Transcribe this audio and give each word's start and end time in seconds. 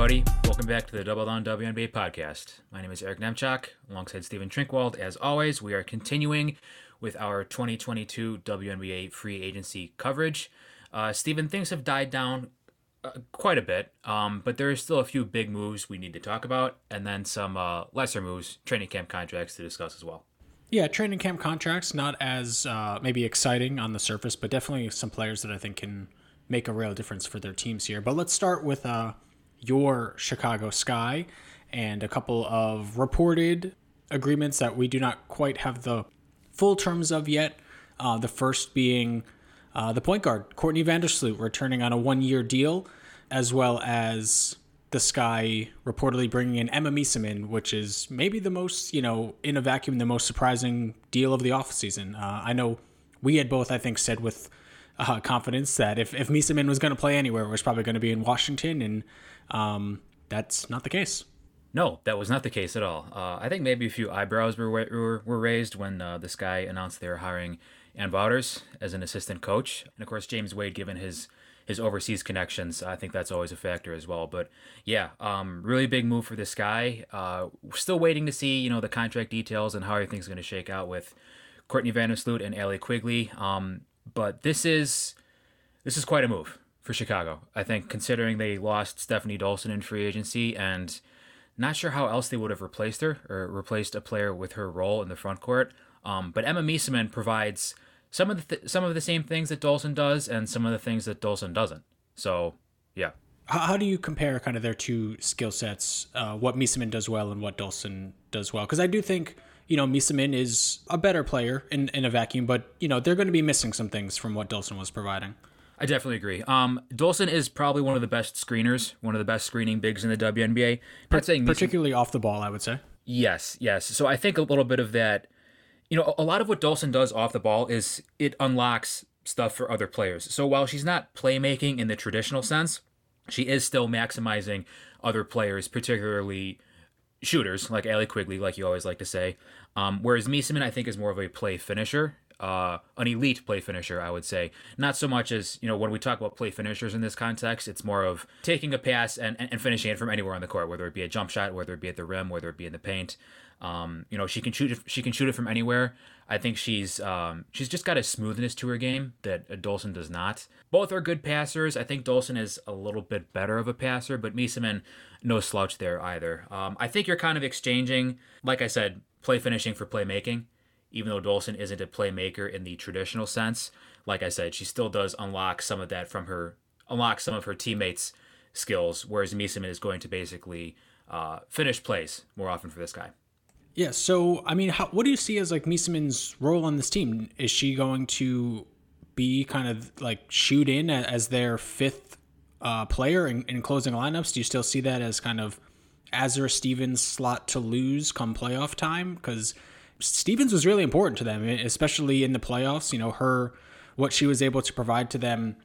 everybody. 0.00 0.22
Welcome 0.44 0.66
back 0.66 0.86
to 0.86 0.92
the 0.92 1.02
Double 1.02 1.26
Down 1.26 1.42
WNBA 1.42 1.90
podcast. 1.90 2.60
My 2.70 2.80
name 2.80 2.92
is 2.92 3.02
Eric 3.02 3.18
Nemchak, 3.18 3.70
alongside 3.90 4.24
Stephen 4.24 4.48
Trinkwald. 4.48 4.96
As 4.96 5.16
always, 5.16 5.60
we 5.60 5.74
are 5.74 5.82
continuing 5.82 6.56
with 7.00 7.16
our 7.16 7.42
2022 7.42 8.38
WNBA 8.44 9.10
free 9.10 9.42
agency 9.42 9.94
coverage. 9.96 10.52
Uh, 10.92 11.12
Stephen, 11.12 11.48
things 11.48 11.70
have 11.70 11.82
died 11.82 12.10
down 12.10 12.50
uh, 13.02 13.10
quite 13.32 13.58
a 13.58 13.62
bit, 13.62 13.92
um, 14.04 14.40
but 14.44 14.56
there 14.56 14.70
are 14.70 14.76
still 14.76 15.00
a 15.00 15.04
few 15.04 15.24
big 15.24 15.50
moves 15.50 15.88
we 15.88 15.98
need 15.98 16.12
to 16.12 16.20
talk 16.20 16.44
about, 16.44 16.76
and 16.88 17.04
then 17.04 17.24
some 17.24 17.56
uh, 17.56 17.86
lesser 17.92 18.20
moves, 18.20 18.58
training 18.64 18.86
camp 18.86 19.08
contracts 19.08 19.56
to 19.56 19.62
discuss 19.62 19.96
as 19.96 20.04
well. 20.04 20.22
Yeah, 20.70 20.86
training 20.86 21.18
camp 21.18 21.40
contracts 21.40 21.92
not 21.92 22.14
as 22.20 22.66
uh, 22.66 23.00
maybe 23.02 23.24
exciting 23.24 23.80
on 23.80 23.94
the 23.94 23.98
surface, 23.98 24.36
but 24.36 24.48
definitely 24.48 24.90
some 24.90 25.10
players 25.10 25.42
that 25.42 25.50
I 25.50 25.58
think 25.58 25.74
can 25.74 26.06
make 26.48 26.68
a 26.68 26.72
real 26.72 26.94
difference 26.94 27.26
for 27.26 27.40
their 27.40 27.52
teams 27.52 27.86
here. 27.86 28.00
But 28.00 28.14
let's 28.14 28.32
start 28.32 28.62
with 28.62 28.86
uh, 28.86 29.14
your 29.60 30.14
Chicago 30.16 30.70
Sky 30.70 31.26
and 31.72 32.02
a 32.02 32.08
couple 32.08 32.46
of 32.46 32.98
reported 32.98 33.74
agreements 34.10 34.58
that 34.58 34.76
we 34.76 34.88
do 34.88 34.98
not 34.98 35.28
quite 35.28 35.58
have 35.58 35.82
the 35.82 36.04
full 36.52 36.76
terms 36.76 37.10
of 37.10 37.28
yet. 37.28 37.58
Uh, 38.00 38.16
the 38.16 38.28
first 38.28 38.74
being 38.74 39.24
uh, 39.74 39.92
the 39.92 40.00
point 40.00 40.22
guard, 40.22 40.56
Courtney 40.56 40.84
Vandersloot, 40.84 41.38
returning 41.38 41.82
on 41.82 41.92
a 41.92 41.96
one 41.96 42.22
year 42.22 42.42
deal, 42.42 42.86
as 43.30 43.52
well 43.52 43.80
as 43.84 44.56
the 44.90 45.00
Sky 45.00 45.68
reportedly 45.84 46.30
bringing 46.30 46.56
in 46.56 46.68
Emma 46.70 46.90
Meesseman, 46.90 47.48
which 47.48 47.74
is 47.74 48.10
maybe 48.10 48.38
the 48.38 48.50
most, 48.50 48.94
you 48.94 49.02
know, 49.02 49.34
in 49.42 49.56
a 49.56 49.60
vacuum, 49.60 49.98
the 49.98 50.06
most 50.06 50.26
surprising 50.26 50.94
deal 51.10 51.34
of 51.34 51.42
the 51.42 51.50
offseason. 51.50 52.14
Uh, 52.14 52.40
I 52.44 52.52
know 52.52 52.78
we 53.22 53.36
had 53.36 53.48
both, 53.48 53.70
I 53.70 53.78
think, 53.78 53.98
said 53.98 54.20
with 54.20 54.48
uh, 54.98 55.20
confidence 55.20 55.76
that 55.76 55.98
if, 55.98 56.14
if 56.14 56.28
Meesseman 56.28 56.66
was 56.66 56.78
going 56.78 56.90
to 56.90 57.00
play 57.00 57.16
anywhere, 57.16 57.44
it 57.44 57.50
was 57.50 57.62
probably 57.62 57.82
going 57.82 57.94
to 57.94 58.00
be 58.00 58.10
in 58.10 58.22
Washington, 58.22 58.80
and 58.80 59.04
um, 59.50 60.00
that's 60.28 60.68
not 60.68 60.84
the 60.84 60.90
case. 60.90 61.24
No, 61.74 62.00
that 62.04 62.18
was 62.18 62.30
not 62.30 62.42
the 62.42 62.50
case 62.50 62.76
at 62.76 62.82
all. 62.82 63.06
Uh, 63.12 63.38
I 63.40 63.48
think 63.48 63.62
maybe 63.62 63.86
a 63.86 63.90
few 63.90 64.10
eyebrows 64.10 64.56
were 64.56 64.70
were, 64.70 65.22
were 65.24 65.38
raised 65.38 65.74
when 65.74 66.00
uh, 66.00 66.18
the 66.18 66.28
Sky 66.28 66.60
announced 66.60 67.00
they 67.00 67.08
were 67.08 67.18
hiring 67.18 67.58
Ann 67.94 68.10
Wouters 68.10 68.62
as 68.80 68.94
an 68.94 69.02
assistant 69.02 69.42
coach, 69.42 69.82
and 69.82 70.02
of 70.02 70.08
course 70.08 70.26
James 70.26 70.54
Wade, 70.54 70.74
given 70.74 70.96
his 70.96 71.28
his 71.66 71.78
overseas 71.78 72.22
connections, 72.22 72.82
I 72.82 72.96
think 72.96 73.12
that's 73.12 73.30
always 73.30 73.52
a 73.52 73.56
factor 73.56 73.92
as 73.92 74.06
well. 74.06 74.26
But 74.26 74.50
yeah, 74.86 75.10
um, 75.20 75.62
really 75.62 75.86
big 75.86 76.06
move 76.06 76.24
for 76.24 76.34
the 76.34 76.46
Sky. 76.46 77.04
Uh, 77.12 77.48
still 77.74 77.98
waiting 77.98 78.24
to 78.24 78.32
see 78.32 78.60
you 78.60 78.70
know 78.70 78.80
the 78.80 78.88
contract 78.88 79.30
details 79.30 79.74
and 79.74 79.84
how 79.84 79.94
everything's 79.94 80.26
going 80.26 80.38
to 80.38 80.42
shake 80.42 80.70
out 80.70 80.88
with 80.88 81.14
Courtney 81.68 81.92
Vandersloot 81.92 82.42
and 82.42 82.56
Allie 82.56 82.78
Quigley. 82.78 83.30
Um, 83.36 83.82
but 84.14 84.42
this 84.42 84.64
is 84.64 85.14
this 85.84 85.98
is 85.98 86.06
quite 86.06 86.24
a 86.24 86.28
move 86.28 86.58
for 86.88 86.94
Chicago. 86.94 87.40
I 87.54 87.64
think 87.64 87.90
considering 87.90 88.38
they 88.38 88.56
lost 88.56 88.98
Stephanie 88.98 89.36
Dolson 89.36 89.68
in 89.68 89.82
free 89.82 90.06
agency 90.06 90.56
and 90.56 90.98
not 91.58 91.76
sure 91.76 91.90
how 91.90 92.06
else 92.06 92.28
they 92.28 92.38
would 92.38 92.50
have 92.50 92.62
replaced 92.62 93.02
her 93.02 93.18
or 93.28 93.46
replaced 93.46 93.94
a 93.94 94.00
player 94.00 94.34
with 94.34 94.52
her 94.52 94.70
role 94.70 95.02
in 95.02 95.10
the 95.10 95.14
front 95.14 95.42
court. 95.42 95.74
Um, 96.02 96.30
but 96.30 96.46
Emma 96.46 96.62
Meesseman 96.62 97.12
provides 97.12 97.74
some 98.10 98.30
of 98.30 98.38
the 98.38 98.56
th- 98.56 98.70
some 98.70 98.84
of 98.84 98.94
the 98.94 99.02
same 99.02 99.22
things 99.22 99.50
that 99.50 99.60
Dolson 99.60 99.94
does 99.94 100.28
and 100.28 100.48
some 100.48 100.64
of 100.64 100.72
the 100.72 100.78
things 100.78 101.04
that 101.04 101.20
Dolson 101.20 101.52
doesn't. 101.52 101.82
So 102.14 102.54
yeah. 102.94 103.10
How, 103.44 103.58
how 103.58 103.76
do 103.76 103.84
you 103.84 103.98
compare 103.98 104.40
kind 104.40 104.56
of 104.56 104.62
their 104.62 104.72
two 104.72 105.20
skill 105.20 105.50
sets? 105.50 106.06
Uh, 106.14 106.38
what 106.38 106.56
Meesseman 106.56 106.88
does 106.88 107.06
well 107.06 107.30
and 107.30 107.42
what 107.42 107.58
Dolson 107.58 108.12
does 108.30 108.54
well? 108.54 108.64
Because 108.64 108.80
I 108.80 108.86
do 108.86 109.02
think 109.02 109.36
you 109.66 109.76
know 109.76 109.86
Meesseman 109.86 110.32
is 110.32 110.78
a 110.88 110.96
better 110.96 111.22
player 111.22 111.64
in, 111.70 111.90
in 111.90 112.06
a 112.06 112.10
vacuum, 112.10 112.46
but 112.46 112.74
you 112.80 112.88
know 112.88 112.98
they're 112.98 113.14
going 113.14 113.28
to 113.28 113.40
be 113.40 113.42
missing 113.42 113.74
some 113.74 113.90
things 113.90 114.16
from 114.16 114.34
what 114.34 114.48
Dolson 114.48 114.78
was 114.78 114.90
providing. 114.90 115.34
I 115.80 115.86
definitely 115.86 116.16
agree. 116.16 116.42
Um, 116.42 116.80
Dolson 116.92 117.28
is 117.28 117.48
probably 117.48 117.82
one 117.82 117.94
of 117.94 118.00
the 118.00 118.08
best 118.08 118.34
screeners, 118.34 118.94
one 119.00 119.14
of 119.14 119.18
the 119.18 119.24
best 119.24 119.46
screening 119.46 119.80
bigs 119.80 120.04
in 120.04 120.10
the 120.10 120.16
WNBA. 120.16 120.80
Not 121.10 121.24
saying 121.24 121.46
particularly 121.46 121.92
off 121.92 122.12
the 122.12 122.18
ball, 122.18 122.42
I 122.42 122.50
would 122.50 122.62
say. 122.62 122.80
Yes, 123.04 123.56
yes. 123.60 123.86
So 123.86 124.06
I 124.06 124.16
think 124.16 124.38
a 124.38 124.42
little 124.42 124.64
bit 124.64 124.80
of 124.80 124.92
that 124.92 125.28
you 125.88 125.96
know, 125.96 126.14
a 126.18 126.22
lot 126.22 126.40
of 126.40 126.48
what 126.48 126.60
Dolson 126.60 126.92
does 126.92 127.12
off 127.12 127.32
the 127.32 127.40
ball 127.40 127.66
is 127.66 128.02
it 128.18 128.34
unlocks 128.38 129.06
stuff 129.24 129.54
for 129.54 129.70
other 129.70 129.86
players. 129.86 130.32
So 130.32 130.46
while 130.46 130.66
she's 130.66 130.84
not 130.84 131.14
playmaking 131.14 131.78
in 131.78 131.88
the 131.88 131.96
traditional 131.96 132.42
sense, 132.42 132.80
she 133.28 133.42
is 133.42 133.64
still 133.64 133.88
maximizing 133.88 134.64
other 135.02 135.24
players, 135.24 135.68
particularly 135.68 136.58
shooters 137.22 137.70
like 137.70 137.86
Allie 137.86 138.06
Quigley, 138.06 138.38
like 138.38 138.58
you 138.58 138.66
always 138.66 138.84
like 138.84 138.98
to 138.98 139.04
say. 139.04 139.36
Um, 139.76 140.00
whereas 140.02 140.28
Meesseman, 140.28 140.62
I 140.62 140.70
think, 140.70 140.88
is 140.88 140.98
more 140.98 141.10
of 141.10 141.18
a 141.18 141.28
play 141.28 141.56
finisher, 141.56 142.16
uh, 142.40 142.78
an 142.96 143.06
elite 143.06 143.44
play 143.44 143.60
finisher, 143.60 144.00
I 144.00 144.10
would 144.10 144.24
say. 144.24 144.50
Not 144.76 144.96
so 144.96 145.08
much 145.08 145.32
as, 145.32 145.58
you 145.60 145.68
know, 145.68 145.76
when 145.76 145.90
we 145.90 145.98
talk 145.98 146.20
about 146.20 146.36
play 146.36 146.50
finishers 146.50 146.94
in 146.94 147.00
this 147.00 147.14
context, 147.14 147.68
it's 147.68 147.84
more 147.84 148.04
of 148.04 148.26
taking 148.42 148.72
a 148.72 148.78
pass 148.78 149.18
and, 149.18 149.36
and 149.38 149.60
finishing 149.60 149.90
it 149.90 149.98
from 149.98 150.10
anywhere 150.10 150.34
on 150.34 150.40
the 150.40 150.46
court, 150.46 150.68
whether 150.68 150.86
it 150.86 150.94
be 150.94 151.02
a 151.02 151.08
jump 151.08 151.30
shot, 151.30 151.54
whether 151.54 151.74
it 151.74 151.80
be 151.80 151.88
at 151.88 151.96
the 151.96 152.04
rim, 152.04 152.28
whether 152.28 152.48
it 152.48 152.56
be 152.56 152.66
in 152.66 152.72
the 152.72 152.78
paint. 152.78 153.16
Um, 153.60 154.06
you 154.08 154.16
know, 154.16 154.26
she 154.26 154.40
can 154.40 154.52
shoot. 154.52 154.80
She 154.86 155.02
can 155.02 155.12
shoot 155.12 155.28
it 155.28 155.34
from 155.34 155.48
anywhere. 155.48 155.96
I 156.28 156.38
think 156.38 156.56
she's 156.56 157.00
um, 157.00 157.46
she's 157.50 157.68
just 157.68 157.84
got 157.84 157.96
a 157.96 158.02
smoothness 158.02 158.54
to 158.56 158.68
her 158.68 158.76
game 158.76 159.14
that 159.22 159.48
Dolson 159.62 159.92
does 159.92 160.08
not. 160.10 160.46
Both 160.70 160.92
are 160.92 161.00
good 161.00 161.22
passers. 161.22 161.76
I 161.76 161.82
think 161.82 162.04
Dolson 162.04 162.38
is 162.38 162.60
a 162.66 162.72
little 162.72 163.02
bit 163.02 163.32
better 163.32 163.58
of 163.58 163.66
a 163.66 163.74
passer, 163.74 164.16
but 164.16 164.36
Meesseman 164.36 164.82
no 165.22 165.40
slouch 165.40 165.78
there 165.78 166.00
either. 166.00 166.46
Um, 166.50 166.76
I 166.78 166.86
think 166.86 167.06
you're 167.06 167.16
kind 167.16 167.36
of 167.36 167.42
exchanging, 167.42 168.18
like 168.44 168.62
I 168.62 168.68
said, 168.68 169.00
play 169.22 169.38
finishing 169.38 169.74
for 169.74 169.86
playmaking. 169.86 170.44
Even 170.90 171.10
though 171.10 171.20
Dolson 171.20 171.56
isn't 171.56 171.80
a 171.80 171.86
playmaker 171.86 172.50
in 172.50 172.64
the 172.64 172.76
traditional 172.76 173.26
sense, 173.26 173.70
like 174.06 174.22
I 174.22 174.28
said, 174.30 174.54
she 174.54 174.64
still 174.64 174.88
does 174.88 175.14
unlock 175.18 175.60
some 175.62 175.80
of 175.80 175.88
that 175.90 176.08
from 176.08 176.26
her 176.26 176.56
unlock 176.88 177.20
some 177.20 177.34
of 177.34 177.44
her 177.44 177.54
teammates' 177.54 178.12
skills, 178.52 179.04
whereas 179.06 179.34
Meesseman 179.34 179.66
is 179.66 179.78
going 179.78 180.00
to 180.00 180.08
basically 180.08 180.74
uh, 181.10 181.40
finish 181.48 181.82
plays 181.82 182.22
more 182.36 182.48
often 182.48 182.70
for 182.70 182.78
the 182.78 182.86
Sky. 182.86 183.10
Yeah. 183.74 183.92
So, 183.92 184.42
I 184.44 184.54
mean, 184.54 184.70
how, 184.70 184.86
what 184.86 185.04
do 185.04 185.10
you 185.10 185.16
see 185.16 185.38
as 185.38 185.52
like 185.52 185.64
Meesseman's 185.64 186.34
role 186.40 186.64
on 186.64 186.76
this 186.76 186.90
team? 186.90 187.28
Is 187.38 187.50
she 187.50 187.74
going 187.74 188.06
to 188.08 188.66
be 189.14 189.44
kind 189.44 189.68
of 189.68 189.92
like 190.00 190.20
shoot 190.30 190.68
in 190.68 190.90
as 190.90 191.28
their 191.28 191.58
fifth 191.58 192.16
uh, 192.60 192.86
player 192.86 193.26
in, 193.26 193.42
in, 193.42 193.62
closing 193.62 193.94
lineups? 193.94 194.32
Do 194.32 194.40
you 194.40 194.44
still 194.44 194.62
see 194.62 194.80
that 194.80 195.00
as 195.00 195.20
kind 195.20 195.40
of 195.40 195.60
Azurá 196.12 196.50
Stevens 196.50 197.00
slot 197.00 197.46
to 197.48 197.60
lose 197.60 198.10
come 198.10 198.34
playoff 198.34 198.74
time? 198.74 199.14
Because 199.14 199.54
Stevens 200.00 200.52
was 200.52 200.64
really 200.64 200.82
important 200.82 201.18
to 201.18 201.24
them, 201.24 201.48
especially 201.48 202.24
in 202.24 202.32
the 202.32 202.38
playoffs. 202.38 202.92
You 202.92 202.98
know, 202.98 203.12
her 203.12 203.52
what 203.96 204.12
she 204.12 204.26
was 204.26 204.40
able 204.40 204.62
to 204.62 204.72
provide 204.72 205.10
to 205.10 205.18
them 205.18 205.56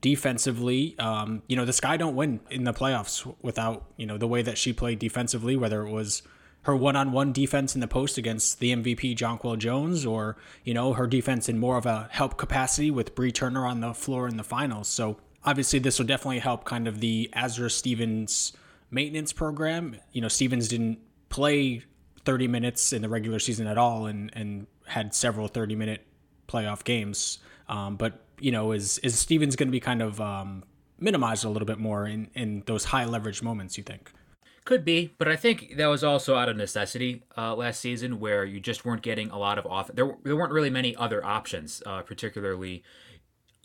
defensively. 0.00 0.98
Um, 0.98 1.42
you 1.46 1.56
know, 1.56 1.64
the 1.64 1.72
Sky 1.72 1.96
don't 1.96 2.16
win 2.16 2.40
in 2.50 2.64
the 2.64 2.72
playoffs 2.72 3.32
without 3.42 3.84
you 3.96 4.06
know 4.06 4.18
the 4.18 4.28
way 4.28 4.42
that 4.42 4.58
she 4.58 4.72
played 4.72 4.98
defensively, 4.98 5.56
whether 5.56 5.86
it 5.86 5.90
was 5.90 6.22
her 6.62 6.76
one-on-one 6.76 7.32
defense 7.32 7.74
in 7.74 7.80
the 7.80 7.88
post 7.88 8.16
against 8.16 8.60
the 8.60 8.72
MVP 8.72 9.16
Jonquel 9.16 9.58
Jones, 9.58 10.06
or 10.06 10.36
you 10.64 10.74
know 10.74 10.92
her 10.92 11.06
defense 11.06 11.48
in 11.48 11.58
more 11.58 11.76
of 11.76 11.86
a 11.86 12.08
help 12.12 12.36
capacity 12.36 12.90
with 12.90 13.14
Bree 13.14 13.32
Turner 13.32 13.66
on 13.66 13.80
the 13.80 13.94
floor 13.94 14.28
in 14.28 14.36
the 14.36 14.44
finals. 14.44 14.88
So 14.88 15.18
obviously, 15.44 15.78
this 15.78 15.98
will 15.98 16.06
definitely 16.06 16.40
help 16.40 16.64
kind 16.64 16.86
of 16.86 17.00
the 17.00 17.30
Azurá 17.34 17.70
Stevens 17.70 18.52
maintenance 18.90 19.32
program. 19.32 19.96
You 20.12 20.20
know, 20.20 20.28
Stevens 20.28 20.68
didn't 20.68 20.98
play 21.28 21.84
30 22.24 22.48
minutes 22.48 22.92
in 22.92 23.02
the 23.02 23.08
regular 23.08 23.38
season 23.38 23.66
at 23.66 23.78
all, 23.78 24.06
and 24.06 24.30
and 24.34 24.66
had 24.86 25.14
several 25.14 25.48
30-minute 25.48 26.06
playoff 26.48 26.84
games. 26.84 27.38
Um, 27.68 27.96
but 27.96 28.20
you 28.38 28.52
know, 28.52 28.72
is 28.72 28.98
is 28.98 29.18
Stevens 29.18 29.56
going 29.56 29.68
to 29.68 29.72
be 29.72 29.80
kind 29.80 30.02
of 30.02 30.20
um, 30.20 30.64
minimized 30.98 31.44
a 31.44 31.48
little 31.48 31.66
bit 31.66 31.78
more 31.78 32.06
in 32.06 32.28
in 32.34 32.62
those 32.66 32.84
high 32.86 33.04
leverage 33.04 33.42
moments? 33.42 33.76
You 33.78 33.84
think? 33.84 34.12
Could 34.64 34.84
be, 34.84 35.12
but 35.18 35.26
I 35.26 35.34
think 35.34 35.76
that 35.76 35.86
was 35.86 36.04
also 36.04 36.36
out 36.36 36.48
of 36.48 36.56
necessity 36.56 37.24
uh, 37.36 37.56
last 37.56 37.80
season, 37.80 38.20
where 38.20 38.44
you 38.44 38.60
just 38.60 38.84
weren't 38.84 39.02
getting 39.02 39.28
a 39.30 39.38
lot 39.38 39.58
of 39.58 39.66
off. 39.66 39.90
There, 39.92 40.14
there 40.22 40.36
weren't 40.36 40.52
really 40.52 40.70
many 40.70 40.94
other 40.94 41.24
options, 41.24 41.82
uh, 41.84 42.02
particularly 42.02 42.84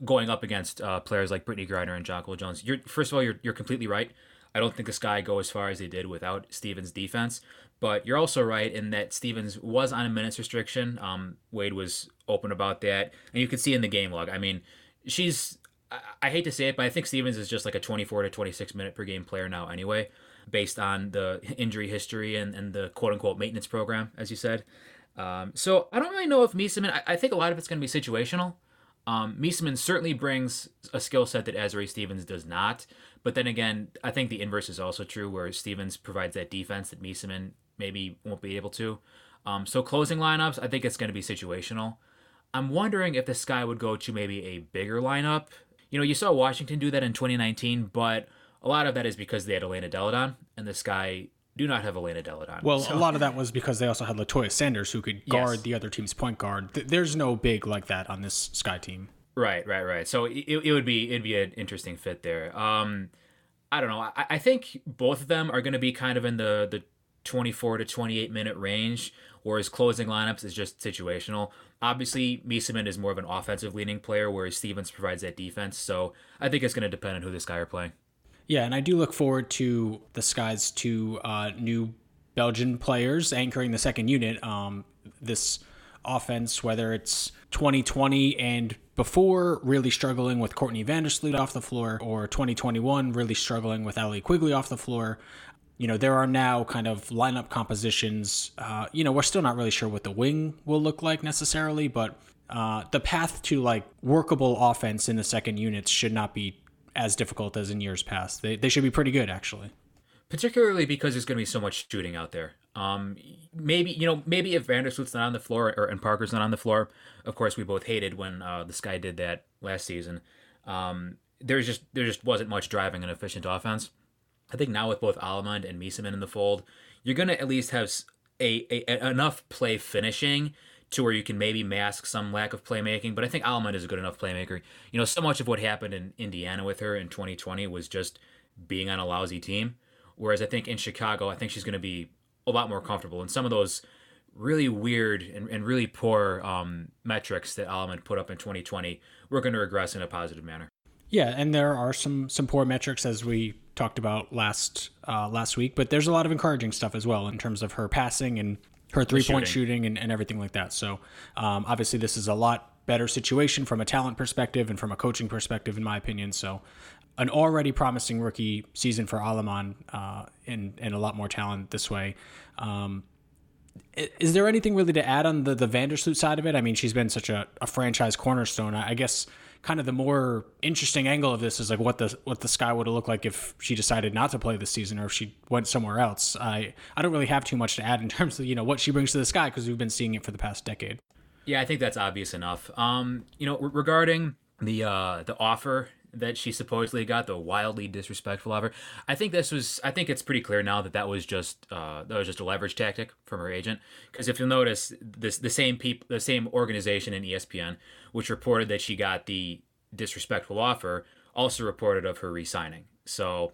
going 0.04 0.28
up 0.28 0.42
against 0.42 0.82
uh, 0.82 1.00
players 1.00 1.30
like 1.30 1.46
Brittney 1.46 1.70
Griner 1.70 1.96
and 1.96 2.04
Jonquel 2.04 2.36
Jones. 2.36 2.64
You're 2.64 2.80
first 2.88 3.12
of 3.12 3.16
all, 3.16 3.24
you're 3.24 3.40
you're 3.44 3.54
completely 3.54 3.86
right. 3.86 4.12
I 4.58 4.60
don't 4.60 4.76
think 4.76 4.88
the 4.88 4.94
Sky 4.94 5.22
go 5.22 5.40
as 5.40 5.50
far 5.50 5.70
as 5.70 5.80
they 5.80 5.88
did 5.88 6.08
without 6.08 6.48
Stevens' 6.50 6.92
defense, 6.92 7.42
but 7.80 8.06
you're 8.06 8.18
also 8.18 8.42
right 8.42 8.72
in 8.72 8.90
that 8.90 9.14
Stevens 9.14 9.60
was 9.60 9.94
on 9.94 10.06
a 10.06 10.10
minutes 10.10 10.38
restriction. 10.38 11.00
Um, 11.02 11.38
Wade 11.52 11.74
was 11.74 12.10
open 12.28 12.52
about 12.52 12.82
that, 12.82 13.14
and 13.32 13.42
you 13.42 13.48
can 13.48 13.60
see 13.60 13.74
in 13.74 13.82
the 13.82 13.88
game 13.88 14.12
log. 14.12 14.30
I 14.30 14.38
mean, 14.38 14.62
she's 15.06 15.58
I, 16.22 16.30
hate 16.30 16.44
to 16.44 16.52
say 16.52 16.68
it, 16.68 16.76
but 16.76 16.86
I 16.86 16.90
think 16.90 17.06
Stevens 17.06 17.38
is 17.38 17.48
just 17.48 17.64
like 17.64 17.76
a 17.76 17.80
24 17.80 18.24
to 18.24 18.30
26 18.30 18.76
minute 18.76 18.94
per 18.94 19.06
game 19.06 19.24
player 19.24 19.48
now, 19.48 19.70
anyway 19.70 20.10
based 20.50 20.80
on 20.80 21.12
the 21.12 21.42
injury 21.58 21.88
history 21.88 22.36
and, 22.36 22.56
and 22.56 22.74
the 22.74 22.90
quote 22.90 23.14
unquote 23.14 23.38
maintenance 23.38 23.68
program, 23.68 24.12
as 24.18 24.30
you 24.30 24.36
said. 24.36 24.64
Um, 25.16 25.52
so 25.56 25.88
I 25.92 26.00
don't 26.00 26.12
really 26.12 26.28
know 26.28 26.44
if 26.44 26.52
Meesseman, 26.52 26.92
I, 26.92 27.14
I 27.14 27.16
think 27.16 27.34
a 27.34 27.36
lot 27.36 27.52
of 27.52 27.58
it's 27.58 27.68
going 27.68 27.82
to 27.82 27.82
be 27.82 28.02
situational. 28.02 28.56
Um, 29.08 29.42
certainly 29.76 30.12
brings 30.12 30.68
a 30.94 31.00
skill 31.00 31.26
set 31.26 31.46
that 31.46 31.56
Azurá 31.56 31.88
Stevens 31.88 32.26
does 32.26 32.46
not. 32.46 32.86
But 33.28 33.36
then 33.36 33.46
again, 33.46 33.90
I 34.06 34.12
think 34.12 34.30
the 34.30 34.42
inverse 34.42 34.70
is 34.70 34.80
also 34.80 35.04
true, 35.04 35.30
where 35.30 35.52
Stevens 35.52 35.98
provides 35.98 36.34
that 36.36 36.50
defense 36.50 36.92
that 36.92 37.04
Meesseman 37.04 37.52
maybe 37.78 38.20
won't 38.24 38.40
be 38.40 38.56
able 38.56 38.70
to. 38.70 39.00
Um, 39.46 39.66
so 39.66 39.84
closing 39.84 40.18
lineups, 40.18 40.58
I 40.64 40.70
think 40.70 40.86
it's 40.86 40.96
going 40.96 41.10
to 41.10 41.14
be 41.14 41.20
situational. 41.22 41.98
I'm 42.54 42.70
wondering 42.70 43.16
if 43.16 43.26
the 43.26 43.34
Sky 43.34 43.66
would 43.66 43.80
go 43.80 43.98
to 43.98 44.14
maybe 44.14 44.46
a 44.46 44.60
bigger 44.60 45.02
lineup. 45.02 45.48
You 45.90 46.00
know, 46.00 46.04
you 46.06 46.14
saw 46.16 46.32
Washington 46.32 46.80
do 46.80 46.90
that 46.90 47.04
in 47.04 47.12
2019, 47.12 47.90
but 47.92 48.30
a 48.62 48.70
lot 48.70 48.88
of 48.88 48.96
that 48.96 49.06
is 49.06 49.18
because 49.18 49.46
they 49.46 49.56
had 49.56 49.64
Elena 49.64 49.90
Delle 49.90 50.12
Donne, 50.12 50.38
and 50.56 50.66
the 50.66 50.74
Sky 50.74 51.28
do 51.58 51.68
not 51.68 51.84
have 51.84 51.98
Elena 51.98 52.22
Delle 52.22 52.46
Donne. 52.46 52.62
Well, 52.64 52.80
So- 52.80 52.96
a 52.96 52.98
lot 52.98 53.14
of 53.14 53.20
that 53.20 53.36
was 53.36 53.52
because 53.52 53.80
they 53.80 53.88
also 53.88 54.06
had 54.06 54.16
Latoya 54.16 54.50
Sanders, 54.50 54.94
who 54.94 55.02
could 55.02 55.28
guard 55.28 55.56
Yes. 55.56 55.62
the 55.64 55.74
other 55.74 55.90
team's 55.90 56.14
point 56.14 56.38
guard. 56.38 56.74
Th- 56.74 56.88
There's 56.88 57.14
no 57.14 57.36
big 57.36 57.68
like 57.68 57.88
that 57.88 58.10
on 58.10 58.22
this 58.22 58.50
Sky 58.54 58.78
team. 58.78 59.10
Right, 59.38 59.68
right, 59.68 59.84
right. 59.84 60.08
So 60.08 60.26
it, 60.26 60.46
it 60.48 60.74
would 60.74 60.84
be 60.84 61.12
it'd 61.12 61.22
be 61.22 61.40
an 61.40 61.52
interesting 61.52 61.96
fit 61.96 62.24
there. 62.24 62.58
Um, 62.58 63.12
I 63.72 63.80
don't 63.80 63.90
know. 63.92 64.00
I, 64.00 64.26
I 64.32 64.38
think 64.40 64.82
both 64.88 65.22
of 65.22 65.28
them 65.28 65.52
are 65.52 65.62
going 65.62 65.74
to 65.74 65.80
be 65.80 65.92
kind 65.92 66.18
of 66.18 66.26
in 66.26 66.38
the 66.38 66.68
the 66.70 66.82
24 67.24 67.78
to 67.78 67.86
28 67.86 68.32
minute 68.32 68.58
range, 68.58 69.14
whereas 69.44 69.70
closing 69.70 70.08
lineups 70.08 70.44
is 70.44 70.56
just 70.56 70.80
situational. 70.80 71.52
Obviously, 71.84 72.42
Meesseman 72.48 72.88
is 72.88 72.98
more 72.98 73.12
of 73.12 73.20
an 73.20 73.26
offensive 73.26 73.76
leaning 73.76 74.00
player, 74.00 74.32
whereas 74.32 74.58
Stevens 74.58 74.90
provides 74.90 75.22
that 75.22 75.38
defense. 75.38 75.78
So 75.78 76.14
I 76.40 76.50
think 76.50 76.64
it's 76.64 76.74
going 76.74 76.82
to 76.82 76.90
depend 76.90 77.18
on 77.18 77.22
who 77.22 77.30
the 77.30 77.40
Sky 77.40 77.58
are 77.58 77.68
playing. 77.68 77.92
Yeah, 78.48 78.66
and 78.66 78.74
I 78.74 78.80
do 78.80 78.98
look 78.98 79.14
forward 79.14 79.52
to 79.52 80.02
the 80.14 80.24
Sky's 80.24 80.72
two 80.72 81.20
uh, 81.24 81.52
new 81.60 81.94
Belgian 82.34 82.80
players 82.80 83.34
anchoring 83.34 83.70
the 83.70 83.78
second 83.78 84.08
unit. 84.08 84.44
Um, 84.44 84.84
this 85.22 85.60
offense, 86.08 86.64
whether 86.64 86.94
it's 86.94 87.32
2020 87.52 88.40
and 88.40 88.76
before, 88.96 89.60
really 89.64 89.92
struggling 89.92 90.40
with 90.40 90.56
Courtney 90.56 90.84
Vandersloot 90.84 91.38
off 91.38 91.54
the 91.54 91.62
floor, 91.62 92.00
or 92.02 92.28
2021, 92.28 93.12
really 93.14 93.36
struggling 93.36 93.84
with 93.84 93.98
Allie 93.98 94.22
Quigley 94.22 94.54
off 94.54 94.70
the 94.70 94.78
floor. 94.78 95.20
You 95.78 95.88
know, 95.88 95.98
there 95.98 96.16
are 96.16 96.26
now 96.26 96.64
kind 96.64 96.88
of 96.88 97.10
lineup 97.10 97.50
compositions. 97.50 98.52
Uh, 98.58 98.88
you 98.92 99.04
know, 99.04 99.12
we're 99.12 99.22
still 99.22 99.44
not 99.44 99.56
really 99.56 99.70
sure 99.70 99.88
what 99.88 100.04
the 100.04 100.12
wing 100.12 100.56
will 100.66 100.82
look 100.82 101.04
like 101.04 101.22
necessarily, 101.22 101.88
but 101.88 102.20
uh, 102.50 102.86
the 102.92 103.00
path 103.00 103.42
to 103.44 103.62
like 103.62 103.84
workable 104.02 104.58
offense 104.72 105.08
in 105.10 105.16
the 105.16 105.24
second 105.24 105.58
units 105.58 105.92
should 105.92 106.14
not 106.14 106.34
be 106.34 106.58
as 106.96 107.16
difficult 107.16 107.56
as 107.56 107.70
in 107.70 107.80
years 107.82 108.02
past. 108.02 108.42
They, 108.42 108.56
they 108.56 108.70
should 108.70 108.84
be 108.84 108.90
pretty 108.90 109.12
good, 109.12 109.30
actually. 109.30 109.70
particularly 110.30 110.86
because 110.86 111.14
there's 111.14 111.26
going 111.26 111.38
to 111.38 111.42
be 111.42 111.46
so 111.46 111.60
much 111.60 111.88
shooting 111.92 112.16
out 112.16 112.32
there. 112.32 112.54
Um, 112.78 113.16
maybe 113.56 113.92
you 113.92 114.06
know, 114.06 114.22
maybe 114.28 114.54
if 114.54 114.68
Vandersloot's 114.68 115.16
not 115.16 115.26
on 115.26 115.34
the 115.34 115.40
floor 115.40 115.74
or 115.76 115.86
and 115.86 116.00
Parker's 116.00 116.32
not 116.32 116.44
on 116.44 116.52
the 116.52 116.58
floor, 116.58 116.90
of 117.26 117.34
course 117.34 117.58
we 117.58 117.64
both 117.64 117.84
hated 117.84 118.14
when 118.14 118.44
uh, 118.44 118.64
the 118.64 118.74
Sky 118.74 119.00
did 119.00 119.18
that 119.18 119.46
last 119.62 119.86
season. 119.86 120.22
Um, 120.68 121.18
there's 121.42 121.66
just 121.66 121.82
there 121.94 122.06
just 122.06 122.24
wasn't 122.24 122.50
much 122.50 122.70
driving 122.70 123.04
an 123.04 123.10
efficient 123.10 123.46
offense. 123.50 123.90
I 124.54 124.58
think 124.58 124.70
now 124.70 124.90
with 124.90 125.02
both 125.02 125.18
Allemand 125.18 125.66
and 125.66 125.82
Meesseman 125.82 126.14
in 126.14 126.20
the 126.20 126.28
fold, 126.28 126.62
you're 127.04 127.16
to 127.16 127.42
at 127.42 127.48
least 127.48 127.72
have 127.72 127.92
a, 128.40 128.66
a, 128.72 129.10
enough 129.10 129.48
play 129.50 129.80
finishing 129.80 130.54
to 130.92 131.04
where 131.04 131.12
you 131.12 131.24
can 131.24 131.38
maybe 131.38 131.64
mask 131.64 132.06
some 132.06 132.32
lack 132.32 132.54
of 132.54 132.64
playmaking. 132.64 133.16
But 133.16 133.24
I 133.24 133.28
think 133.28 133.44
Allemand 133.44 133.76
is 133.76 133.84
a 133.84 133.88
good 133.88 134.00
enough 134.00 134.20
playmaker. 134.20 134.62
You 134.92 135.00
know, 135.00 135.06
so 135.06 135.22
much 135.22 135.42
of 135.42 135.48
what 135.48 135.60
happened 135.60 135.94
in 135.96 136.14
Indiana 136.18 136.64
with 136.64 136.80
her 136.80 136.96
in 136.96 137.10
2020 137.10 137.66
was 137.68 137.88
just 137.88 138.20
being 138.68 138.90
on 138.90 139.00
a 139.00 139.06
lousy 139.06 139.40
team. 139.40 139.76
Whereas 140.16 140.42
I 140.42 140.46
think 140.46 140.68
in 140.68 140.78
Chicago, 140.78 141.30
I 141.30 141.36
think 141.36 141.52
she's 141.52 141.64
going 141.64 141.74
to 141.74 141.80
be 141.80 142.10
a 142.48 142.52
lot 142.52 142.70
more 142.70 142.82
comfortable. 142.82 143.22
And 143.22 143.30
some 143.30 143.46
of 143.46 143.52
those 143.52 143.82
really 144.34 144.70
weird 144.70 145.22
and, 145.22 145.50
and 145.50 145.66
really 145.66 145.88
poor 145.88 146.42
um, 146.44 146.90
metrics 147.04 147.56
that 147.56 147.68
Allemand 147.68 148.06
put 148.06 148.18
up 148.18 148.32
in 148.32 148.38
2020, 148.38 149.02
we're 149.30 149.42
going 149.42 149.54
to 149.54 149.60
regress 149.60 149.96
in 149.96 150.02
a 150.02 150.08
positive 150.08 150.44
manner. 150.44 150.70
Yeah, 151.10 151.34
and 151.36 151.54
there 151.54 151.76
are 151.76 151.94
some 151.94 152.28
some 152.28 152.48
poor 152.48 152.66
metrics 152.66 153.06
as 153.06 153.24
we 153.24 153.54
talked 153.76 153.98
about 153.98 154.34
last 154.34 154.90
uh, 155.08 155.30
last 155.30 155.56
week, 155.56 155.74
but 155.74 155.90
there's 155.90 156.08
a 156.08 156.12
lot 156.12 156.26
of 156.26 156.34
encouraging 156.34 156.74
stuff 156.74 156.96
as 156.96 157.08
well 157.08 157.30
in 157.30 157.38
terms 157.38 157.64
of 157.64 157.74
her 157.74 157.88
passing 157.88 158.40
and 158.40 158.58
her 158.92 159.06
three 159.06 159.24
point 159.24 159.48
shooting, 159.48 159.86
and, 159.86 159.98
and 159.98 160.12
everything 160.12 160.40
like 160.40 160.52
that. 160.54 160.74
So 160.74 161.00
um, 161.38 161.66
obviously, 161.66 161.98
this 162.00 162.18
is 162.18 162.28
a 162.28 162.34
lot 162.34 162.74
better 162.88 163.08
situation 163.08 163.66
from 163.66 163.82
a 163.82 163.86
talent 163.86 164.18
perspective 164.18 164.70
and 164.70 164.80
from 164.80 164.92
a 164.92 164.96
coaching 164.96 165.28
perspective, 165.28 165.78
in 165.78 165.84
my 165.84 165.98
opinion. 165.98 166.32
So 166.32 166.62
an 167.18 167.30
already 167.30 167.72
promising 167.72 168.22
rookie 168.22 168.66
season 168.74 169.08
for 169.08 169.20
Allemand 169.22 169.76
uh, 169.92 170.26
and 170.46 170.74
and 170.80 170.94
a 170.94 171.00
lot 171.00 171.16
more 171.16 171.28
talent 171.28 171.72
this 171.72 171.90
way. 171.90 172.16
Um, 172.58 173.04
is 174.20 174.34
there 174.34 174.48
anything 174.48 174.76
really 174.76 174.94
to 174.94 175.08
add 175.08 175.26
on 175.26 175.44
the 175.44 175.56
the 175.56 175.68
Vandersloot 175.68 176.16
side 176.16 176.40
of 176.40 176.46
it? 176.46 176.56
I 176.56 176.62
mean, 176.62 176.76
she's 176.76 176.94
been 176.94 177.10
such 177.10 177.30
a, 177.30 177.48
a 177.62 177.68
franchise 177.68 178.16
cornerstone. 178.16 178.76
I 178.76 178.94
guess 178.94 179.28
kind 179.64 179.80
of 179.80 179.86
the 179.86 179.92
more 179.92 180.46
interesting 180.62 181.08
angle 181.08 181.34
of 181.34 181.42
this 181.42 181.60
is 181.60 181.70
like 181.70 181.80
what 181.80 181.98
the 181.98 182.18
what 182.24 182.42
the 182.42 182.48
sky 182.48 182.72
would 182.72 182.88
have 182.88 182.94
looked 182.94 183.08
like 183.08 183.26
if 183.26 183.56
she 183.60 183.76
decided 183.76 184.14
not 184.14 184.32
to 184.32 184.40
play 184.40 184.56
this 184.56 184.70
season 184.70 185.00
or 185.00 185.06
if 185.06 185.14
she 185.14 185.36
went 185.50 185.68
somewhere 185.68 186.00
else. 186.00 186.36
I 186.40 186.74
I 186.96 187.02
don't 187.02 187.12
really 187.12 187.26
have 187.26 187.44
too 187.44 187.58
much 187.58 187.76
to 187.78 187.84
add 187.84 188.02
in 188.02 188.10
terms 188.18 188.40
of 188.40 188.46
you 188.46 188.56
know 188.56 188.64
what 188.64 188.80
she 188.80 188.92
brings 188.92 189.12
to 189.14 189.18
the 189.18 189.26
sky 189.26 189.50
because 189.50 189.68
we've 189.68 189.78
been 189.78 189.90
seeing 189.90 190.16
it 190.16 190.24
for 190.24 190.32
the 190.32 190.38
past 190.38 190.66
decade. 190.66 191.00
Yeah, 191.46 191.62
I 191.62 191.66
think 191.66 191.80
that's 191.80 191.98
obvious 191.98 192.34
enough. 192.34 192.70
Um, 192.78 193.26
you 193.38 193.46
know, 193.46 193.58
re- 193.58 193.72
regarding 193.74 194.36
the 194.62 194.84
uh, 194.84 195.24
the 195.24 195.38
offer 195.40 195.90
that 196.20 196.38
she 196.38 196.52
supposedly 196.52 197.06
got, 197.06 197.28
the 197.28 197.38
wildly 197.38 197.88
disrespectful 197.88 198.52
offer, 198.52 198.72
I 199.08 199.16
think 199.16 199.32
this 199.32 199.52
was. 199.52 199.80
I 199.84 199.92
think 199.92 200.10
it's 200.10 200.22
pretty 200.22 200.42
clear 200.42 200.64
now 200.64 200.82
that 200.82 200.94
that 200.94 201.08
was 201.08 201.26
just 201.26 201.68
uh, 201.72 202.04
that 202.04 202.18
was 202.18 202.28
just 202.28 202.40
a 202.40 202.44
leverage 202.44 202.76
tactic 202.76 203.12
from 203.26 203.40
her 203.40 203.52
agent. 203.52 203.80
Because 204.12 204.28
if 204.28 204.40
you'll 204.40 204.48
notice, 204.48 204.94
this 205.02 205.38
the 205.38 205.50
same 205.50 205.78
people, 205.78 206.06
the 206.10 206.20
same 206.20 206.48
organization 206.50 207.14
in 207.14 207.24
ESPN, 207.24 207.78
which 208.12 208.30
reported 208.30 208.70
that 208.70 208.82
she 208.82 208.96
got 208.96 209.26
the 209.26 209.62
disrespectful 209.96 210.60
offer, 210.60 211.06
also 211.36 211.64
reported 211.64 212.06
of 212.06 212.20
her 212.20 212.32
re-signing. 212.32 212.86
So 213.06 213.54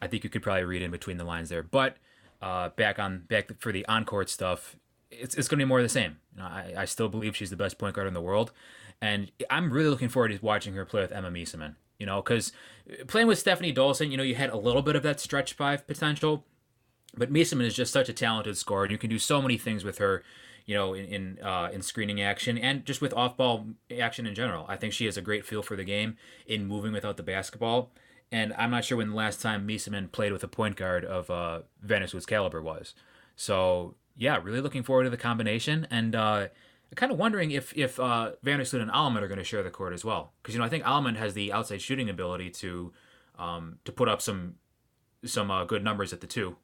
I 0.00 0.06
think 0.06 0.24
you 0.24 0.30
could 0.30 0.42
probably 0.42 0.64
read 0.64 0.82
in 0.82 0.90
between 0.90 1.16
the 1.16 1.24
lines 1.24 1.48
there. 1.48 1.62
But 1.62 1.96
uh, 2.40 2.70
back 2.70 2.98
on 2.98 3.24
back 3.28 3.50
for 3.60 3.72
the 3.72 3.86
on-court 3.86 4.30
stuff, 4.30 4.76
it's, 5.10 5.34
it's 5.34 5.48
going 5.48 5.58
to 5.58 5.64
be 5.64 5.68
more 5.68 5.78
of 5.78 5.84
the 5.84 5.88
same. 5.88 6.18
I, 6.40 6.74
I 6.78 6.84
still 6.84 7.08
believe 7.08 7.36
she's 7.36 7.50
the 7.50 7.56
best 7.56 7.78
point 7.78 7.94
guard 7.94 8.06
in 8.06 8.14
the 8.14 8.20
world, 8.20 8.52
and 9.00 9.30
I'm 9.50 9.72
really 9.72 9.88
looking 9.88 10.08
forward 10.08 10.28
to 10.28 10.38
watching 10.44 10.74
her 10.74 10.84
play 10.84 11.02
with 11.02 11.12
Emma 11.12 11.30
Meesseman. 11.30 11.74
You 11.98 12.06
know, 12.06 12.22
because 12.22 12.52
playing 13.06 13.26
with 13.26 13.38
Stephanie 13.38 13.74
Dolson, 13.74 14.10
you 14.10 14.16
know, 14.16 14.22
you 14.22 14.34
had 14.34 14.50
a 14.50 14.56
little 14.56 14.82
bit 14.82 14.96
of 14.96 15.02
that 15.02 15.20
stretch 15.20 15.52
five 15.52 15.86
potential, 15.86 16.44
but 17.16 17.32
Meesseman 17.32 17.64
is 17.64 17.74
just 17.74 17.92
such 17.92 18.08
a 18.08 18.12
talented 18.12 18.56
scorer, 18.56 18.84
and 18.84 18.92
you 18.92 18.98
can 18.98 19.10
do 19.10 19.18
so 19.18 19.42
many 19.42 19.58
things 19.58 19.84
with 19.84 19.98
her. 19.98 20.22
You 20.66 20.74
know, 20.74 20.92
in 20.92 21.06
in, 21.06 21.38
uh, 21.42 21.70
in 21.72 21.80
screening 21.80 22.20
action 22.20 22.58
and 22.58 22.84
just 22.84 23.00
with 23.00 23.14
off 23.14 23.38
ball 23.38 23.68
action 23.98 24.26
in 24.26 24.34
general. 24.34 24.66
I 24.68 24.76
think 24.76 24.92
she 24.92 25.06
has 25.06 25.16
a 25.16 25.22
great 25.22 25.46
feel 25.46 25.62
for 25.62 25.76
the 25.76 25.84
game 25.84 26.18
in 26.46 26.66
moving 26.66 26.92
without 26.92 27.16
the 27.16 27.22
basketball. 27.22 27.90
And 28.30 28.52
I'm 28.58 28.70
not 28.70 28.84
sure 28.84 28.98
when 28.98 29.08
the 29.08 29.16
last 29.16 29.40
time 29.40 29.66
Meesseman 29.66 30.12
played 30.12 30.30
with 30.30 30.44
a 30.44 30.48
point 30.48 30.76
guard 30.76 31.06
of 31.06 31.30
uh, 31.30 31.60
Vandersloot's 31.86 32.26
caliber 32.26 32.60
was. 32.60 32.94
So 33.34 33.94
yeah, 34.18 34.38
really 34.42 34.60
looking 34.60 34.82
forward 34.82 35.04
to 35.04 35.10
the 35.10 35.16
combination, 35.16 35.86
and 35.90 36.14
uh, 36.14 36.48
kind 36.96 37.12
of 37.12 37.18
wondering 37.18 37.50
if 37.50 37.76
if 37.76 37.98
uh, 38.00 38.32
Vandersloot 38.44 38.80
and 38.80 38.90
Allemand 38.90 39.24
are 39.24 39.28
going 39.28 39.38
to 39.38 39.44
share 39.44 39.62
the 39.62 39.70
court 39.70 39.92
as 39.92 40.04
well, 40.04 40.32
because 40.42 40.54
you 40.54 40.60
know 40.60 40.66
I 40.66 40.68
think 40.68 40.84
Allemand 40.84 41.16
has 41.16 41.34
the 41.34 41.52
outside 41.52 41.82
shooting 41.82 42.08
ability 42.08 42.50
to 42.50 42.92
um, 43.38 43.78
to 43.84 43.92
put 43.92 44.08
up 44.08 44.22
some 44.22 44.54
some 45.24 45.50
uh, 45.50 45.64
good 45.64 45.84
numbers 45.84 46.12
at 46.12 46.20
the 46.20 46.26
two. 46.26 46.56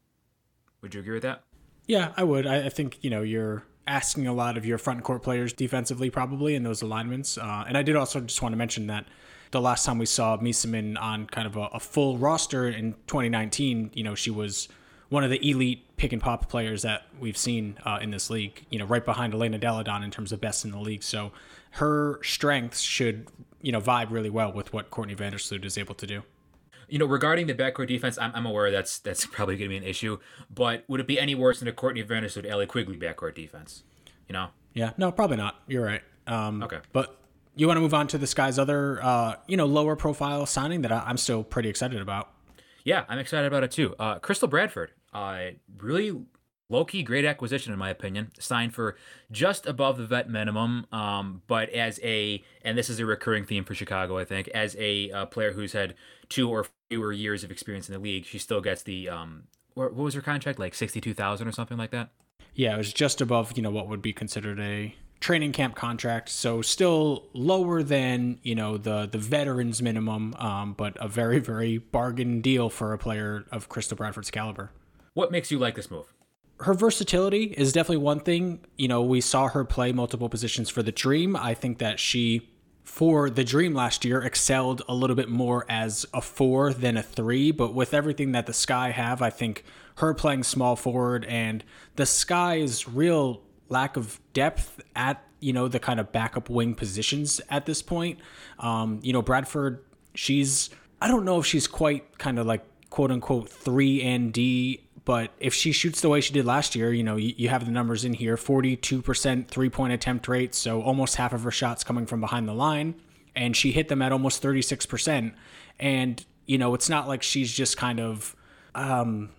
Would 0.81 0.95
you 0.95 1.01
agree 1.01 1.15
with 1.15 1.23
that? 1.23 1.43
Yeah, 1.87 2.13
I 2.17 2.25
would. 2.25 2.47
I, 2.47 2.67
I 2.67 2.69
think 2.69 2.99
you 3.03 3.11
know 3.11 3.23
you're 3.23 3.65
asking 3.87 4.27
a 4.27 4.33
lot 4.33 4.57
of 4.57 4.65
your 4.65 4.79
front 4.79 5.03
court 5.03 5.23
players 5.23 5.53
defensively, 5.53 6.11
probably 6.11 6.55
in 6.55 6.63
those 6.63 6.83
alignments. 6.83 7.37
Uh, 7.37 7.65
and 7.69 7.77
I 7.77 7.83
did 7.83 7.97
also 7.97 8.21
just 8.21 8.41
want 8.41 8.53
to 8.53 8.57
mention 8.57 8.87
that 8.87 9.07
the 9.51 9.61
last 9.61 9.85
time 9.85 9.99
we 9.99 10.07
saw 10.07 10.37
Meesseman 10.39 11.01
on 11.01 11.27
kind 11.27 11.47
of 11.47 11.57
a, 11.57 11.67
a 11.67 11.81
full 11.81 12.19
roster 12.19 12.67
in 12.67 12.95
2019, 13.07 13.91
you 13.95 14.03
know, 14.03 14.15
she 14.15 14.31
was 14.31 14.69
one 15.15 15.25
of 15.25 15.31
the 15.31 15.49
elite 15.51 15.97
pick 15.97 16.13
and 16.13 16.21
pop 16.21 16.49
players 16.51 16.83
that 16.83 17.07
we've 17.21 17.37
seen 17.37 17.79
uh, 17.85 17.99
in 18.03 18.11
this 18.11 18.29
league. 18.31 18.67
You 18.71 18.79
know, 18.81 18.85
right 18.85 19.05
behind 19.05 19.33
Elena 19.33 19.59
Delle 19.59 19.83
Donne 19.83 20.03
in 20.03 20.11
terms 20.11 20.33
of 20.33 20.41
best 20.41 20.65
in 20.65 20.71
the 20.73 20.79
league. 20.79 21.03
So 21.03 21.33
her 21.73 22.21
strengths 22.23 22.81
should 22.81 23.29
you 23.63 23.73
know 23.73 23.81
vibe 23.81 24.11
really 24.11 24.31
well 24.31 24.53
with 24.53 24.73
what 24.73 24.91
Courtney 24.91 25.15
Vandersloot 25.15 25.65
is 25.65 25.79
able 25.79 25.95
to 25.95 26.07
do. 26.07 26.23
You 26.89 26.99
know, 26.99 27.07
regarding 27.07 27.47
the 27.47 27.55
backcourt 27.55 27.87
defense, 27.89 28.19
I'm, 28.19 28.31
I'm 28.35 28.45
aware 28.45 28.71
that's 28.71 28.99
that's 28.99 29.25
probably 29.37 29.57
going 29.57 29.71
to 29.71 29.75
be 29.75 29.77
an 29.79 29.85
issue. 29.85 30.19
But 30.55 30.85
would 30.89 31.01
it 31.01 31.07
be 31.07 31.19
any 31.19 31.35
worse 31.35 31.61
than 31.61 31.69
a 31.69 31.73
Courtney 31.73 32.03
Vandersloot, 32.05 32.49
Allie 32.49 32.67
Quigley 32.67 32.97
backcourt 32.97 33.35
defense? 33.35 33.85
You 34.29 34.33
know, 34.35 34.49
Yeah, 34.75 34.93
no, 34.99 35.11
probably 35.13 35.37
not. 35.37 35.61
You're 35.67 35.85
right. 35.85 36.03
Um, 36.27 36.63
Okay. 36.63 36.79
but 36.93 37.19
you 37.57 37.67
want 37.67 37.77
to 37.77 37.81
move 37.83 37.95
on 37.95 38.07
to 38.09 38.19
the 38.19 38.27
Sky's 38.27 38.59
other, 38.59 38.99
uh, 39.03 39.35
you 39.47 39.57
know, 39.57 39.67
lower 39.67 39.95
profile 39.97 40.45
signing 40.47 40.81
that 40.83 40.91
I, 40.91 41.05
I'm 41.07 41.17
still 41.19 41.45
pretty 41.45 41.69
excited 41.69 42.01
about. 42.01 42.31
yeah, 42.85 43.05
I'm 43.09 43.19
excited 43.19 43.47
about 43.47 43.63
it 43.65 43.71
too. 43.71 43.95
Uh, 43.99 44.19
Crystal 44.19 44.49
Bradford, 44.49 44.91
uh, 45.15 45.53
really 45.79 46.13
low 46.71 46.85
key 46.85 47.03
great 47.03 47.25
acquisition 47.25 47.73
in 47.73 47.79
my 47.79 47.91
opinion. 47.91 48.33
Signed 48.39 48.75
for 48.75 48.97
just 49.31 49.67
above 49.67 49.99
the 49.99 50.07
vet 50.07 50.29
minimum, 50.29 50.87
um, 50.93 51.43
but 51.47 51.71
as 51.71 52.01
a 52.03 52.43
and 52.63 52.77
this 52.77 52.91
is 52.91 52.99
a 52.99 53.07
recurring 53.07 53.45
theme 53.45 53.65
for 53.65 53.75
Chicago, 53.75 54.19
I 54.19 54.25
think, 54.25 54.49
as 54.49 54.75
a 54.79 55.11
uh, 55.11 55.27
player 55.27 55.53
who's 55.53 55.73
had 55.73 55.95
two 56.29 56.51
or 56.51 56.67
fewer 56.91 57.13
years 57.13 57.45
of 57.45 57.51
experience 57.51 57.89
in 57.89 57.95
the 57.95 58.01
league, 58.01 58.25
she 58.25 58.39
still 58.39 58.61
gets 58.61 58.83
the 58.83 59.09
um, 59.09 59.45
what, 59.75 59.95
was 59.95 60.15
her 60.15 60.21
contract 60.21 60.59
like 60.59 60.75
sixty 60.75 61.01
two 61.01 61.15
thousand 61.15 61.47
or 61.49 61.53
something 61.53 61.79
like 61.79 61.91
that. 61.91 62.11
Yeah, 62.55 62.75
it 62.75 62.79
was 62.79 62.93
just 62.93 63.21
above, 63.21 63.57
you 63.57 63.63
know, 63.63 63.71
what 63.71 63.89
would 63.89 64.03
be 64.03 64.13
considered 64.13 64.61
a 64.61 64.95
training 65.21 65.53
camp 65.53 65.75
contract. 65.75 66.29
So 66.29 66.63
still 66.63 67.29
lower 67.33 67.83
than, 67.83 68.39
you 68.43 68.55
know, 68.55 68.77
the 68.79 69.07
the 69.11 69.19
veterans 69.19 69.83
minimum, 69.83 70.35
um, 70.39 70.73
but 70.75 70.97
a 71.01 71.09
very, 71.09 71.41
very 71.41 71.79
bargain 71.79 72.41
deal 72.41 72.71
for 72.71 72.93
a 72.93 72.99
player 72.99 73.45
of 73.51 73.69
Crystal 73.69 73.97
Bradford's 73.97 74.31
caliber. 74.31 74.71
What 75.15 75.33
makes 75.33 75.51
you 75.51 75.59
like 75.59 75.75
this 75.77 75.91
move? 75.91 76.13
her 76.61 76.75
versatility 76.75 77.55
is 77.57 77.73
definitely 77.73 77.99
one 77.99 78.21
thing. 78.21 78.61
You 78.77 78.89
know, 78.89 79.03
we 79.03 79.21
saw 79.21 79.49
her 79.49 79.65
play 79.65 79.93
multiple 79.93 80.29
positions 80.29 80.71
for 80.71 80.83
the 80.83 80.93
Dream. 80.93 81.37
I 81.37 81.55
think 81.55 81.79
that 81.79 81.99
she 81.99 82.49
for 82.85 83.29
the 83.29 83.45
Dream 83.45 83.75
last 83.75 84.05
year 84.05 84.23
excelled 84.23 84.83
a 84.89 84.95
little 84.95 85.17
bit 85.17 85.29
more 85.29 85.67
as 85.69 86.07
a 86.15 86.21
four 86.21 86.73
than 86.73 86.97
a 86.97 87.03
three. 87.03 87.51
But 87.51 87.75
with 87.75 87.93
everything 87.93 88.33
that 88.33 88.47
the 88.47 88.53
Sky 88.53 88.91
have, 88.91 89.21
I 89.21 89.31
think 89.31 89.65
her 89.97 90.15
playing 90.15 90.45
small 90.45 90.77
forward 90.77 91.25
and 91.25 91.65
the 91.97 92.07
Sky's 92.07 92.89
real 92.89 93.43
lack 93.69 93.97
of 93.97 94.21
depth 94.33 94.81
at 94.95 95.23
you 95.41 95.53
know 95.53 95.69
the 95.69 95.81
kind 95.81 95.99
of 95.99 96.13
backup 96.13 96.49
wing 96.49 96.75
positions 96.75 97.41
at 97.51 97.67
this 97.67 97.83
point. 97.83 98.19
Um, 98.61 99.01
you 99.03 99.13
know, 99.13 99.23
Bradford, 99.23 99.85
she's 100.15 100.71
I 101.01 101.09
don't 101.09 101.25
know 101.25 101.41
if 101.41 101.47
she's 101.47 101.67
quite 101.67 102.19
kind 102.19 102.39
of 102.39 102.47
like 102.47 102.65
quote 102.91 103.11
unquote 103.11 103.49
three 103.49 104.03
and 104.03 104.33
D 104.33 104.85
but 105.05 105.33
if 105.39 105.53
she 105.53 105.73
shoots 105.73 106.01
the 106.01 106.09
way 106.09 106.21
she 106.21 106.33
did 106.33 106.47
last 106.47 106.75
year, 106.75 106.93
you 106.93 107.03
know, 107.03 107.17
you, 107.17 107.35
you 107.37 107.49
have 107.51 107.65
the 107.65 107.71
numbers 107.71 108.05
in 108.05 108.15
here 108.15 108.37
42% 108.37 109.49
three 109.49 109.69
point 109.69 109.93
attempt 109.93 110.27
rate. 110.29 110.55
So 110.55 110.83
almost 110.83 111.17
half 111.17 111.33
of 111.33 111.43
her 111.43 111.51
shots 111.51 111.85
coming 111.85 112.07
from 112.07 112.21
behind 112.21 112.49
the 112.49 112.55
line. 112.55 112.95
And 113.37 113.57
she 113.57 113.73
hit 113.73 113.89
them 113.89 114.01
at 114.01 114.13
almost 114.13 114.43
36%. 114.43 115.35
And, 115.79 116.25
you 116.47 116.57
know, 116.57 116.73
it's 116.75 116.89
not 116.89 117.09
like 117.09 117.23
she's 117.23 117.53
just 117.53 117.77
kind 117.77 118.01
of, 118.01 118.35
um, 118.75 119.31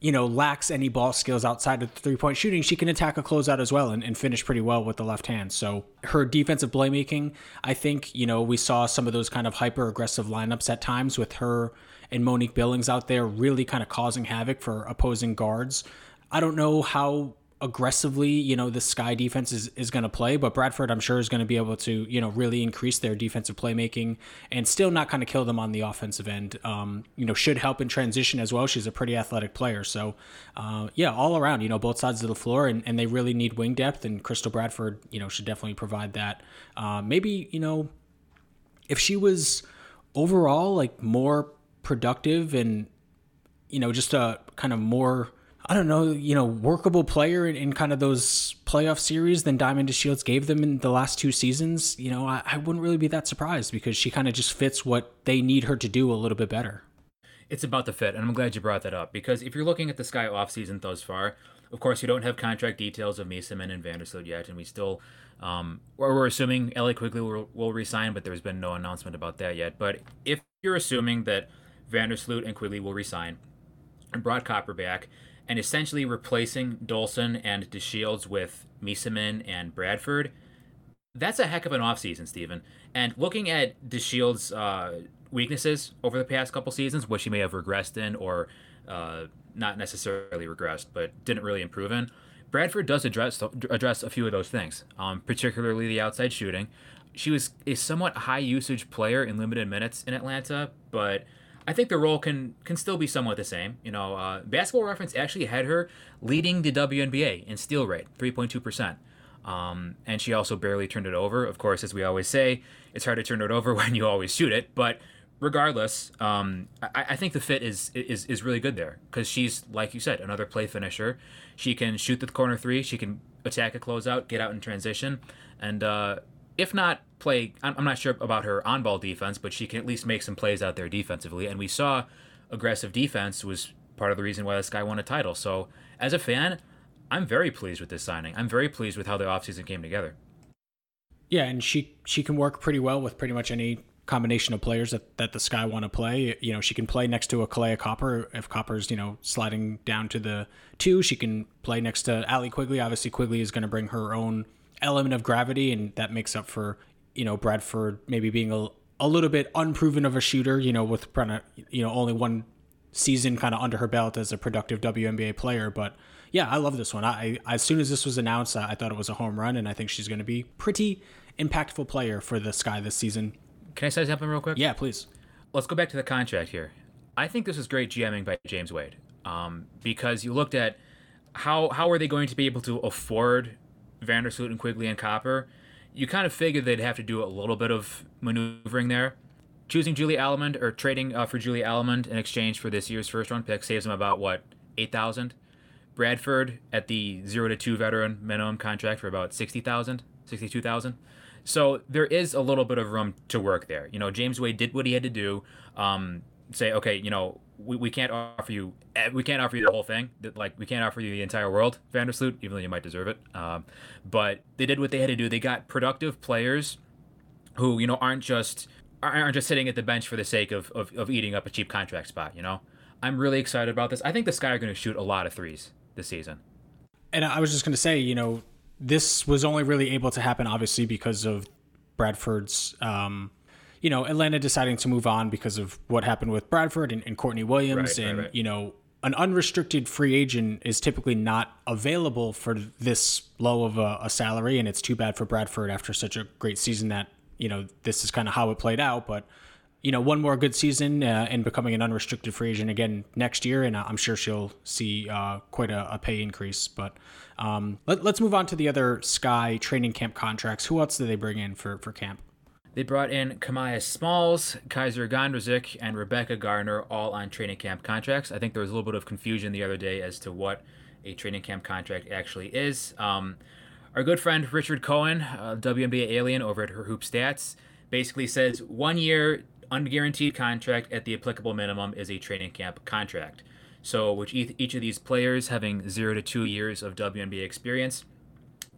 you 0.00 0.12
know, 0.12 0.26
lacks 0.26 0.70
any 0.70 0.88
ball 0.88 1.12
skills 1.12 1.44
outside 1.44 1.82
of 1.82 1.90
three 1.92 2.16
point 2.16 2.36
shooting. 2.36 2.62
She 2.62 2.76
can 2.76 2.88
attack 2.88 3.16
a 3.16 3.22
closeout 3.22 3.60
as 3.60 3.72
well 3.72 3.90
and, 3.90 4.04
and 4.04 4.16
finish 4.16 4.44
pretty 4.44 4.60
well 4.60 4.84
with 4.84 4.96
the 4.96 5.04
left 5.04 5.26
hand. 5.26 5.52
So 5.52 5.84
her 6.04 6.24
defensive 6.24 6.70
playmaking, 6.70 7.32
I 7.64 7.74
think, 7.74 8.14
you 8.14 8.26
know, 8.26 8.42
we 8.42 8.56
saw 8.56 8.86
some 8.86 9.06
of 9.06 9.12
those 9.12 9.28
kind 9.28 9.46
of 9.46 9.54
hyper 9.54 9.88
aggressive 9.88 10.26
lineups 10.26 10.68
at 10.68 10.80
times 10.80 11.18
with 11.18 11.34
her 11.34 11.72
and 12.10 12.24
Monique 12.24 12.54
Billings 12.54 12.88
out 12.88 13.08
there 13.08 13.26
really 13.26 13.64
kind 13.64 13.82
of 13.82 13.88
causing 13.88 14.26
havoc 14.26 14.60
for 14.60 14.82
opposing 14.84 15.34
guards. 15.34 15.82
I 16.30 16.40
don't 16.40 16.56
know 16.56 16.82
how 16.82 17.34
aggressively, 17.60 18.30
you 18.30 18.54
know, 18.54 18.68
the 18.68 18.80
Sky 18.80 19.14
defense 19.14 19.50
is, 19.50 19.68
is 19.68 19.90
going 19.90 20.02
to 20.02 20.08
play, 20.08 20.36
but 20.36 20.52
Bradford, 20.52 20.90
I'm 20.90 21.00
sure, 21.00 21.18
is 21.18 21.28
going 21.28 21.40
to 21.40 21.46
be 21.46 21.56
able 21.56 21.76
to, 21.78 21.92
you 22.08 22.20
know, 22.20 22.28
really 22.28 22.62
increase 22.62 22.98
their 22.98 23.14
defensive 23.14 23.56
playmaking 23.56 24.18
and 24.52 24.68
still 24.68 24.90
not 24.90 25.08
kind 25.08 25.22
of 25.22 25.28
kill 25.28 25.44
them 25.44 25.58
on 25.58 25.72
the 25.72 25.80
offensive 25.80 26.28
end. 26.28 26.58
Um, 26.64 27.04
you 27.16 27.24
know, 27.24 27.34
should 27.34 27.58
help 27.58 27.80
in 27.80 27.88
transition 27.88 28.40
as 28.40 28.52
well. 28.52 28.66
She's 28.66 28.86
a 28.86 28.92
pretty 28.92 29.16
athletic 29.16 29.54
player. 29.54 29.84
So, 29.84 30.14
uh, 30.56 30.88
yeah, 30.94 31.12
all 31.12 31.36
around, 31.36 31.62
you 31.62 31.68
know, 31.68 31.78
both 31.78 31.98
sides 31.98 32.22
of 32.22 32.28
the 32.28 32.34
floor, 32.34 32.66
and, 32.66 32.82
and 32.84 32.98
they 32.98 33.06
really 33.06 33.32
need 33.32 33.54
wing 33.54 33.74
depth, 33.74 34.04
and 34.04 34.22
Crystal 34.22 34.50
Bradford, 34.50 34.98
you 35.10 35.18
know, 35.18 35.28
should 35.28 35.46
definitely 35.46 35.74
provide 35.74 36.12
that. 36.12 36.42
Uh, 36.76 37.00
maybe, 37.00 37.48
you 37.52 37.60
know, 37.60 37.88
if 38.88 38.98
she 38.98 39.16
was 39.16 39.62
overall 40.14 40.74
like 40.74 41.02
more 41.02 41.52
productive 41.82 42.54
and 42.54 42.86
you 43.68 43.78
know 43.78 43.92
just 43.92 44.14
a 44.14 44.40
kind 44.56 44.72
of 44.72 44.80
more 44.80 45.30
I 45.68 45.74
don't 45.74 45.88
know, 45.88 46.12
you 46.12 46.34
know, 46.34 46.44
workable 46.44 47.02
player 47.02 47.44
in, 47.44 47.56
in, 47.56 47.72
kind 47.72 47.92
of 47.92 47.98
those 47.98 48.54
playoff 48.66 49.00
series 49.00 49.42
than 49.42 49.58
DiamonD 49.58 49.88
DeShields 49.88 50.24
gave 50.24 50.46
them 50.46 50.62
in 50.62 50.78
the 50.78 50.90
last 50.90 51.18
two 51.18 51.32
seasons, 51.32 51.98
you 51.98 52.08
know, 52.08 52.26
I, 52.26 52.40
I 52.44 52.58
wouldn't 52.58 52.82
really 52.82 52.96
be 52.96 53.08
that 53.08 53.26
surprised 53.26 53.72
because 53.72 53.96
she 53.96 54.08
kind 54.08 54.28
of 54.28 54.34
just 54.34 54.52
fits 54.52 54.84
what 54.84 55.12
they 55.24 55.42
need 55.42 55.64
her 55.64 55.76
to 55.76 55.88
do 55.88 56.12
a 56.12 56.14
little 56.14 56.36
bit 56.36 56.48
better. 56.48 56.84
It's 57.50 57.64
about 57.64 57.84
the 57.84 57.92
fit, 57.92 58.14
and 58.14 58.24
I'm 58.24 58.32
glad 58.32 58.54
you 58.54 58.60
brought 58.60 58.82
that 58.82 58.94
up 58.94 59.12
because 59.12 59.42
if 59.42 59.56
you're 59.56 59.64
looking 59.64 59.90
at 59.90 59.96
the 59.96 60.04
Sky 60.04 60.26
offseason 60.26 60.80
thus 60.80 61.02
far, 61.02 61.34
of 61.72 61.80
course, 61.80 62.00
you 62.00 62.06
don't 62.06 62.22
have 62.22 62.36
contract 62.36 62.78
details 62.78 63.18
of 63.18 63.26
Meesseman 63.26 63.72
and 63.72 63.82
Vandersloot 63.82 64.26
yet, 64.26 64.48
and 64.48 64.56
we 64.56 64.62
still, 64.62 65.00
um, 65.40 65.80
or 65.98 66.14
we're 66.14 66.26
assuming 66.26 66.76
Allie 66.76 66.94
Quigley 66.94 67.20
will, 67.20 67.48
will 67.54 67.72
resign, 67.72 68.12
but 68.12 68.22
there's 68.22 68.40
been 68.40 68.60
no 68.60 68.74
announcement 68.74 69.16
about 69.16 69.38
that 69.38 69.56
yet. 69.56 69.78
But 69.78 70.00
if 70.24 70.40
you're 70.62 70.76
assuming 70.76 71.24
that 71.24 71.50
Vandersloot 71.90 72.46
and 72.46 72.54
Quigley 72.54 72.78
will 72.78 72.94
resign, 72.94 73.38
and 74.12 74.22
brought 74.22 74.44
Copper 74.44 74.74
back, 74.74 75.08
and 75.48 75.58
essentially 75.58 76.04
replacing 76.04 76.78
Dolson 76.84 77.40
and 77.44 77.70
DeShields 77.70 78.26
with 78.26 78.66
Meesseman 78.82 79.42
and 79.46 79.74
Bradford. 79.74 80.32
That's 81.14 81.38
a 81.38 81.46
heck 81.46 81.66
of 81.66 81.72
an 81.72 81.80
offseason, 81.80 82.28
Stephen. 82.28 82.62
And 82.94 83.14
looking 83.16 83.48
at 83.48 83.88
DeShields' 83.88 84.54
uh, 84.54 85.06
weaknesses 85.30 85.92
over 86.02 86.18
the 86.18 86.24
past 86.24 86.52
couple 86.52 86.72
seasons, 86.72 87.08
which 87.08 87.24
he 87.24 87.30
may 87.30 87.38
have 87.38 87.52
regressed 87.52 87.96
in 87.96 88.16
or 88.16 88.48
uh, 88.86 89.24
not 89.54 89.78
necessarily 89.78 90.46
regressed, 90.46 90.86
but 90.92 91.12
didn't 91.24 91.42
really 91.42 91.62
improve 91.62 91.92
in, 91.92 92.10
Bradford 92.50 92.86
does 92.86 93.04
address 93.04 93.42
address 93.70 94.02
a 94.02 94.10
few 94.10 94.24
of 94.26 94.32
those 94.32 94.48
things, 94.48 94.84
um, 94.98 95.20
particularly 95.20 95.88
the 95.88 96.00
outside 96.00 96.32
shooting. 96.32 96.68
She 97.14 97.30
was 97.30 97.50
a 97.66 97.74
somewhat 97.74 98.16
high 98.16 98.38
usage 98.38 98.90
player 98.90 99.24
in 99.24 99.36
limited 99.36 99.68
minutes 99.68 100.04
in 100.06 100.14
Atlanta, 100.14 100.70
but 100.90 101.24
I 101.66 101.72
think 101.72 101.88
the 101.88 101.98
role 101.98 102.18
can 102.18 102.54
can 102.64 102.76
still 102.76 102.96
be 102.96 103.06
somewhat 103.06 103.36
the 103.36 103.44
same. 103.44 103.78
You 103.82 103.90
know, 103.90 104.14
uh, 104.14 104.40
Basketball 104.44 104.84
Reference 104.84 105.14
actually 105.16 105.46
had 105.46 105.64
her 105.64 105.88
leading 106.22 106.62
the 106.62 106.72
WNBA 106.72 107.46
in 107.46 107.56
steal 107.56 107.86
rate, 107.86 108.06
three 108.18 108.30
point 108.30 108.50
two 108.50 108.60
percent. 108.60 108.98
Um, 109.44 109.94
and 110.06 110.20
she 110.20 110.32
also 110.32 110.56
barely 110.56 110.88
turned 110.88 111.06
it 111.06 111.14
over. 111.14 111.44
Of 111.44 111.56
course, 111.56 111.84
as 111.84 111.94
we 111.94 112.02
always 112.02 112.26
say, 112.26 112.62
it's 112.94 113.04
hard 113.04 113.16
to 113.16 113.22
turn 113.22 113.40
it 113.40 113.50
over 113.50 113.72
when 113.80 113.94
you 113.94 114.06
always 114.06 114.34
shoot 114.34 114.52
it. 114.52 114.74
But 114.74 115.00
regardless, 115.40 116.10
um, 116.20 116.68
I, 116.82 117.04
I, 117.10 117.16
think 117.16 117.32
the 117.32 117.40
fit 117.40 117.62
is 117.62 117.90
is 117.94 118.26
is 118.26 118.42
really 118.42 118.60
good 118.60 118.76
there 118.76 118.98
because 119.10 119.28
she's 119.28 119.64
like 119.72 119.94
you 119.94 120.00
said, 120.00 120.20
another 120.20 120.46
play 120.46 120.66
finisher. 120.66 121.18
She 121.54 121.74
can 121.74 121.96
shoot 121.96 122.20
the 122.20 122.26
corner 122.26 122.56
three. 122.56 122.82
She 122.82 122.98
can 122.98 123.20
attack 123.44 123.74
a 123.74 123.80
closeout, 123.80 124.28
get 124.28 124.40
out 124.40 124.50
in 124.50 124.60
transition, 124.60 125.20
and 125.60 125.82
uh, 125.82 126.18
if 126.58 126.72
not 126.74 127.00
play, 127.18 127.54
I'm 127.62 127.84
not 127.84 127.98
sure 127.98 128.16
about 128.20 128.44
her 128.44 128.66
on 128.66 128.82
ball 128.82 128.98
defense, 128.98 129.38
but 129.38 129.52
she 129.52 129.66
can 129.66 129.78
at 129.78 129.86
least 129.86 130.06
make 130.06 130.22
some 130.22 130.36
plays 130.36 130.62
out 130.62 130.76
there 130.76 130.88
defensively. 130.88 131.46
And 131.46 131.58
we 131.58 131.68
saw 131.68 132.04
aggressive 132.50 132.92
defense 132.92 133.44
was 133.44 133.72
part 133.96 134.10
of 134.10 134.16
the 134.16 134.22
reason 134.22 134.44
why 134.44 134.56
the 134.56 134.62
Sky 134.62 134.82
won 134.82 134.98
a 134.98 135.02
title. 135.02 135.34
So 135.34 135.68
as 135.98 136.12
a 136.12 136.18
fan, 136.18 136.60
I'm 137.10 137.26
very 137.26 137.50
pleased 137.50 137.80
with 137.80 137.90
this 137.90 138.02
signing. 138.02 138.34
I'm 138.36 138.48
very 138.48 138.68
pleased 138.68 138.96
with 138.96 139.06
how 139.06 139.16
the 139.16 139.24
offseason 139.24 139.66
came 139.66 139.82
together. 139.82 140.14
Yeah, 141.28 141.44
and 141.44 141.62
she 141.62 141.96
she 142.04 142.22
can 142.22 142.36
work 142.36 142.60
pretty 142.60 142.78
well 142.78 143.00
with 143.00 143.18
pretty 143.18 143.34
much 143.34 143.50
any 143.50 143.84
combination 144.06 144.54
of 144.54 144.60
players 144.60 144.92
that, 144.92 145.16
that 145.18 145.32
the 145.32 145.40
Sky 145.40 145.66
want 145.66 145.82
to 145.82 145.88
play. 145.88 146.36
You 146.40 146.52
know, 146.52 146.60
she 146.60 146.74
can 146.74 146.86
play 146.86 147.08
next 147.08 147.26
to 147.28 147.42
a 147.42 147.48
Kahleah 147.48 147.78
Copper 147.78 148.30
if 148.32 148.48
Copper's, 148.48 148.90
you 148.90 148.96
know, 148.96 149.18
sliding 149.20 149.80
down 149.84 150.08
to 150.10 150.20
the 150.20 150.46
two. 150.78 151.02
She 151.02 151.16
can 151.16 151.46
play 151.62 151.80
next 151.80 152.04
to 152.04 152.24
Allie 152.30 152.50
Quigley. 152.50 152.78
Obviously, 152.78 153.10
Quigley 153.10 153.40
is 153.40 153.50
going 153.50 153.62
to 153.62 153.68
bring 153.68 153.88
her 153.88 154.14
own 154.14 154.46
element 154.82 155.14
of 155.14 155.22
gravity, 155.22 155.72
and 155.72 155.94
that 155.96 156.12
makes 156.12 156.36
up 156.36 156.46
for 156.46 156.78
you 157.14 157.24
know 157.24 157.36
Bradford 157.36 157.98
maybe 158.06 158.30
being 158.30 158.52
a 158.52 158.68
a 158.98 159.08
little 159.08 159.28
bit 159.28 159.50
unproven 159.54 160.04
of 160.04 160.16
a 160.16 160.20
shooter. 160.20 160.58
You 160.58 160.72
know, 160.72 160.84
with 160.84 161.08
you 161.70 161.82
know 161.82 161.90
only 161.90 162.12
one 162.12 162.44
season 162.92 163.36
kind 163.36 163.54
of 163.54 163.60
under 163.60 163.76
her 163.78 163.88
belt 163.88 164.16
as 164.16 164.32
a 164.32 164.38
productive 164.38 164.80
WNBA 164.80 165.36
player, 165.36 165.70
but. 165.70 165.96
Yeah, 166.32 166.50
I 166.50 166.56
love 166.56 166.76
this 166.76 166.92
one. 166.92 167.04
I, 167.04 167.38
I 167.46 167.54
as 167.54 167.62
soon 167.62 167.78
as 167.78 167.88
this 167.88 168.04
was 168.04 168.18
announced, 168.18 168.56
I, 168.56 168.70
I 168.70 168.74
thought 168.74 168.90
it 168.90 168.98
was 168.98 169.08
a 169.08 169.14
home 169.14 169.38
run, 169.38 169.56
and 169.56 169.66
I 169.66 169.72
think 169.72 169.88
she's 169.88 170.08
going 170.08 170.18
to 170.18 170.24
be 170.24 170.42
pretty 170.58 171.00
impactful 171.38 171.86
player 171.88 172.20
for 172.20 172.38
the 172.38 172.52
Sky 172.52 172.80
this 172.80 172.94
season. 172.94 173.32
Can 173.74 173.86
I 173.86 173.88
say 173.90 174.04
something 174.04 174.28
real 174.28 174.40
quick? 174.40 174.58
Yeah, 174.58 174.72
please. 174.72 175.06
Let's 175.52 175.68
go 175.68 175.76
back 175.76 175.88
to 175.90 175.96
the 175.96 176.02
contract 176.02 176.50
here. 176.50 176.72
I 177.16 177.28
think 177.28 177.46
this 177.46 177.56
is 177.56 177.66
great 177.68 177.90
GMing 177.90 178.24
by 178.24 178.38
James 178.46 178.72
Wade 178.72 178.96
um, 179.24 179.66
because 179.82 180.24
you 180.24 180.32
looked 180.32 180.54
at 180.54 180.78
how 181.34 181.68
how 181.70 181.90
are 181.90 181.98
they 181.98 182.08
going 182.08 182.28
to 182.28 182.36
be 182.36 182.46
able 182.46 182.62
to 182.62 182.78
afford 182.78 183.56
Vandersloot 184.02 184.46
and 184.46 184.58
Quigley 184.58 184.86
and 184.86 184.98
Copper, 184.98 185.48
you 185.94 186.06
kind 186.06 186.26
of 186.26 186.32
figured 186.32 186.64
they'd 186.64 186.80
have 186.80 186.96
to 186.96 187.02
do 187.02 187.22
a 187.22 187.26
little 187.26 187.56
bit 187.56 187.70
of 187.70 188.04
maneuvering 188.20 188.88
there. 188.88 189.14
Choosing 189.68 189.94
Julie 189.94 190.18
Allemand 190.18 190.56
or 190.56 190.70
trading 190.70 191.14
uh, 191.14 191.26
for 191.26 191.38
Julie 191.38 191.64
Allemand 191.64 192.06
in 192.06 192.16
exchange 192.18 192.60
for 192.60 192.70
this 192.70 192.88
year's 192.88 193.08
first 193.08 193.30
round 193.30 193.46
pick 193.46 193.64
saves 193.64 193.84
them 193.84 193.92
about 193.92 194.18
what 194.18 194.42
eight 194.78 194.92
thousand. 194.92 195.34
Bradford 195.96 196.58
at 196.72 196.88
the 196.88 197.22
zero 197.26 197.48
to 197.48 197.56
two 197.56 197.76
veteran 197.76 198.18
minimum 198.20 198.58
contract 198.58 199.00
for 199.00 199.08
about 199.08 199.32
60,000, 199.32 200.02
62,000. 200.26 200.98
So 201.42 201.80
there 201.88 202.04
is 202.04 202.34
a 202.34 202.40
little 202.40 202.66
bit 202.66 202.76
of 202.76 202.90
room 202.90 203.14
to 203.28 203.40
work 203.40 203.66
there. 203.66 203.88
You 203.90 203.98
know, 203.98 204.10
James 204.10 204.38
Wade 204.38 204.58
did 204.58 204.74
what 204.74 204.84
he 204.84 204.92
had 204.92 205.02
to 205.04 205.10
do. 205.10 205.42
Um, 205.74 206.22
say, 206.52 206.70
okay, 206.72 206.96
you 206.96 207.08
know, 207.08 207.40
we, 207.58 207.76
we 207.76 207.90
can't 207.90 208.12
offer 208.12 208.52
you 208.52 208.72
eh, 208.94 209.08
we 209.12 209.22
can't 209.22 209.40
offer 209.40 209.56
you 209.56 209.64
the 209.64 209.72
whole 209.72 209.82
thing. 209.82 210.10
Like 210.34 210.58
we 210.58 210.66
can't 210.66 210.84
offer 210.84 211.00
you 211.00 211.10
the 211.10 211.22
entire 211.22 211.50
world, 211.50 211.78
Vandersloot, 211.92 212.36
even 212.42 212.56
though 212.56 212.62
you 212.62 212.68
might 212.68 212.82
deserve 212.82 213.08
it. 213.08 213.18
Um, 213.34 213.64
but 214.08 214.40
they 214.56 214.66
did 214.66 214.80
what 214.80 214.90
they 214.90 214.98
had 214.98 215.08
to 215.08 215.16
do. 215.16 215.28
They 215.28 215.40
got 215.40 215.68
productive 215.68 216.20
players 216.20 216.78
who 217.54 217.78
you 217.78 217.86
know 217.86 217.96
aren't 217.96 218.22
just 218.22 218.68
aren't 219.02 219.34
just 219.34 219.46
sitting 219.46 219.68
at 219.68 219.74
the 219.74 219.82
bench 219.82 220.08
for 220.08 220.16
the 220.16 220.24
sake 220.24 220.52
of, 220.52 220.70
of, 220.72 220.92
of 220.96 221.10
eating 221.10 221.34
up 221.34 221.46
a 221.46 221.50
cheap 221.50 221.68
contract 221.68 222.08
spot. 222.08 222.32
You 222.34 222.42
know, 222.42 222.60
I'm 223.02 223.18
really 223.18 223.38
excited 223.38 223.70
about 223.70 223.90
this. 223.90 224.02
I 224.04 224.12
think 224.12 224.26
the 224.26 224.32
Sky 224.32 224.50
are 224.50 224.58
going 224.58 224.72
to 224.72 224.78
shoot 224.78 224.96
a 224.96 225.02
lot 225.02 225.26
of 225.26 225.34
threes 225.34 225.72
this 225.94 226.08
season. 226.08 226.40
And 227.12 227.24
I 227.24 227.40
was 227.40 227.52
just 227.52 227.64
going 227.64 227.72
to 227.72 227.78
say, 227.78 227.98
you 227.98 228.14
know, 228.14 228.42
this 228.80 229.26
was 229.26 229.44
only 229.44 229.62
really 229.62 229.90
able 229.90 230.10
to 230.10 230.20
happen 230.20 230.46
obviously 230.46 230.86
because 230.86 231.24
of 231.24 231.46
Bradford's 231.96 232.74
um, 232.80 233.30
you 233.86 233.90
know, 233.90 234.04
Atlanta 234.04 234.40
deciding 234.40 234.76
to 234.78 234.88
move 234.88 235.06
on 235.06 235.30
because 235.30 235.58
of 235.58 235.78
what 235.86 236.02
happened 236.02 236.32
with 236.32 236.50
Bradford 236.50 236.90
and, 236.90 237.04
and 237.06 237.16
Courtney 237.16 237.44
Williams, 237.44 238.00
right, 238.00 238.08
and 238.08 238.18
right, 238.18 238.24
right. 238.24 238.34
you 238.34 238.42
know, 238.42 238.74
an 239.04 239.14
unrestricted 239.14 239.88
free 239.88 240.16
agent 240.16 240.60
is 240.64 240.80
typically 240.80 241.14
not 241.14 241.56
available 241.68 242.32
for 242.32 242.54
this 242.80 243.22
low 243.38 243.62
of 243.62 243.78
a, 243.78 244.00
a, 244.02 244.10
salary, 244.10 244.58
and 244.58 244.66
it's 244.66 244.82
too 244.82 244.96
bad 244.96 245.16
for 245.16 245.24
Bradford 245.24 245.70
after 245.70 245.92
such 245.92 246.16
a 246.16 246.24
great 246.40 246.58
season 246.58 246.88
that 246.88 247.10
you 247.38 247.48
know 247.48 247.68
this 247.84 248.02
is 248.02 248.10
kind 248.10 248.26
of 248.26 248.34
how 248.34 248.50
it 248.50 248.58
played 248.58 248.80
out. 248.80 249.06
But 249.06 249.24
you 249.82 249.92
know, 249.92 250.00
one 250.00 250.20
more 250.20 250.36
good 250.36 250.56
season 250.56 251.04
uh, 251.04 251.28
and 251.30 251.44
becoming 251.44 251.72
an 251.72 251.80
unrestricted 251.80 252.34
free 252.34 252.50
agent 252.50 252.68
again 252.68 253.04
next 253.14 253.44
year, 253.44 253.62
and 253.62 253.76
I'm 253.76 253.96
sure 253.96 254.16
she'll 254.16 254.50
see 254.64 255.08
uh, 255.08 255.38
quite 255.52 255.70
a, 255.70 255.94
a, 255.94 255.98
pay 256.00 256.22
increase. 256.22 256.66
But 256.66 256.96
um, 257.38 257.78
let, 257.86 258.04
us 258.04 258.20
move 258.20 258.34
on 258.34 258.46
to 258.46 258.56
the 258.56 258.68
other 258.68 259.00
Sky 259.02 259.58
training 259.58 259.92
camp 259.92 260.14
contracts. 260.14 260.66
Who 260.66 260.80
else 260.80 260.98
do 260.98 261.06
they 261.06 261.14
bring 261.14 261.38
in 261.38 261.54
for 261.54 261.78
for 261.78 261.92
camp? 261.92 262.18
They 262.76 262.82
brought 262.82 263.10
in 263.10 263.38
Kamaya 263.38 263.80
Smalls, 263.80 264.58
Kaiser 264.68 265.08
Gondrezick, 265.08 265.78
and 265.80 265.96
Rebekah 265.96 266.36
Gardner 266.36 266.82
all 266.82 267.12
on 267.12 267.30
training 267.30 267.56
camp 267.56 267.82
contracts. 267.82 268.30
I 268.30 268.38
think 268.38 268.52
there 268.52 268.60
was 268.60 268.68
a 268.68 268.74
little 268.74 268.84
bit 268.84 268.94
of 268.94 269.06
confusion 269.06 269.52
the 269.52 269.62
other 269.62 269.78
day 269.78 270.02
as 270.02 270.18
to 270.18 270.30
what 270.30 270.60
a 271.02 271.14
training 271.14 271.40
camp 271.40 271.64
contract 271.64 272.10
actually 272.10 272.48
is. 272.48 272.92
Um, 272.98 273.36
our 273.94 274.02
good 274.02 274.20
friend 274.20 274.52
Richard 274.52 274.82
Cohen, 274.82 275.22
uh, 275.22 275.56
WNBA 275.58 276.10
alien 276.10 276.42
over 276.42 276.64
at 276.64 276.68
Her 276.68 276.84
Hoop 276.84 277.00
Stats, 277.00 277.56
basically 277.88 278.26
says 278.26 278.62
one 278.62 278.98
year 278.98 279.44
unguaranteed 279.72 280.34
contract 280.34 280.92
at 280.92 281.06
the 281.06 281.14
applicable 281.14 281.54
minimum 281.54 281.94
is 281.94 282.10
a 282.10 282.18
training 282.18 282.50
camp 282.50 282.84
contract. 282.84 283.42
So, 283.80 284.12
with 284.12 284.34
each 284.34 284.74
of 284.74 284.82
these 284.82 284.98
players 284.98 285.48
having 285.48 285.88
zero 285.88 286.12
to 286.12 286.20
two 286.20 286.44
years 286.44 286.82
of 286.82 286.94
WNBA 286.94 287.42
experience, 287.42 288.04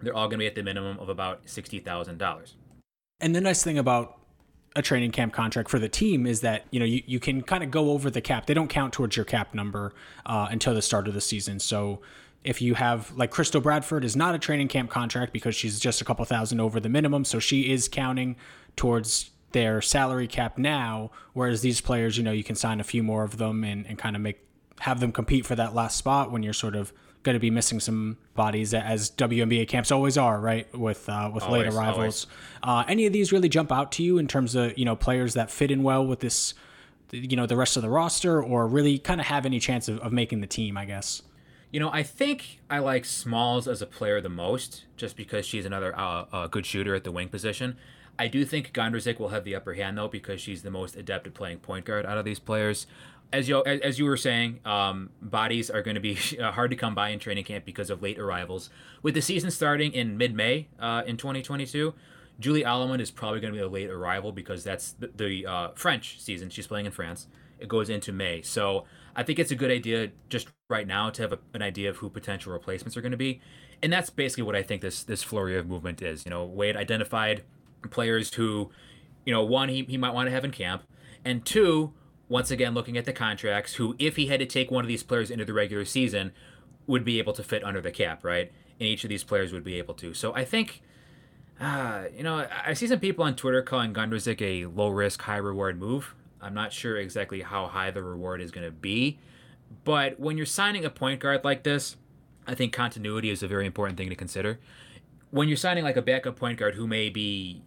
they're 0.00 0.14
all 0.14 0.28
going 0.28 0.38
to 0.38 0.44
be 0.44 0.46
at 0.46 0.54
the 0.54 0.62
minimum 0.62 1.00
of 1.00 1.08
about 1.08 1.46
$60,000. 1.46 2.54
And 3.20 3.34
the 3.34 3.40
nice 3.40 3.62
thing 3.62 3.78
about 3.78 4.18
a 4.76 4.82
training 4.82 5.10
camp 5.10 5.32
contract 5.32 5.68
for 5.68 5.78
the 5.78 5.88
team 5.88 6.26
is 6.26 6.40
that 6.42 6.66
you 6.70 6.78
know 6.78 6.86
you, 6.86 7.02
you 7.06 7.18
can 7.18 7.42
kind 7.42 7.64
of 7.64 7.70
go 7.70 7.90
over 7.90 8.10
the 8.10 8.20
cap. 8.20 8.46
They 8.46 8.54
don't 8.54 8.68
count 8.68 8.92
towards 8.92 9.16
your 9.16 9.24
cap 9.24 9.54
number 9.54 9.92
uh, 10.26 10.48
until 10.50 10.74
the 10.74 10.82
start 10.82 11.08
of 11.08 11.14
the 11.14 11.20
season. 11.20 11.58
So 11.58 12.00
if 12.44 12.62
you 12.62 12.74
have 12.74 13.10
like 13.16 13.30
Crystal 13.30 13.60
Bradford 13.60 14.04
is 14.04 14.14
not 14.14 14.34
a 14.34 14.38
training 14.38 14.68
camp 14.68 14.90
contract 14.90 15.32
because 15.32 15.56
she's 15.56 15.80
just 15.80 16.00
a 16.00 16.04
couple 16.04 16.24
thousand 16.24 16.60
over 16.60 16.78
the 16.78 16.88
minimum, 16.88 17.24
so 17.24 17.38
she 17.38 17.70
is 17.72 17.88
counting 17.88 18.36
towards 18.76 19.30
their 19.52 19.82
salary 19.82 20.28
cap 20.28 20.58
now. 20.58 21.10
Whereas 21.32 21.62
these 21.62 21.80
players, 21.80 22.16
you 22.16 22.22
know, 22.22 22.32
you 22.32 22.44
can 22.44 22.54
sign 22.54 22.80
a 22.80 22.84
few 22.84 23.02
more 23.02 23.24
of 23.24 23.38
them 23.38 23.64
and, 23.64 23.86
and 23.86 23.98
kind 23.98 24.14
of 24.14 24.22
make 24.22 24.44
have 24.80 25.00
them 25.00 25.10
compete 25.10 25.44
for 25.44 25.56
that 25.56 25.74
last 25.74 25.96
spot 25.96 26.30
when 26.30 26.44
you're 26.44 26.52
sort 26.52 26.76
of 26.76 26.92
going 27.28 27.34
to 27.34 27.40
be 27.40 27.50
missing 27.50 27.78
some 27.78 28.16
bodies 28.34 28.72
as 28.72 29.10
WNBA 29.10 29.68
camps 29.68 29.92
always 29.92 30.16
are, 30.16 30.40
right? 30.40 30.66
With 30.74 31.06
uh, 31.10 31.30
with 31.32 31.44
always, 31.44 31.66
late 31.66 31.74
arrivals. 31.74 32.26
Uh, 32.62 32.84
any 32.88 33.04
of 33.04 33.12
these 33.12 33.32
really 33.32 33.50
jump 33.50 33.70
out 33.70 33.92
to 33.92 34.02
you 34.02 34.16
in 34.16 34.26
terms 34.26 34.54
of 34.54 34.76
you 34.78 34.86
know 34.86 34.96
players 34.96 35.34
that 35.34 35.50
fit 35.50 35.70
in 35.70 35.82
well 35.82 36.06
with 36.06 36.20
this, 36.20 36.54
you 37.12 37.36
know, 37.36 37.44
the 37.44 37.56
rest 37.56 37.76
of 37.76 37.82
the 37.82 37.90
roster, 37.90 38.42
or 38.42 38.66
really 38.66 38.98
kind 38.98 39.20
of 39.20 39.26
have 39.26 39.44
any 39.44 39.60
chance 39.60 39.88
of, 39.88 39.98
of 39.98 40.10
making 40.10 40.40
the 40.40 40.46
team? 40.46 40.78
I 40.78 40.86
guess. 40.86 41.20
You 41.70 41.80
know, 41.80 41.90
I 41.92 42.02
think 42.02 42.60
I 42.70 42.78
like 42.78 43.04
Smalls 43.04 43.68
as 43.68 43.82
a 43.82 43.86
player 43.86 44.22
the 44.22 44.30
most, 44.30 44.84
just 44.96 45.14
because 45.14 45.44
she's 45.44 45.66
another 45.66 45.92
uh, 45.94 46.46
good 46.46 46.64
shooter 46.64 46.94
at 46.94 47.04
the 47.04 47.12
wing 47.12 47.28
position. 47.28 47.76
I 48.18 48.26
do 48.26 48.46
think 48.46 48.72
Gondrezick 48.72 49.20
will 49.20 49.28
have 49.28 49.44
the 49.44 49.54
upper 49.54 49.74
hand 49.74 49.98
though, 49.98 50.08
because 50.08 50.40
she's 50.40 50.62
the 50.62 50.70
most 50.70 50.96
adept 50.96 51.26
at 51.26 51.34
playing 51.34 51.58
point 51.58 51.84
guard 51.84 52.06
out 52.06 52.16
of 52.16 52.24
these 52.24 52.38
players 52.38 52.86
as 53.32 53.48
you 53.48 53.62
as 53.64 53.98
you 53.98 54.04
were 54.04 54.16
saying, 54.16 54.60
um, 54.64 55.10
bodies 55.20 55.70
are 55.70 55.82
going 55.82 55.96
to 55.96 56.00
be 56.00 56.14
hard 56.40 56.70
to 56.70 56.76
come 56.76 56.94
by 56.94 57.10
in 57.10 57.18
training 57.18 57.44
camp 57.44 57.64
because 57.64 57.90
of 57.90 58.02
late 58.02 58.18
arrivals. 58.18 58.70
With 59.02 59.14
the 59.14 59.22
season 59.22 59.50
starting 59.50 59.92
in 59.92 60.16
mid-May 60.16 60.68
uh, 60.78 61.02
in 61.06 61.16
2022, 61.16 61.94
Julie 62.40 62.64
Allemand 62.64 63.00
is 63.00 63.10
probably 63.10 63.40
going 63.40 63.52
to 63.52 63.58
be 63.58 63.62
a 63.62 63.68
late 63.68 63.90
arrival 63.90 64.32
because 64.32 64.64
that's 64.64 64.92
the, 64.92 65.10
the 65.14 65.46
uh, 65.46 65.68
French 65.74 66.20
season. 66.20 66.50
She's 66.50 66.66
playing 66.66 66.86
in 66.86 66.92
France. 66.92 67.26
It 67.58 67.68
goes 67.68 67.90
into 67.90 68.12
May, 68.12 68.42
so 68.42 68.84
I 69.16 69.24
think 69.24 69.40
it's 69.40 69.50
a 69.50 69.56
good 69.56 69.72
idea 69.72 70.12
just 70.28 70.48
right 70.70 70.86
now 70.86 71.10
to 71.10 71.22
have 71.22 71.32
a, 71.32 71.38
an 71.52 71.60
idea 71.60 71.90
of 71.90 71.96
who 71.96 72.08
potential 72.08 72.52
replacements 72.52 72.96
are 72.96 73.00
going 73.00 73.12
to 73.12 73.18
be, 73.18 73.40
and 73.82 73.92
that's 73.92 74.10
basically 74.10 74.44
what 74.44 74.54
I 74.54 74.62
think 74.62 74.80
this 74.80 75.02
this 75.02 75.24
flurry 75.24 75.58
of 75.58 75.66
movement 75.66 76.00
is. 76.00 76.24
You 76.24 76.30
know, 76.30 76.44
Wade 76.44 76.76
identified 76.76 77.42
players 77.90 78.32
who, 78.34 78.70
you 79.26 79.32
know, 79.32 79.42
one 79.42 79.68
he, 79.68 79.82
he 79.84 79.96
might 79.96 80.14
want 80.14 80.28
to 80.28 80.30
have 80.30 80.44
in 80.44 80.52
camp, 80.52 80.84
and 81.24 81.44
two 81.44 81.92
once 82.28 82.50
again 82.50 82.74
looking 82.74 82.96
at 82.96 83.04
the 83.04 83.12
contracts, 83.12 83.74
who, 83.74 83.96
if 83.98 84.16
he 84.16 84.26
had 84.26 84.40
to 84.40 84.46
take 84.46 84.70
one 84.70 84.84
of 84.84 84.88
these 84.88 85.02
players 85.02 85.30
into 85.30 85.44
the 85.44 85.52
regular 85.52 85.84
season, 85.84 86.32
would 86.86 87.04
be 87.04 87.18
able 87.18 87.32
to 87.32 87.42
fit 87.42 87.64
under 87.64 87.80
the 87.80 87.90
cap, 87.90 88.24
right? 88.24 88.50
And 88.80 88.88
each 88.88 89.04
of 89.04 89.10
these 89.10 89.24
players 89.24 89.52
would 89.52 89.64
be 89.64 89.78
able 89.78 89.94
to. 89.94 90.14
So 90.14 90.34
I 90.34 90.44
think, 90.44 90.82
uh, 91.60 92.04
you 92.16 92.22
know, 92.22 92.46
I 92.66 92.74
see 92.74 92.86
some 92.86 93.00
people 93.00 93.24
on 93.24 93.36
Twitter 93.36 93.62
calling 93.62 93.92
Gondrezick 93.92 94.40
a 94.42 94.66
low 94.66 94.88
risk, 94.88 95.22
high 95.22 95.36
reward 95.36 95.78
move. 95.78 96.14
I'm 96.40 96.54
not 96.54 96.72
sure 96.72 96.96
exactly 96.96 97.42
how 97.42 97.66
high 97.66 97.90
the 97.90 98.02
reward 98.02 98.40
is 98.40 98.50
going 98.50 98.66
to 98.66 98.72
be. 98.72 99.18
But 99.84 100.20
when 100.20 100.36
you're 100.36 100.46
signing 100.46 100.84
a 100.84 100.90
point 100.90 101.20
guard 101.20 101.44
like 101.44 101.62
this, 101.62 101.96
I 102.46 102.54
think 102.54 102.72
continuity 102.72 103.30
is 103.30 103.42
a 103.42 103.48
very 103.48 103.66
important 103.66 103.98
thing 103.98 104.08
to 104.08 104.14
consider. 104.14 104.58
When 105.30 105.48
you're 105.48 105.58
signing 105.58 105.84
like 105.84 105.96
a 105.96 106.02
backup 106.02 106.36
point 106.36 106.58
guard 106.58 106.74
who 106.74 106.86
may 106.86 107.10
be, 107.10 107.62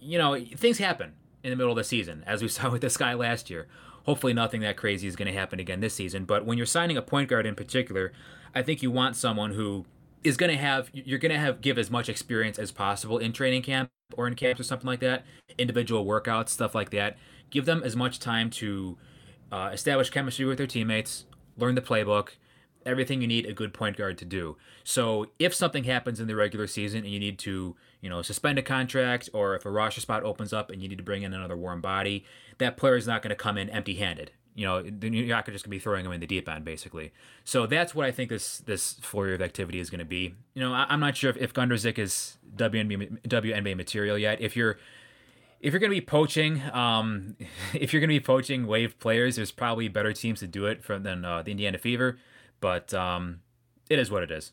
you 0.00 0.18
know, 0.18 0.38
things 0.56 0.78
happen 0.78 1.14
in 1.42 1.50
the 1.50 1.56
middle 1.56 1.72
of 1.72 1.76
the 1.76 1.84
season, 1.84 2.22
as 2.26 2.42
we 2.42 2.48
saw 2.48 2.70
with 2.70 2.82
the 2.82 2.90
Sky 2.90 3.14
last 3.14 3.48
year 3.48 3.68
hopefully 4.08 4.32
nothing 4.32 4.62
that 4.62 4.74
crazy 4.74 5.06
is 5.06 5.16
going 5.16 5.30
to 5.30 5.38
happen 5.38 5.60
again 5.60 5.80
this 5.80 5.92
season. 5.92 6.24
But 6.24 6.46
when 6.46 6.56
you're 6.56 6.66
signing 6.66 6.96
a 6.96 7.02
point 7.02 7.28
guard 7.28 7.44
in 7.44 7.54
particular, 7.54 8.10
I 8.54 8.62
think 8.62 8.82
you 8.82 8.90
want 8.90 9.16
someone 9.16 9.52
who 9.52 9.84
is 10.24 10.38
going 10.38 10.50
to 10.50 10.56
have 10.56 10.88
you're 10.94 11.18
going 11.18 11.30
to 11.30 11.38
have 11.38 11.60
give 11.60 11.76
as 11.76 11.90
much 11.90 12.08
experience 12.08 12.58
as 12.58 12.72
possible 12.72 13.18
in 13.18 13.34
training 13.34 13.60
camp 13.60 13.90
or 14.16 14.26
in 14.26 14.34
camps 14.34 14.62
or 14.62 14.64
something 14.64 14.86
like 14.86 15.00
that, 15.00 15.24
individual 15.58 16.06
workouts, 16.06 16.48
stuff 16.48 16.74
like 16.74 16.88
that. 16.88 17.18
Give 17.50 17.66
them 17.66 17.82
as 17.84 17.94
much 17.96 18.18
time 18.18 18.48
to 18.52 18.96
uh, 19.52 19.72
establish 19.74 20.08
chemistry 20.08 20.46
with 20.46 20.56
their 20.56 20.66
teammates, 20.66 21.26
learn 21.58 21.74
the 21.74 21.82
playbook, 21.82 22.30
everything 22.86 23.20
you 23.20 23.28
need 23.28 23.44
a 23.44 23.52
good 23.52 23.74
point 23.74 23.98
guard 23.98 24.16
to 24.18 24.24
do. 24.24 24.56
So 24.84 25.26
if 25.38 25.54
something 25.54 25.84
happens 25.84 26.18
in 26.18 26.26
the 26.26 26.34
regular 26.34 26.66
season 26.66 27.00
and 27.04 27.12
you 27.12 27.20
need 27.20 27.38
to, 27.40 27.76
you 28.00 28.08
know, 28.08 28.22
suspend 28.22 28.58
a 28.58 28.62
contract 28.62 29.28
or 29.34 29.54
if 29.54 29.66
a 29.66 29.70
roster 29.70 30.00
spot 30.00 30.22
opens 30.22 30.54
up 30.54 30.70
and 30.70 30.82
you 30.82 30.88
need 30.88 30.98
to 30.98 31.04
bring 31.04 31.22
in 31.22 31.34
another 31.34 31.56
warm 31.56 31.82
body, 31.82 32.24
that 32.58 32.76
player 32.76 32.96
is 32.96 33.06
not 33.06 33.22
going 33.22 33.30
to 33.30 33.36
come 33.36 33.56
in 33.56 33.70
empty-handed. 33.70 34.32
You 34.54 34.66
know, 34.66 34.78
you're 34.78 35.36
just 35.36 35.46
going 35.46 35.54
to 35.54 35.68
be 35.68 35.78
throwing 35.78 36.02
them 36.02 36.12
in 36.12 36.20
the 36.20 36.26
deep 36.26 36.48
end, 36.48 36.64
basically. 36.64 37.12
So 37.44 37.66
that's 37.66 37.94
what 37.94 38.06
I 38.06 38.10
think 38.10 38.28
this 38.28 38.58
this 38.58 38.94
flurry 38.94 39.34
of 39.34 39.40
activity 39.40 39.78
is 39.78 39.88
going 39.88 40.00
to 40.00 40.04
be. 40.04 40.34
You 40.54 40.62
know, 40.62 40.72
I, 40.72 40.92
am 40.92 40.98
not 40.98 41.16
sure 41.16 41.30
if, 41.30 41.36
if 41.36 41.52
is 41.56 42.38
WNBA, 42.56 43.20
WNBA 43.22 43.76
material 43.76 44.18
yet. 44.18 44.40
If 44.40 44.56
you're 44.56 44.78
if 45.60 45.72
you're 45.72 45.80
going 45.80 45.90
to 45.90 45.96
be 45.96 46.04
poaching, 46.04 46.62
um, 46.72 47.36
if 47.74 47.92
you're 47.92 48.00
going 48.00 48.08
to 48.08 48.14
be 48.14 48.20
poaching 48.20 48.66
wave 48.66 48.98
players, 48.98 49.36
there's 49.36 49.52
probably 49.52 49.88
better 49.88 50.12
teams 50.12 50.40
to 50.40 50.46
do 50.46 50.66
it 50.66 50.82
than 50.86 51.24
uh, 51.24 51.42
the 51.42 51.52
Indiana 51.52 51.78
Fever. 51.78 52.18
But 52.60 52.92
um, 52.92 53.40
it 53.88 53.98
is 53.98 54.10
what 54.10 54.22
it 54.22 54.30
is. 54.30 54.52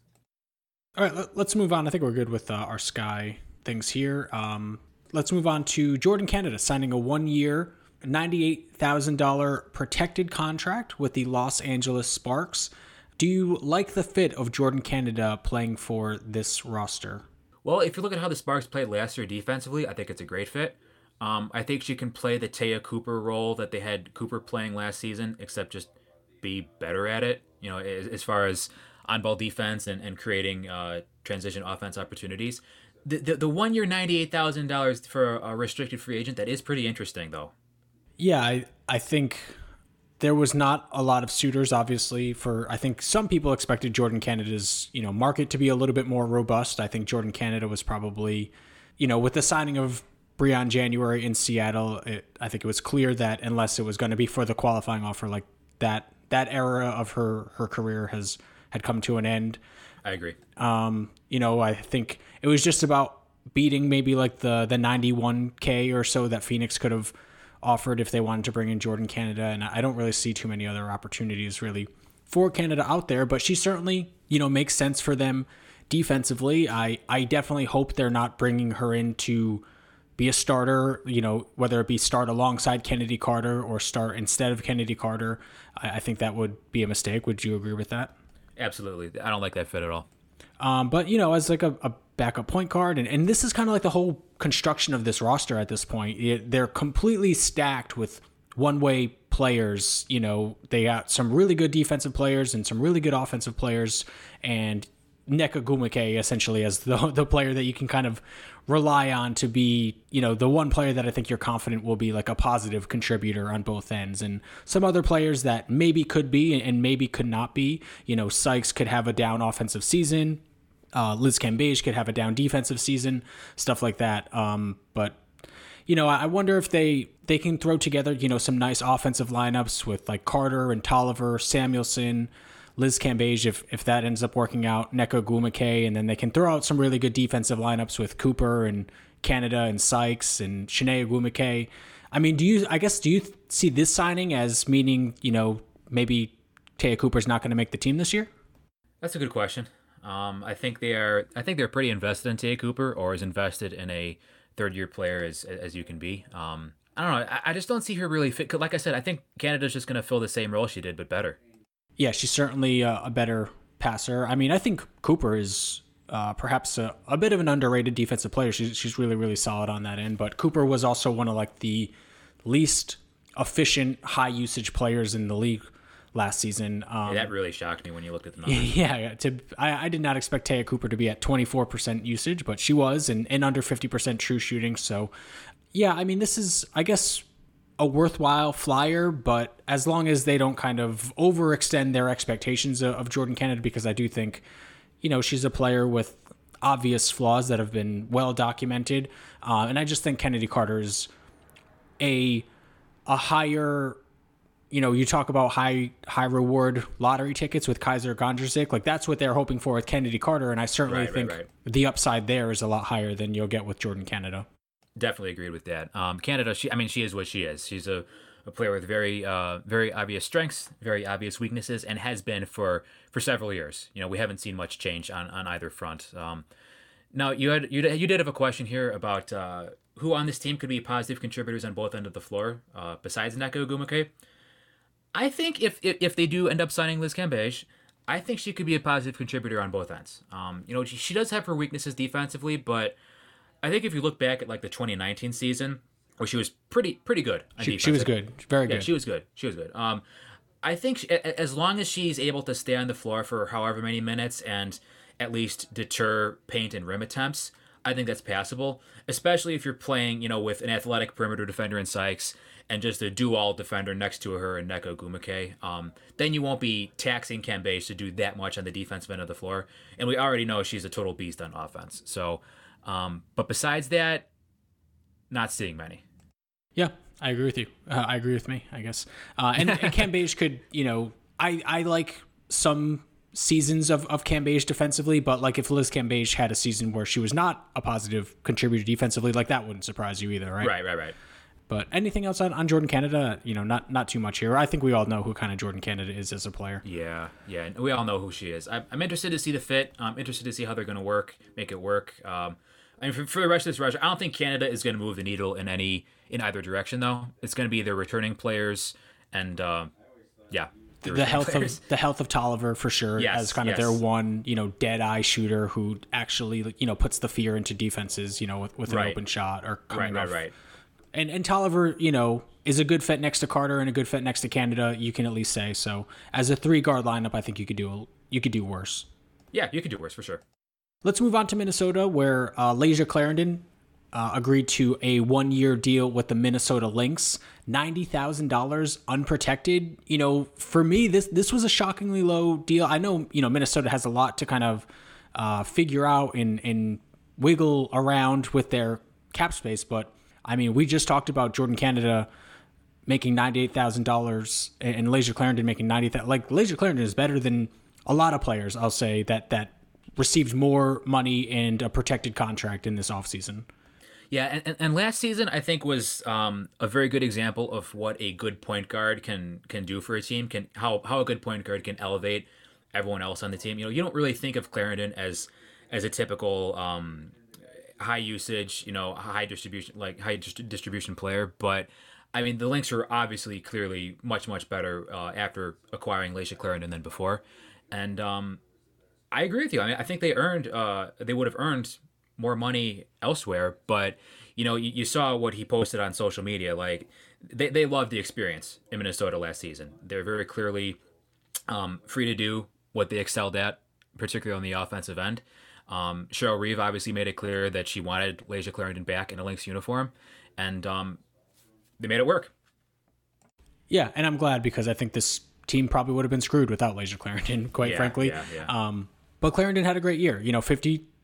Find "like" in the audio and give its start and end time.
13.62-13.94, 55.28-55.46, 64.16-64.40, 89.42-89.56, 91.50-91.64, 93.74-93.82, 112.12-112.30, 123.82-123.98, 130.10-130.26, 158.54-158.74, 171.36-171.60, 208.74-208.84, 244.50-244.62, 281.82-282.22, 285.42-285.58, 289.32-289.48, 356.28-356.50, 379.98-380.20, 396.76-397.10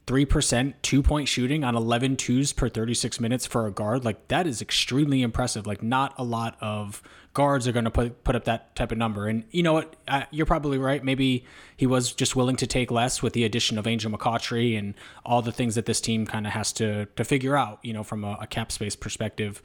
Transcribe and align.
53% 0.08 0.74
two 0.82 1.04
point 1.04 1.28
shooting 1.28 1.64
on 1.64 1.76
11 1.76 2.18
twos 2.18 2.54
per 2.54 2.70
36 2.70 3.20
minutes 3.20 3.46
for 3.46 3.68
a 3.68 3.72
guard. 3.72 4.04
Like, 4.04 4.28
that 4.28 4.48
is 4.48 4.62
extremely 4.62 5.22
impressive. 5.22 5.68
Like, 5.68 5.82
not 5.84 6.14
a 6.18 6.24
lot 6.24 6.58
of 6.60 7.02
guards 7.34 7.68
are 7.68 7.72
going 7.72 7.86
to 7.86 7.92
put, 7.92 8.24
put 8.24 8.36
up 8.36 8.44
that 8.46 8.76
type 8.76 8.92
of 8.92 8.98
number. 8.98 9.28
And 9.28 9.44
you 9.52 9.64
know 9.64 9.74
what? 9.74 9.96
Uh, 10.08 10.24
you're 10.32 10.46
probably 10.46 10.78
right. 10.78 11.04
Maybe 11.04 11.46
he 11.78 11.88
was 11.88 12.12
just 12.12 12.36
willing 12.36 12.58
to 12.58 12.68
take 12.68 12.92
less 12.92 13.22
with 13.22 13.34
the 13.34 13.44
addition 13.46 13.78
of 13.78 13.88
Angel 13.88 14.12
McCoughtry 14.12 14.78
and 14.78 14.96
all 15.26 15.42
the 15.42 15.52
things 15.52 15.76
that 15.76 15.86
this 15.86 16.02
team 16.02 16.26
kind 16.26 16.46
of 16.46 16.54
has 16.54 16.74
to, 16.74 17.06
to 17.06 17.24
figure 17.24 17.56
out, 17.56 17.80
you 17.84 17.94
know, 17.94 18.04
from 18.04 18.24
a, 18.24 18.38
a 18.42 18.48
cap 18.48 18.72
space 18.72 18.96
perspective. 18.96 19.62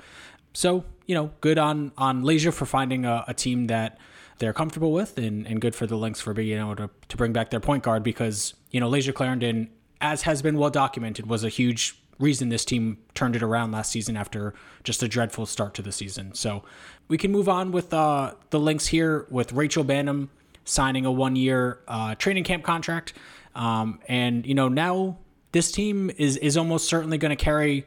So, 0.53 0.85
you 1.07 1.15
know, 1.15 1.33
good 1.41 1.59
on 1.59 1.93
on 1.99 2.23
Layshia 2.23 2.53
for 2.53 2.65
finding 2.65 3.05
a, 3.05 3.25
a 3.29 3.35
team 3.35 3.67
that 3.67 3.99
they're 4.39 4.53
comfortable 4.53 4.93
with 4.93 5.19
and, 5.19 5.47
and 5.47 5.61
good 5.61 5.75
for 5.75 5.87
the 5.87 5.97
Lynx 5.97 6.21
for 6.21 6.33
being 6.35 6.59
able 6.59 6.77
to, 6.77 6.91
to 7.09 7.17
bring 7.17 7.33
back 7.33 7.51
their 7.51 7.61
point 7.61 7.83
guard 7.83 8.03
because, 8.03 8.55
you 8.71 8.81
know, 8.81 8.91
Layshia 8.91 9.15
Clarendon, 9.15 9.71
as 10.01 10.23
has 10.23 10.43
been 10.43 10.59
well 10.59 10.71
documented, 10.71 11.27
was 11.27 11.45
a 11.45 11.49
huge 11.49 11.99
reason 12.19 12.49
this 12.49 12.65
team 12.65 12.99
turned 13.15 13.37
it 13.37 13.43
around 13.43 13.73
last 13.73 13.91
season 13.91 14.17
after 14.17 14.55
just 14.85 15.03
a 15.03 15.09
dreadful 15.09 15.47
start 15.47 15.75
to 15.75 15.83
the 15.83 15.93
season. 15.93 16.35
So 16.35 16.65
we 17.09 17.19
can 17.19 17.31
move 17.31 17.49
on 17.49 17.73
with 17.73 17.93
uh, 17.93 18.35
the 18.51 18.59
Lynx 18.59 18.87
here 18.87 19.27
with 19.31 19.53
Rachel 19.53 19.85
Banham 19.85 20.29
signing 20.65 21.05
a 21.05 21.13
one 21.13 21.37
year 21.37 21.81
uh, 21.87 22.15
training 22.15 22.45
camp 22.45 22.65
contract. 22.65 23.13
Um, 23.55 24.01
and, 24.09 24.47
you 24.47 24.55
know, 24.55 24.69
now 24.69 25.19
this 25.53 25.71
team 25.71 26.11
is, 26.17 26.37
is 26.39 26.57
almost 26.57 26.89
certainly 26.89 27.19
going 27.19 27.37
to 27.37 27.43
carry 27.43 27.87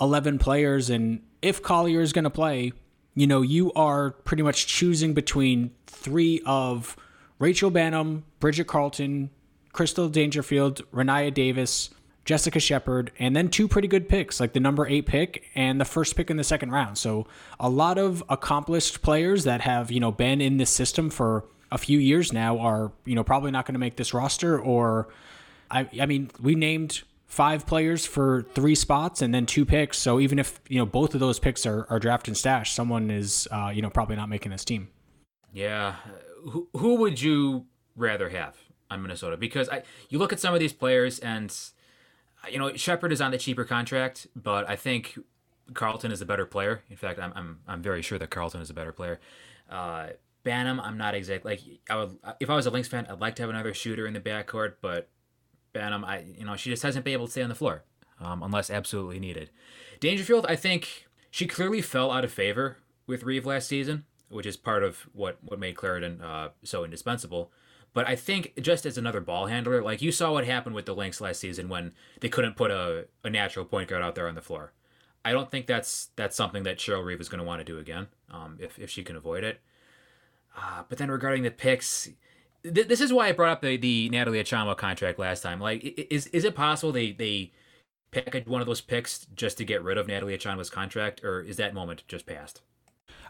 11 0.00 0.38
players. 0.38 0.90
And 0.90 1.22
if 1.42 1.62
Collier 1.62 2.00
is 2.00 2.12
going 2.12 2.24
to 2.24 2.30
play, 2.30 2.72
you 3.14 3.26
know, 3.26 3.42
you 3.42 3.72
are 3.72 4.10
pretty 4.10 4.42
much 4.42 4.66
choosing 4.66 5.14
between 5.14 5.72
three 5.86 6.40
of 6.46 6.96
Rachel 7.38 7.70
Banham, 7.70 8.22
Bridget 8.38 8.66
Carlton, 8.66 9.30
Crystal 9.78 10.08
Dangerfield, 10.08 10.82
Rennia 10.90 11.32
Davis, 11.32 11.90
Jessica 12.24 12.58
Shepard, 12.58 13.12
and 13.20 13.36
then 13.36 13.48
two 13.48 13.68
pretty 13.68 13.86
good 13.86 14.08
picks, 14.08 14.40
like 14.40 14.52
the 14.52 14.58
number 14.58 14.84
eight 14.88 15.06
pick 15.06 15.44
and 15.54 15.80
the 15.80 15.84
first 15.84 16.16
pick 16.16 16.30
in 16.30 16.36
the 16.36 16.42
second 16.42 16.72
round. 16.72 16.98
So 16.98 17.28
a 17.60 17.68
lot 17.68 17.96
of 17.96 18.24
accomplished 18.28 19.02
players 19.02 19.44
that 19.44 19.60
have, 19.60 19.92
you 19.92 20.00
know, 20.00 20.10
been 20.10 20.40
in 20.40 20.56
this 20.56 20.68
system 20.68 21.10
for 21.10 21.44
a 21.70 21.78
few 21.78 22.00
years 22.00 22.32
now 22.32 22.58
are, 22.58 22.90
you 23.04 23.14
know, 23.14 23.22
probably 23.22 23.52
not 23.52 23.66
going 23.66 23.76
to 23.76 23.78
make 23.78 23.94
this 23.94 24.12
roster 24.12 24.58
or 24.58 25.10
I 25.70 25.88
I 26.00 26.06
mean, 26.06 26.32
we 26.42 26.56
named 26.56 27.02
five 27.26 27.64
players 27.64 28.04
for 28.04 28.46
three 28.56 28.74
spots 28.74 29.22
and 29.22 29.32
then 29.32 29.46
two 29.46 29.64
picks. 29.64 29.96
So 29.96 30.18
even 30.18 30.40
if, 30.40 30.60
you 30.68 30.80
know, 30.80 30.86
both 30.86 31.14
of 31.14 31.20
those 31.20 31.38
picks 31.38 31.64
are, 31.66 31.86
are 31.88 32.00
draft 32.00 32.26
and 32.26 32.36
stash, 32.36 32.72
someone 32.72 33.12
is 33.12 33.46
uh, 33.52 33.70
you 33.72 33.80
know, 33.80 33.90
probably 33.90 34.16
not 34.16 34.28
making 34.28 34.50
this 34.50 34.64
team. 34.64 34.88
Yeah, 35.52 35.94
who 36.50 36.68
who 36.76 36.96
would 36.96 37.22
you 37.22 37.66
rather 37.94 38.28
have 38.30 38.56
on 38.90 39.02
Minnesota? 39.02 39.36
Because 39.36 39.68
I 39.68 39.82
you 40.08 40.18
look 40.18 40.32
at 40.32 40.40
some 40.40 40.54
of 40.54 40.60
these 40.60 40.72
players 40.72 41.18
and 41.18 41.54
you 42.50 42.58
know 42.58 42.74
Shepard 42.76 43.12
is 43.12 43.20
on 43.20 43.30
the 43.30 43.38
cheaper 43.38 43.64
contract, 43.64 44.26
but 44.36 44.68
I 44.68 44.76
think 44.76 45.18
Carlton 45.74 46.12
is 46.12 46.20
a 46.20 46.26
better 46.26 46.46
player. 46.46 46.82
In 46.90 46.96
fact, 46.96 47.18
I'm 47.18 47.32
I'm 47.34 47.60
I'm 47.66 47.82
very 47.82 48.02
sure 48.02 48.18
that 48.18 48.30
Carlton 48.30 48.60
is 48.60 48.70
a 48.70 48.74
better 48.74 48.92
player. 48.92 49.20
Uh, 49.70 50.08
I'm 50.50 50.96
not 50.96 51.14
exactly 51.14 51.50
like 51.52 51.60
I 51.90 51.96
would 51.96 52.18
if 52.40 52.48
I 52.48 52.56
was 52.56 52.64
a 52.66 52.70
Lynx 52.70 52.88
fan, 52.88 53.06
I'd 53.10 53.20
like 53.20 53.36
to 53.36 53.42
have 53.42 53.50
another 53.50 53.74
shooter 53.74 54.06
in 54.06 54.14
the 54.14 54.20
backcourt, 54.20 54.74
but 54.80 55.08
Banham, 55.74 56.04
I 56.04 56.24
you 56.38 56.44
know 56.44 56.56
she 56.56 56.70
just 56.70 56.82
hasn't 56.82 57.04
been 57.04 57.12
able 57.12 57.26
to 57.26 57.32
stay 57.32 57.42
on 57.42 57.48
the 57.48 57.54
floor 57.54 57.84
um, 58.20 58.42
unless 58.42 58.70
absolutely 58.70 59.18
needed. 59.18 59.50
Dangerfield, 60.00 60.46
I 60.48 60.56
think 60.56 61.06
she 61.30 61.46
clearly 61.46 61.82
fell 61.82 62.10
out 62.10 62.24
of 62.24 62.32
favor 62.32 62.78
with 63.06 63.24
Reeve 63.24 63.46
last 63.46 63.68
season, 63.68 64.04
which 64.28 64.46
is 64.46 64.56
part 64.56 64.82
of 64.82 65.08
what 65.12 65.38
what 65.42 65.58
made 65.58 65.76
Clarendon 65.76 66.22
uh, 66.22 66.50
so 66.62 66.84
indispensable. 66.84 67.52
But 67.94 68.06
I 68.06 68.16
think 68.16 68.52
just 68.60 68.86
as 68.86 68.98
another 68.98 69.20
ball 69.20 69.46
handler, 69.46 69.82
like 69.82 70.02
you 70.02 70.12
saw 70.12 70.32
what 70.32 70.44
happened 70.44 70.74
with 70.74 70.86
the 70.86 70.94
Lynx 70.94 71.20
last 71.20 71.40
season 71.40 71.68
when 71.68 71.92
they 72.20 72.28
couldn't 72.28 72.56
put 72.56 72.70
a, 72.70 73.06
a 73.24 73.30
natural 73.30 73.64
point 73.64 73.88
guard 73.88 74.02
out 74.02 74.14
there 74.14 74.28
on 74.28 74.34
the 74.34 74.42
floor. 74.42 74.72
I 75.24 75.32
don't 75.32 75.50
think 75.50 75.66
that's 75.66 76.08
that's 76.16 76.36
something 76.36 76.62
that 76.62 76.78
Cheryl 76.78 77.04
Reeve 77.04 77.20
is 77.20 77.28
going 77.28 77.40
to 77.40 77.44
want 77.44 77.60
to 77.60 77.64
do 77.64 77.78
again, 77.78 78.06
um, 78.30 78.56
if 78.60 78.78
if 78.78 78.88
she 78.88 79.02
can 79.02 79.16
avoid 79.16 79.44
it. 79.44 79.60
Uh, 80.56 80.82
but 80.88 80.98
then 80.98 81.10
regarding 81.10 81.42
the 81.42 81.50
picks, 81.50 82.08
th- 82.62 82.88
this 82.88 83.00
is 83.00 83.12
why 83.12 83.28
I 83.28 83.32
brought 83.32 83.50
up 83.50 83.62
the, 83.62 83.76
the 83.76 84.08
Natalie 84.10 84.42
Achonwa 84.42 84.76
contract 84.76 85.18
last 85.18 85.42
time. 85.42 85.60
Like, 85.60 85.82
is 86.10 86.26
is 86.28 86.44
it 86.44 86.54
possible 86.54 86.92
they 86.92 87.12
they 87.12 87.52
package 88.10 88.46
one 88.46 88.60
of 88.60 88.66
those 88.66 88.80
picks 88.80 89.26
just 89.34 89.58
to 89.58 89.64
get 89.64 89.82
rid 89.82 89.98
of 89.98 90.06
Natalie 90.06 90.36
Achonwa's 90.36 90.70
contract, 90.70 91.22
or 91.24 91.42
is 91.42 91.56
that 91.56 91.74
moment 91.74 92.04
just 92.08 92.26
passed? 92.26 92.62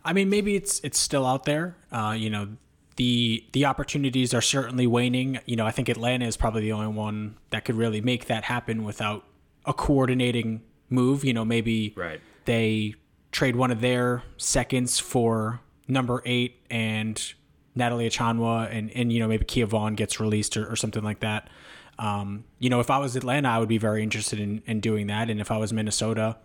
I 0.05 0.13
mean, 0.13 0.31
maybe 0.31 0.57
it's 0.57 0.81
it's 0.81 0.99
still 0.99 1.27
out 1.27 1.45
there. 1.45 1.77
Uh, 1.91 2.15
you 2.17 2.31
know, 2.31 2.57
the 2.99 3.45
the 3.53 3.65
opportunities 3.65 4.35
are 4.35 4.41
certainly 4.43 4.87
waning. 4.87 5.39
You 5.47 5.57
know, 5.57 5.65
I 5.67 5.71
think 5.71 5.89
Atlanta 5.89 6.27
is 6.27 6.37
probably 6.37 6.61
the 6.63 6.73
only 6.73 6.89
one 6.89 7.37
that 7.51 7.65
could 7.65 7.77
really 7.77 8.01
make 8.01 8.27
that 8.27 8.45
happen 8.45 8.85
without 8.85 9.25
a 9.65 9.73
coordinating 9.73 10.61
move. 10.91 11.25
You 11.25 11.33
know, 11.33 11.45
maybe 11.45 11.95
Right. 11.97 12.21
they 12.45 12.95
trade 13.33 13.57
one 13.57 13.71
of 13.71 13.81
their 13.81 14.23
seconds 14.37 14.99
for 14.99 15.61
number 15.87 16.23
eight 16.27 16.61
and 16.71 17.33
Natalie 17.75 18.09
Achonwa 18.09 18.69
and, 18.71 18.91
and 18.91 19.13
you 19.13 19.21
know, 19.21 19.29
maybe 19.29 19.45
Kia 19.45 19.67
Vaughn 19.67 19.95
gets 19.95 20.19
released 20.21 20.57
or, 20.57 20.67
or 20.71 20.75
something 20.77 21.03
like 21.05 21.21
that. 21.21 21.49
Um, 21.99 22.45
you 22.59 22.71
know, 22.71 22.81
if 22.81 22.91
I 22.91 22.99
was 22.99 23.17
Atlanta, 23.17 23.49
I 23.49 23.59
would 23.59 23.69
be 23.69 23.79
very 23.79 24.03
interested 24.03 24.39
in, 24.41 24.63
in 24.67 24.81
doing 24.81 25.07
that. 25.09 25.31
And 25.31 25.41
if 25.41 25.51
I 25.51 25.57
was 25.57 25.73
Minnesota, 25.73 26.37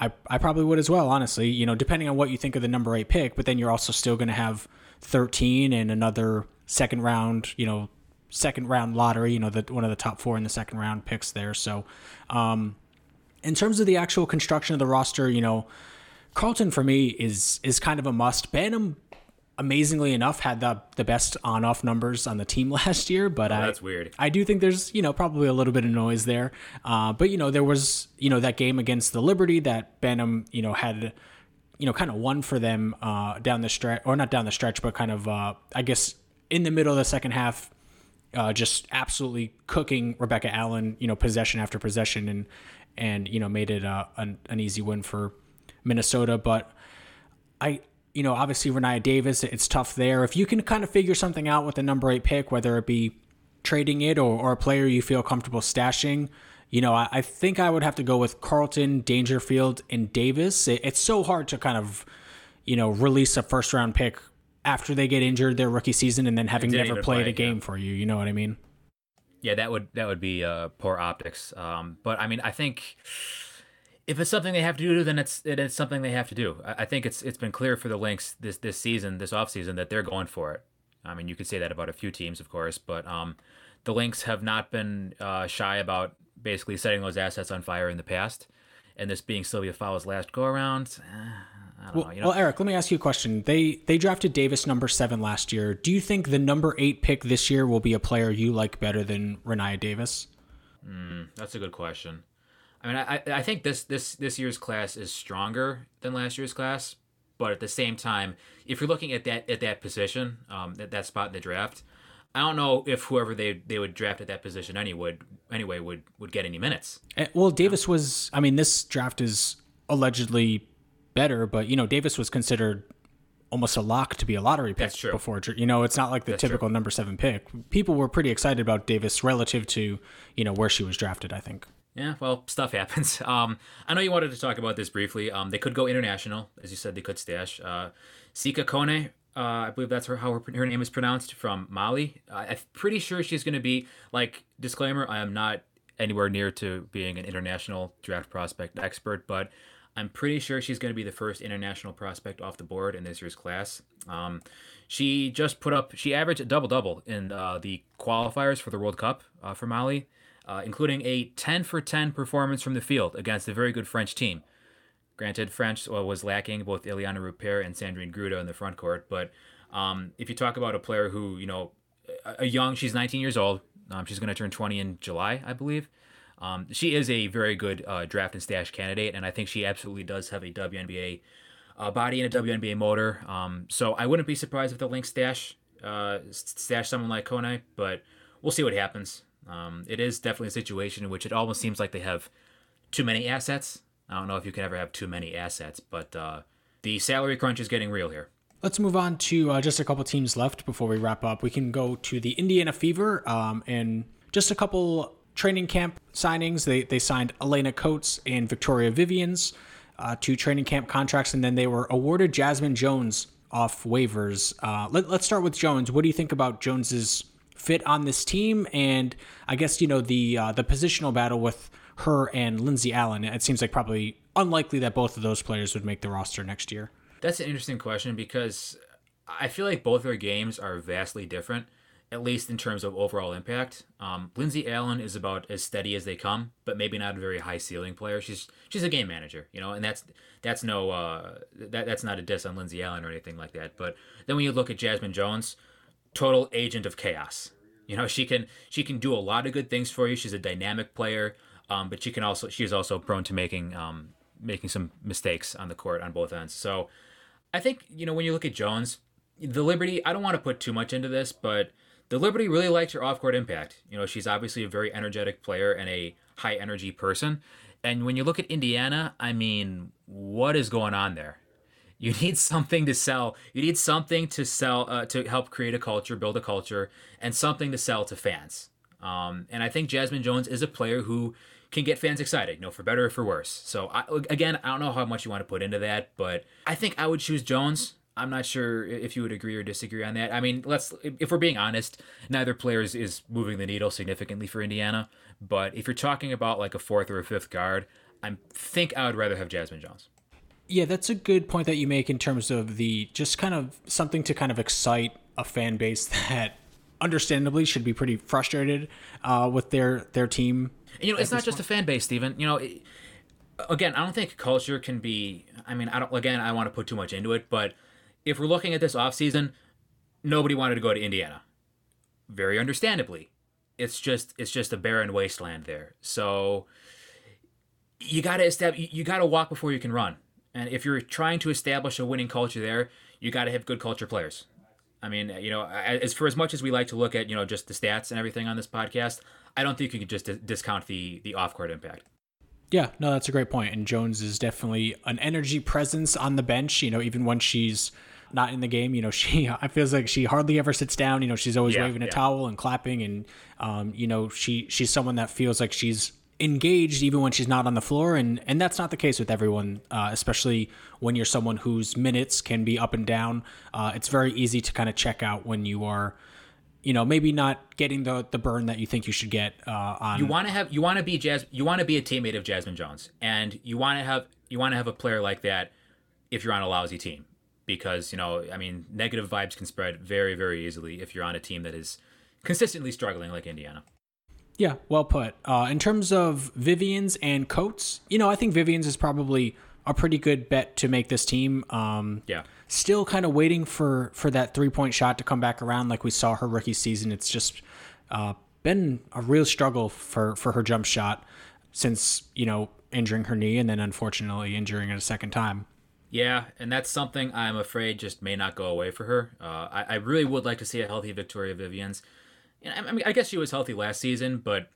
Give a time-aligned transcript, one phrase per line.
[0.00, 2.62] I, I probably would as well, honestly, you know, depending on what you think of
[2.62, 4.66] the number eight pick, but then you're also still going to have
[5.02, 7.90] 13 and another second round, you know,
[8.30, 11.04] second round lottery, you know, the, one of the top four in the second round
[11.04, 11.52] picks there.
[11.52, 11.84] So,
[12.30, 12.76] um,
[13.42, 15.66] in terms of the actual construction of the roster, you know,
[16.34, 18.52] Carlton for me is is kind of a must.
[18.52, 18.96] Banham,
[19.60, 23.52] amazingly enough, had the the best on off numbers on the team last year, but
[23.52, 24.12] I, that's weird.
[24.18, 26.50] I do think there's you know probably a little bit of noise there.
[26.84, 30.46] Uh, but you know there was you know that game against the Liberty that Banham
[30.50, 31.12] you know had
[31.78, 34.50] you know kind of won for them uh, down the stretch or not down the
[34.50, 36.14] stretch, but kind of uh, I guess
[36.48, 37.70] in the middle of the second half
[38.34, 42.46] uh, just absolutely cooking Rebecca Allen, you know, possession after possession, and
[42.96, 45.32] and you know made it uh, an an easy win for
[45.84, 46.38] Minnesota.
[46.38, 46.72] But
[47.60, 47.80] I,
[48.20, 50.24] you know, obviously Rennia Davis, it's tough there.
[50.24, 52.84] If you can kind of figure something out with the number eight pick, whether it
[52.84, 53.16] be
[53.62, 56.28] trading it or, or a player you feel comfortable stashing,
[56.68, 60.68] you know, I, I think I would have to go with Carlton, Dangerfield, and Davis.
[60.68, 62.04] It, it's so hard to kind of,
[62.66, 64.18] you know, release a first round pick
[64.66, 67.56] after they get injured their rookie season and then having never played play, a game
[67.56, 67.64] yeah.
[67.64, 67.94] for you.
[67.94, 68.58] You know what I mean?
[69.40, 71.54] Yeah, that would that would be uh, poor optics.
[71.56, 72.98] Um, but I mean, I think
[74.10, 76.34] if it's something they have to do, then it's it is something they have to
[76.34, 76.56] do.
[76.64, 79.76] I, I think it's it's been clear for the Lynx this this season, this offseason,
[79.76, 80.62] that they're going for it.
[81.04, 83.36] I mean, you could say that about a few teams, of course, but um,
[83.84, 87.96] the Lynx have not been uh, shy about basically setting those assets on fire in
[87.96, 88.48] the past.
[88.96, 91.30] And this being Sylvia Fowles' last go around, eh,
[91.80, 92.10] I don't Well, know.
[92.10, 93.42] You know, well, Eric, let me ask you a question.
[93.46, 95.72] They they drafted Davis number seven last year.
[95.72, 98.80] Do you think the number eight pick this year will be a player you like
[98.80, 100.26] better than Rennia Davis?
[101.36, 102.24] That's a good question.
[102.82, 106.52] I mean, I, I think this this this year's class is stronger than last year's
[106.52, 106.96] class,
[107.36, 110.90] but at the same time, if you're looking at that at that position, um, that
[110.90, 111.82] that spot in the draft,
[112.34, 115.78] I don't know if whoever they they would draft at that position any would anyway
[115.78, 117.00] would would get any minutes.
[117.34, 118.30] Well, Davis was.
[118.32, 119.56] I mean, this draft is
[119.88, 120.68] allegedly
[121.14, 122.84] better, but you know, Davis was considered
[123.50, 125.10] almost a lock to be a lottery pick That's true.
[125.10, 125.40] before.
[125.56, 127.48] You know, it's not like the typical number seven pick.
[127.70, 129.98] People were pretty excited about Davis relative to
[130.36, 131.32] you know where she was drafted.
[131.32, 131.66] I think.
[132.00, 133.20] Yeah, well, stuff happens.
[133.30, 135.30] Um, I know you wanted to talk about this briefly.
[135.30, 136.94] Um, they could go international, as you said.
[136.94, 137.60] They could stash.
[137.60, 137.90] Uh,
[138.32, 142.22] Sika Kone, uh, I believe that's her how her, her name is pronounced from Mali.
[142.30, 145.06] Uh, I'm pretty sure she's going to be like disclaimer.
[145.08, 145.62] I am not
[145.98, 149.50] anywhere near to being an international draft prospect expert, but
[149.94, 153.04] I'm pretty sure she's going to be the first international prospect off the board in
[153.04, 153.82] this year's class.
[154.08, 154.42] Um,
[154.88, 158.78] she just put up, she averaged a double double in uh, the qualifiers for the
[158.78, 160.08] World Cup uh, for Mali,
[160.50, 164.16] uh, including a 10 for 10 performance from the field against a very good French
[164.16, 164.42] team.
[165.16, 169.06] Granted, French well, was lacking both Iliana Rupert and Sandrine Gruda in the front court,
[169.08, 169.30] but
[169.72, 171.70] um, if you talk about a player who, you know,
[172.24, 173.60] a a young, she's 19 years old.
[173.92, 175.88] Um, she's going to turn 20 in July, I believe.
[176.38, 179.64] Um, she is a very good uh, draft and stash candidate, and I think she
[179.64, 181.20] absolutely does have a WNBA
[181.78, 183.22] uh, body and a WNBA motor.
[183.28, 187.60] Um, so I wouldn't be surprised if the Lynx stash uh, stash someone like Kone,
[187.76, 188.02] but
[188.42, 189.22] we'll see what happens.
[189.50, 192.30] Um, it is definitely a situation in which it almost seems like they have
[192.92, 193.80] too many assets.
[194.08, 196.42] I don't know if you can ever have too many assets, but uh,
[196.82, 198.28] the salary crunch is getting real here.
[198.62, 201.42] Let's move on to uh, just a couple teams left before we wrap up.
[201.42, 206.64] We can go to the Indiana Fever um, and just a couple training camp signings.
[206.64, 209.54] They they signed Alaina Coates and Victoria Vivians
[209.98, 214.52] uh, to training camp contracts, and then they were awarded Jazmine Jones off waivers.
[214.62, 215.90] Uh, let, let's start with Jones.
[215.90, 217.24] What do you think about Jones's
[217.60, 218.66] fit on this team?
[218.72, 219.14] And
[219.46, 223.24] I guess you know the uh, the positional battle with her and Lindsay Allen.
[223.24, 226.72] It seems like probably unlikely that both of those players would make the roster next
[226.72, 226.90] year.
[227.20, 228.78] That's an interesting question because
[229.28, 231.66] I feel like both their games are vastly different,
[232.10, 233.84] at least in terms of overall impact.
[234.00, 237.40] Um, Lindsay Allen is about as steady as they come, but maybe not a very
[237.40, 238.22] high ceiling player.
[238.22, 240.04] She's she's a game manager, you know, and that's
[240.40, 243.76] that's no uh, that that's not a diss on Lindsay Allen or anything like that.
[243.76, 243.96] But
[244.26, 245.56] then when you look at Jazmine Jones,
[246.14, 247.50] total agent of chaos.
[247.86, 250.16] You know, she can she can do a lot of good things for you.
[250.16, 251.36] She's a dynamic player,
[251.68, 255.54] um, but she can also she is also prone to making um, making some mistakes
[255.54, 256.54] on the court on both ends.
[256.54, 256.88] So
[257.52, 258.98] I think you know when you look at Jones,
[259.40, 260.04] the Liberty.
[260.04, 261.70] I don't want to put too much into this, but
[262.10, 263.82] the Liberty really likes her off-court impact.
[263.90, 267.40] You know, she's obviously a very energetic player and a high-energy person.
[267.82, 271.38] And when you look at Indiana, I mean, what is going on there?
[272.00, 273.36] You need something to sell.
[273.52, 277.34] You need something to sell uh, to help create a culture, build a culture, and
[277.34, 278.70] something to sell to fans.
[279.02, 281.34] Um, and I think Jazmine Jones is a player who
[281.70, 283.50] can get fans excited, you know, for better or for worse.
[283.50, 286.44] So I, again, I don't know how much you want to put into that, but
[286.66, 287.94] I think I would choose Jones.
[288.16, 290.32] I'm not sure if you would agree or disagree on that.
[290.32, 294.46] I mean, let's if we're being honest, neither player is, is moving the needle significantly
[294.46, 295.10] for Indiana.
[295.40, 297.86] But if you're talking about like a fourth or a fifth guard,
[298.22, 300.08] I think I would rather have Jazmine Jones.
[300.70, 303.78] Yeah, that's a good point that you make in terms of the just kind of
[303.86, 306.56] something to kind of excite a fan base that
[307.00, 308.88] understandably should be pretty frustrated
[309.24, 310.70] uh, with their their team.
[311.00, 312.34] You know, it's not just a fan base, Steven.
[312.38, 312.82] You know, it,
[313.68, 315.46] again, I don't think culture can be.
[315.66, 316.14] I mean, I don't.
[316.14, 317.74] Again, I want to put too much into it, but
[318.24, 319.52] if we're looking at this offseason,
[320.22, 321.42] nobody wanted to go to Indiana.
[322.28, 323.30] Very understandably,
[323.78, 325.94] it's just it's just a barren wasteland there.
[326.00, 326.66] So
[328.00, 328.88] you got to establish.
[328.92, 330.16] You got to walk before you can run.
[330.54, 333.80] And if you're trying to establish a winning culture there, you got to have good
[333.80, 334.44] culture players.
[335.02, 337.36] I mean, you know, as for as much as we like to look at, you
[337.36, 339.20] know, just the stats and everything on this podcast,
[339.56, 342.02] I don't think you could just di- discount the the off court impact.
[342.70, 343.74] Yeah, no, that's a great point.
[343.74, 346.82] And Jones is definitely an energy presence on the bench.
[346.82, 347.90] You know, even when she's
[348.32, 351.22] not in the game, you know, she I feels like she hardly ever sits down.
[351.22, 352.10] You know, she's always Yeah, waving a yeah.
[352.10, 353.24] towel and clapping, and
[353.58, 357.66] um, you know, she she's someone that feels like she's engaged even when she's not
[357.66, 361.24] on the floor, and and that's not the case with everyone, uh, especially when you're
[361.24, 363.44] someone whose minutes can be up and down.
[363.74, 366.14] Uh, it's very easy to kind of check out when you are.
[366.82, 369.96] You know, maybe not getting the the burn that you think you should get uh,
[370.00, 370.18] on.
[370.18, 372.36] You want to have you want to be Jas you want to be a teammate
[372.36, 375.42] of Jazmine Jones, and you want to have you want to have a player like
[375.42, 375.72] that
[376.30, 377.26] if you're on a lousy team,
[377.66, 381.36] because you know I mean negative vibes can spread very very easily if you're on
[381.36, 381.98] a team that is
[382.44, 383.84] consistently struggling like Indiana.
[384.60, 385.34] Yeah, well put.
[385.46, 389.56] Uh, in terms of Vivians and Coates, you know, I think Vivians is probably
[389.86, 391.64] a pretty good bet to make this team.
[391.70, 392.42] Um, Yeah.
[392.68, 396.04] Still kind of waiting for for that three point shot to come back around, like
[396.04, 397.10] we saw her rookie season.
[397.10, 397.62] It's just
[398.10, 401.24] uh, been a real struggle for for her jump shot
[401.72, 405.64] since you know injuring her knee and then unfortunately injuring it a second time.
[406.10, 409.30] Yeah, and that's something I'm afraid just may not go away for her.
[409.40, 412.02] Uh, I, I really would like to see a healthy Victoria Vivians.
[412.66, 414.68] I mean, I guess she was healthy last season, but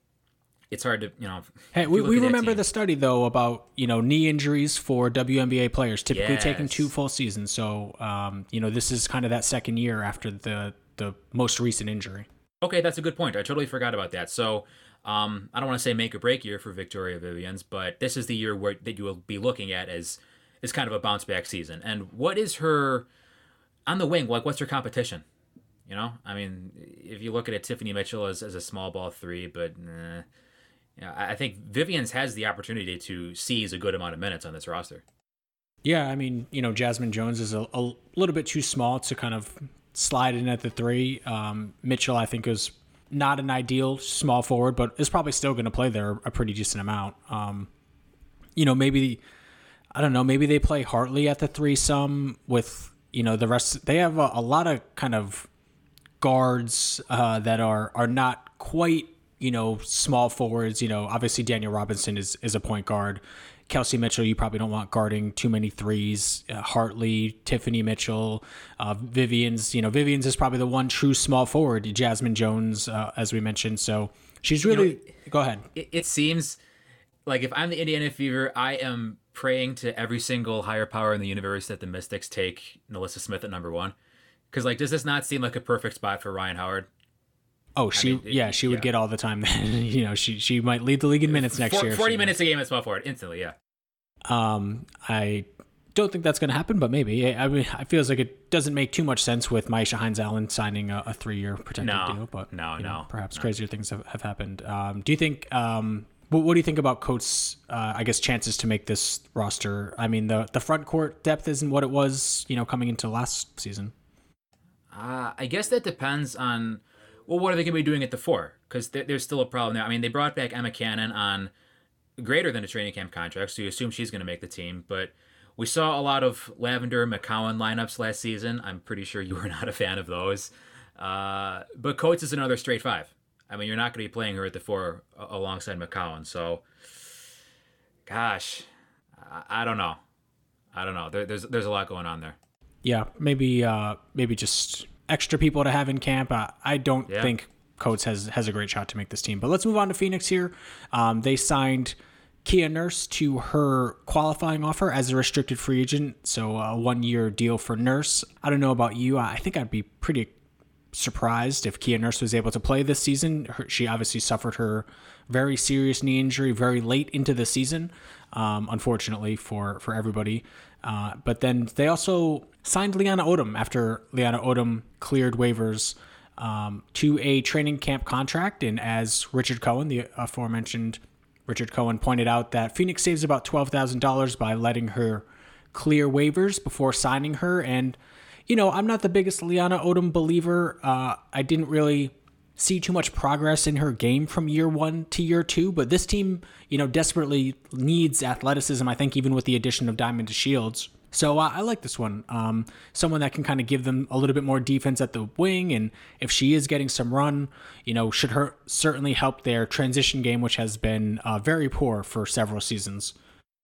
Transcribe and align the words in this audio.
it's 0.70 0.82
hard 0.82 1.00
to 1.02 1.12
you 1.18 1.28
know. 1.28 1.42
Hey, 1.72 1.86
we, 1.86 2.00
we 2.00 2.18
remember 2.18 2.54
the 2.54 2.64
study 2.64 2.94
though 2.94 3.24
about 3.24 3.66
you 3.76 3.86
know 3.86 4.00
knee 4.00 4.28
injuries 4.28 4.76
for 4.76 5.10
WNBA 5.10 5.72
players 5.72 6.02
typically 6.02 6.34
yes. 6.34 6.42
taking 6.42 6.68
two 6.68 6.88
full 6.88 7.08
seasons. 7.08 7.50
So 7.50 7.94
um, 8.00 8.46
you 8.50 8.60
know 8.60 8.70
this 8.70 8.90
is 8.90 9.06
kind 9.08 9.24
of 9.24 9.30
that 9.30 9.44
second 9.44 9.76
year 9.78 10.02
after 10.02 10.30
the 10.30 10.74
the 10.96 11.14
most 11.32 11.60
recent 11.60 11.90
injury. 11.90 12.26
Okay, 12.62 12.80
that's 12.80 12.98
a 12.98 13.02
good 13.02 13.16
point. 13.16 13.36
I 13.36 13.42
totally 13.42 13.66
forgot 13.66 13.94
about 13.94 14.12
that. 14.12 14.30
So 14.30 14.64
um, 15.04 15.50
I 15.52 15.60
don't 15.60 15.68
want 15.68 15.78
to 15.78 15.82
say 15.82 15.92
make 15.92 16.14
or 16.14 16.18
break 16.18 16.44
year 16.44 16.58
for 16.58 16.72
Victoria 16.72 17.18
Vivians, 17.18 17.62
but 17.62 18.00
this 18.00 18.16
is 18.16 18.26
the 18.26 18.36
year 18.36 18.56
where 18.56 18.76
that 18.82 18.98
you 18.98 19.04
will 19.04 19.16
be 19.16 19.38
looking 19.38 19.70
at 19.70 19.88
as 19.88 20.18
is 20.62 20.72
kind 20.72 20.88
of 20.88 20.94
a 20.94 20.98
bounce 20.98 21.24
back 21.24 21.44
season. 21.44 21.82
And 21.84 22.10
what 22.12 22.38
is 22.38 22.56
her 22.56 23.06
on 23.86 23.98
the 23.98 24.06
wing? 24.06 24.26
Like, 24.26 24.46
what's 24.46 24.58
her 24.60 24.66
competition? 24.66 25.24
You 25.88 25.96
know, 25.96 26.12
I 26.24 26.34
mean, 26.34 26.72
if 26.76 27.20
you 27.20 27.32
look 27.32 27.48
at 27.48 27.54
it, 27.54 27.62
Tiffany 27.62 27.92
Mitchell 27.92 28.26
as, 28.26 28.42
as 28.42 28.54
a 28.54 28.60
small 28.60 28.90
ball 28.90 29.10
three, 29.10 29.46
but 29.46 29.74
yeah, 30.98 31.12
I 31.16 31.34
think 31.34 31.58
Vivians 31.70 32.12
has 32.12 32.34
the 32.34 32.46
opportunity 32.46 32.96
to 32.98 33.34
seize 33.34 33.72
a 33.72 33.78
good 33.78 33.94
amount 33.94 34.14
of 34.14 34.20
minutes 34.20 34.46
on 34.46 34.52
this 34.54 34.66
roster. 34.66 35.04
Yeah, 35.82 36.08
I 36.08 36.14
mean, 36.14 36.46
you 36.50 36.62
know, 36.62 36.72
Jazmine 36.72 37.10
Jones 37.10 37.40
is 37.40 37.52
a, 37.52 37.66
a 37.74 37.92
little 38.16 38.34
bit 38.34 38.46
too 38.46 38.62
small 38.62 38.98
to 39.00 39.14
kind 39.14 39.34
of 39.34 39.52
slide 39.92 40.34
in 40.34 40.48
at 40.48 40.60
the 40.60 40.70
three. 40.70 41.20
Um, 41.26 41.74
Mitchell, 41.82 42.16
I 42.16 42.24
think, 42.24 42.46
is 42.46 42.70
not 43.10 43.38
an 43.38 43.50
ideal 43.50 43.98
small 43.98 44.42
forward, 44.42 44.76
but 44.76 44.94
is 44.96 45.10
probably 45.10 45.32
still 45.32 45.52
going 45.52 45.66
to 45.66 45.70
play 45.70 45.90
there 45.90 46.18
a 46.24 46.30
pretty 46.30 46.54
decent 46.54 46.80
amount. 46.80 47.16
Um, 47.28 47.68
you 48.54 48.64
know, 48.64 48.74
maybe 48.74 49.20
I 49.94 50.00
don't 50.00 50.12
know, 50.12 50.24
maybe 50.24 50.46
they 50.46 50.58
play 50.58 50.82
Hartley 50.82 51.28
at 51.28 51.38
the 51.38 51.48
three 51.48 51.76
some 51.76 52.38
with 52.46 52.90
you 53.12 53.22
know 53.22 53.36
the 53.36 53.46
rest. 53.46 53.86
They 53.86 53.96
have 53.98 54.18
a, 54.18 54.30
a 54.34 54.40
lot 54.40 54.66
of 54.66 54.80
kind 54.96 55.14
of 55.14 55.48
guards 56.24 57.02
uh, 57.10 57.38
that 57.38 57.60
are 57.60 57.92
are 57.94 58.06
not 58.06 58.56
quite 58.56 59.06
you 59.44 59.50
know, 59.50 59.76
small 59.82 60.30
forwards, 60.30 60.80
you 60.80 60.88
know, 60.88 61.04
obviously 61.04 61.44
Danielle 61.44 61.70
Robinson 61.70 62.16
is, 62.16 62.34
is 62.40 62.54
a 62.54 62.60
point 62.60 62.86
guard. 62.86 63.20
Kelsey 63.68 63.98
Mitchell, 63.98 64.24
you 64.24 64.34
probably 64.34 64.58
don't 64.58 64.70
want 64.70 64.90
guarding 64.90 65.32
too 65.32 65.50
many 65.50 65.68
threes. 65.68 66.44
Uh, 66.48 66.62
Hartley, 66.62 67.38
Tiffany 67.44 67.82
Mitchell, 67.82 68.42
uh, 68.80 68.94
Vivians, 68.94 69.74
you 69.74 69.82
know, 69.82 69.90
Vivians 69.90 70.24
is 70.24 70.34
probably 70.34 70.58
the 70.58 70.66
one 70.66 70.88
true 70.88 71.12
small 71.12 71.44
forward. 71.44 71.84
Jazmine 71.84 72.32
Jones, 72.32 72.88
uh, 72.88 73.12
as 73.18 73.34
we 73.34 73.40
mentioned. 73.40 73.80
So 73.80 74.08
she's 74.40 74.64
really. 74.64 74.88
You 74.88 74.94
know, 74.94 75.12
go 75.28 75.40
ahead. 75.40 75.60
It, 75.74 75.88
it 75.92 76.06
seems 76.06 76.56
like 77.26 77.42
if 77.42 77.52
I'm 77.54 77.68
the 77.68 77.80
Indiana 77.80 78.10
Fever, 78.10 78.50
I 78.56 78.74
am 78.76 79.18
praying 79.34 79.74
to 79.76 79.98
every 80.00 80.20
single 80.20 80.62
higher 80.62 80.86
power 80.86 81.12
in 81.12 81.20
the 81.20 81.28
universe 81.28 81.66
that 81.66 81.80
the 81.80 81.86
Mystics 81.86 82.30
take 82.30 82.80
NaLyssa 82.90 83.18
Smith 83.18 83.44
at 83.44 83.50
number 83.50 83.70
one. 83.70 83.92
Because 84.54 84.64
like, 84.64 84.78
does 84.78 84.92
this 84.92 85.04
not 85.04 85.26
seem 85.26 85.42
like 85.42 85.56
a 85.56 85.60
perfect 85.60 85.96
spot 85.96 86.22
for 86.22 86.32
Rhyne 86.32 86.54
Howard? 86.54 86.86
Oh, 87.76 87.90
she 87.90 88.12
I 88.12 88.14
mean, 88.14 88.22
yeah, 88.26 88.50
she 88.52 88.68
would 88.68 88.82
get 88.82 88.94
all 88.94 89.08
the 89.08 89.16
time. 89.16 89.44
you 89.64 90.04
know, 90.04 90.14
she 90.14 90.38
she 90.38 90.60
might 90.60 90.80
lead 90.80 91.00
the 91.00 91.08
league 91.08 91.24
in 91.24 91.32
minutes 91.32 91.58
next 91.58 91.76
For, 91.76 91.86
year. 91.86 91.96
Forty 91.96 92.16
minutes 92.16 92.38
a 92.38 92.44
game 92.44 92.60
at 92.60 92.68
small 92.68 92.80
forward 92.80 93.02
instantly. 93.04 93.40
Yeah. 93.40 93.54
Um, 94.26 94.86
I 95.08 95.46
don't 95.94 96.12
think 96.12 96.22
that's 96.22 96.38
going 96.38 96.50
to 96.50 96.54
happen, 96.54 96.78
but 96.78 96.92
maybe. 96.92 97.34
I 97.34 97.48
mean, 97.48 97.66
it 97.80 97.88
feels 97.88 98.08
like 98.08 98.20
it 98.20 98.48
doesn't 98.52 98.74
make 98.74 98.92
too 98.92 99.02
much 99.02 99.24
sense 99.24 99.50
with 99.50 99.66
Myisha 99.66 99.94
Hines 99.94 100.20
Allen 100.20 100.48
signing 100.48 100.92
a, 100.92 101.02
a 101.04 101.12
three-year 101.12 101.56
protected 101.56 101.86
no, 101.86 102.14
deal. 102.14 102.28
But 102.30 102.52
no, 102.52 102.76
no, 102.76 102.82
know, 102.82 103.06
perhaps 103.08 103.34
no. 103.34 103.40
crazier 103.40 103.66
things 103.66 103.90
have, 103.90 104.06
have 104.06 104.22
happened. 104.22 104.62
Um, 104.64 105.00
do 105.00 105.10
you 105.10 105.18
think? 105.18 105.52
Um, 105.52 106.06
what, 106.28 106.44
what, 106.44 106.54
do 106.54 106.60
you 106.60 106.64
think 106.64 106.78
about 106.78 107.00
Coates? 107.00 107.56
Uh, 107.68 107.94
I 107.96 108.04
guess 108.04 108.20
chances 108.20 108.56
to 108.58 108.68
make 108.68 108.86
this 108.86 109.18
roster. 109.34 109.96
I 109.98 110.06
mean, 110.06 110.28
the 110.28 110.46
the 110.52 110.60
front 110.60 110.86
court 110.86 111.24
depth 111.24 111.48
isn't 111.48 111.70
what 111.70 111.82
it 111.82 111.90
was, 111.90 112.46
you 112.46 112.54
know, 112.54 112.64
coming 112.64 112.88
into 112.88 113.08
last 113.08 113.58
season. 113.58 113.92
Uh, 114.96 115.32
I 115.36 115.46
guess 115.46 115.68
that 115.68 115.82
depends 115.82 116.36
on 116.36 116.80
well, 117.26 117.38
what 117.38 117.52
are 117.52 117.56
they 117.56 117.64
going 117.64 117.72
to 117.72 117.78
be 117.78 117.82
doing 117.82 118.02
at 118.02 118.10
the 118.10 118.16
four? 118.16 118.54
Because 118.68 118.88
there's 118.90 119.22
still 119.22 119.40
a 119.40 119.46
problem 119.46 119.74
there. 119.74 119.82
I 119.82 119.88
mean, 119.88 120.00
they 120.00 120.08
brought 120.08 120.36
back 120.36 120.52
Emma 120.54 120.70
Cannon 120.70 121.10
on 121.12 121.50
greater 122.22 122.52
than 122.52 122.64
a 122.64 122.66
training 122.66 122.92
camp 122.92 123.12
contract, 123.12 123.52
so 123.52 123.62
you 123.62 123.68
assume 123.68 123.90
she's 123.90 124.10
going 124.10 124.20
to 124.20 124.26
make 124.26 124.40
the 124.40 124.46
team. 124.46 124.84
But 124.86 125.12
we 125.56 125.66
saw 125.66 125.98
a 125.98 126.02
lot 126.02 126.22
of 126.22 126.52
Lavender 126.58 127.06
McCowan 127.06 127.56
lineups 127.56 127.98
last 127.98 128.20
season. 128.20 128.60
I'm 128.62 128.80
pretty 128.80 129.04
sure 129.04 129.22
you 129.22 129.36
were 129.36 129.48
not 129.48 129.68
a 129.68 129.72
fan 129.72 129.98
of 129.98 130.06
those. 130.06 130.50
Uh, 130.98 131.62
but 131.76 131.96
Coates 131.96 132.22
is 132.22 132.32
another 132.32 132.56
straight 132.56 132.82
five. 132.82 133.12
I 133.48 133.56
mean, 133.56 133.68
you're 133.68 133.76
not 133.76 133.94
going 133.94 134.04
to 134.04 134.08
be 134.08 134.12
playing 134.12 134.36
her 134.36 134.44
at 134.44 134.52
the 134.52 134.60
four 134.60 135.02
alongside 135.16 135.78
McCowan. 135.78 136.26
So, 136.26 136.62
gosh, 138.04 138.62
I, 139.18 139.62
I 139.62 139.64
don't 139.64 139.78
know. 139.78 139.94
I 140.74 140.84
don't 140.84 140.94
know. 140.94 141.08
There, 141.08 141.24
there's 141.24 141.42
there's 141.42 141.66
a 141.66 141.70
lot 141.70 141.88
going 141.88 142.06
on 142.06 142.20
there. 142.20 142.36
Yeah, 142.84 143.04
maybe 143.18 143.64
uh, 143.64 143.96
maybe 144.14 144.36
just 144.36 144.86
extra 145.08 145.38
people 145.38 145.64
to 145.64 145.70
have 145.70 145.88
in 145.88 145.98
camp. 145.98 146.30
Uh, 146.30 146.48
I 146.64 146.76
don't 146.76 147.08
yeah. 147.10 147.22
think 147.22 147.48
Coates 147.78 148.04
has 148.04 148.28
has 148.28 148.46
a 148.46 148.52
great 148.52 148.70
shot 148.70 148.88
to 148.90 148.96
make 148.96 149.08
this 149.08 149.22
team. 149.22 149.40
But 149.40 149.48
let's 149.48 149.66
move 149.66 149.76
on 149.76 149.88
to 149.88 149.94
Phoenix 149.94 150.28
here. 150.28 150.52
Um, 150.92 151.22
they 151.22 151.34
signed 151.34 151.94
Kia 152.44 152.68
Nurse 152.68 153.06
to 153.08 153.38
her 153.38 153.94
qualifying 154.04 154.64
offer 154.64 154.92
as 154.92 155.10
a 155.10 155.16
restricted 155.16 155.58
free 155.58 155.80
agent, 155.80 156.16
so 156.26 156.58
a 156.58 156.76
one 156.76 157.02
year 157.02 157.30
deal 157.30 157.58
for 157.58 157.74
Nurse. 157.74 158.22
I 158.42 158.50
don't 158.50 158.60
know 158.60 158.70
about 158.70 158.96
you. 158.96 159.18
I 159.18 159.36
think 159.36 159.56
I'd 159.56 159.70
be 159.70 159.82
pretty 159.82 160.28
surprised 160.92 161.66
if 161.66 161.80
Kia 161.80 161.98
Nurse 161.98 162.20
was 162.20 162.34
able 162.34 162.50
to 162.50 162.60
play 162.60 162.82
this 162.82 163.00
season. 163.00 163.46
Her, 163.46 163.68
she 163.68 163.86
obviously 163.86 164.20
suffered 164.20 164.56
her 164.56 164.86
very 165.28 165.56
serious 165.56 166.02
knee 166.02 166.20
injury 166.20 166.52
very 166.52 166.80
late 166.82 167.08
into 167.10 167.32
the 167.34 167.46
season, 167.46 167.90
um, 168.34 168.68
unfortunately 168.70 169.36
for 169.36 169.80
for 169.80 169.94
everybody. 169.94 170.44
Uh, 170.84 171.14
but 171.24 171.40
then 171.40 171.68
they 171.74 171.88
also 171.88 172.46
signed 172.62 172.94
Leaonna 172.94 173.24
Odom 173.24 173.58
after 173.58 174.02
Leaonna 174.12 174.44
Odom 174.44 174.82
cleared 175.00 175.34
waivers 175.34 175.94
um, 176.36 176.82
to 176.92 177.18
a 177.20 177.40
training 177.40 177.78
camp 177.78 178.04
contract. 178.04 178.62
And 178.62 178.78
as 178.78 179.32
Richard 179.32 179.60
Cohen, 179.60 179.88
the 179.88 180.06
aforementioned 180.16 180.98
Richard 181.46 181.72
Cohen, 181.72 181.98
pointed 181.98 182.28
out, 182.28 182.52
that 182.52 182.76
Phoenix 182.76 183.02
saves 183.02 183.24
about 183.24 183.44
$12,000 183.44 184.38
by 184.38 184.54
letting 184.54 184.88
her 184.88 185.24
clear 185.72 186.08
waivers 186.08 186.62
before 186.62 186.92
signing 186.92 187.34
her. 187.34 187.62
And, 187.62 187.96
you 188.46 188.54
know, 188.54 188.70
I'm 188.70 188.86
not 188.86 189.02
the 189.02 189.08
biggest 189.08 189.40
Leaonna 189.40 189.82
Odom 189.82 190.12
believer. 190.12 190.78
Uh, 190.82 191.16
I 191.32 191.42
didn't 191.42 191.68
really 191.68 192.10
see 192.54 192.80
too 192.80 192.92
much 192.92 193.12
progress 193.14 193.66
in 193.66 193.76
her 193.76 193.92
game 193.92 194.26
from 194.26 194.48
year 194.48 194.68
one 194.68 195.06
to 195.10 195.22
year 195.22 195.42
two. 195.42 195.72
But 195.72 195.90
this 195.90 196.06
team, 196.06 196.42
you 196.68 196.78
know, 196.78 196.86
desperately 196.86 197.54
needs 197.72 198.22
athleticism. 198.22 198.88
I 198.88 198.94
think 198.94 199.16
even 199.16 199.34
with 199.34 199.44
the 199.44 199.56
addition 199.56 199.88
of 199.88 199.96
DiamonD 199.96 200.28
DeShields. 200.28 200.88
So 201.14 201.38
uh, 201.38 201.50
I 201.54 201.60
like 201.60 201.82
this 201.82 201.96
one. 201.96 202.24
Um, 202.28 202.66
someone 202.92 203.20
that 203.20 203.32
can 203.32 203.44
kind 203.44 203.60
of 203.60 203.68
give 203.68 203.84
them 203.84 204.08
a 204.10 204.18
little 204.18 204.34
bit 204.34 204.42
more 204.42 204.58
defense 204.58 205.00
at 205.00 205.12
the 205.12 205.28
wing, 205.36 205.72
and 205.72 205.92
if 206.18 206.32
she 206.32 206.54
is 206.54 206.66
getting 206.66 206.88
some 206.88 207.14
run, 207.14 207.48
you 207.84 207.94
know, 207.94 208.10
should 208.10 208.32
her 208.32 208.56
certainly 208.66 209.12
help 209.12 209.44
their 209.44 209.64
transition 209.64 210.22
game, 210.22 210.40
which 210.40 210.56
has 210.56 210.76
been 210.76 211.18
uh, 211.18 211.38
very 211.38 211.68
poor 211.68 212.02
for 212.02 212.26
several 212.26 212.60
seasons. 212.60 213.14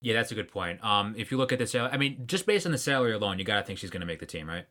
Yeah, 0.01 0.15
that's 0.15 0.31
a 0.31 0.37
good 0.37 0.51
point. 0.51 0.83
Um, 0.85 1.15
if 1.19 1.31
you 1.31 1.37
look 1.37 1.53
at 1.53 1.59
the 1.59 1.67
salary, 1.67 1.91
I 1.93 1.97
mean, 1.97 2.23
just 2.27 2.47
based 2.47 2.67
on 2.67 2.73
the 2.73 2.79
salary 2.79 3.13
alone, 3.13 3.39
you 3.41 3.45
got 3.45 3.57
to 3.57 3.63
think 3.65 3.81
she's 3.81 3.91
going 3.91 4.01
to 4.01 4.07
make 4.07 4.21
the 4.21 4.27
team, 4.27 4.49
right? 4.49 4.67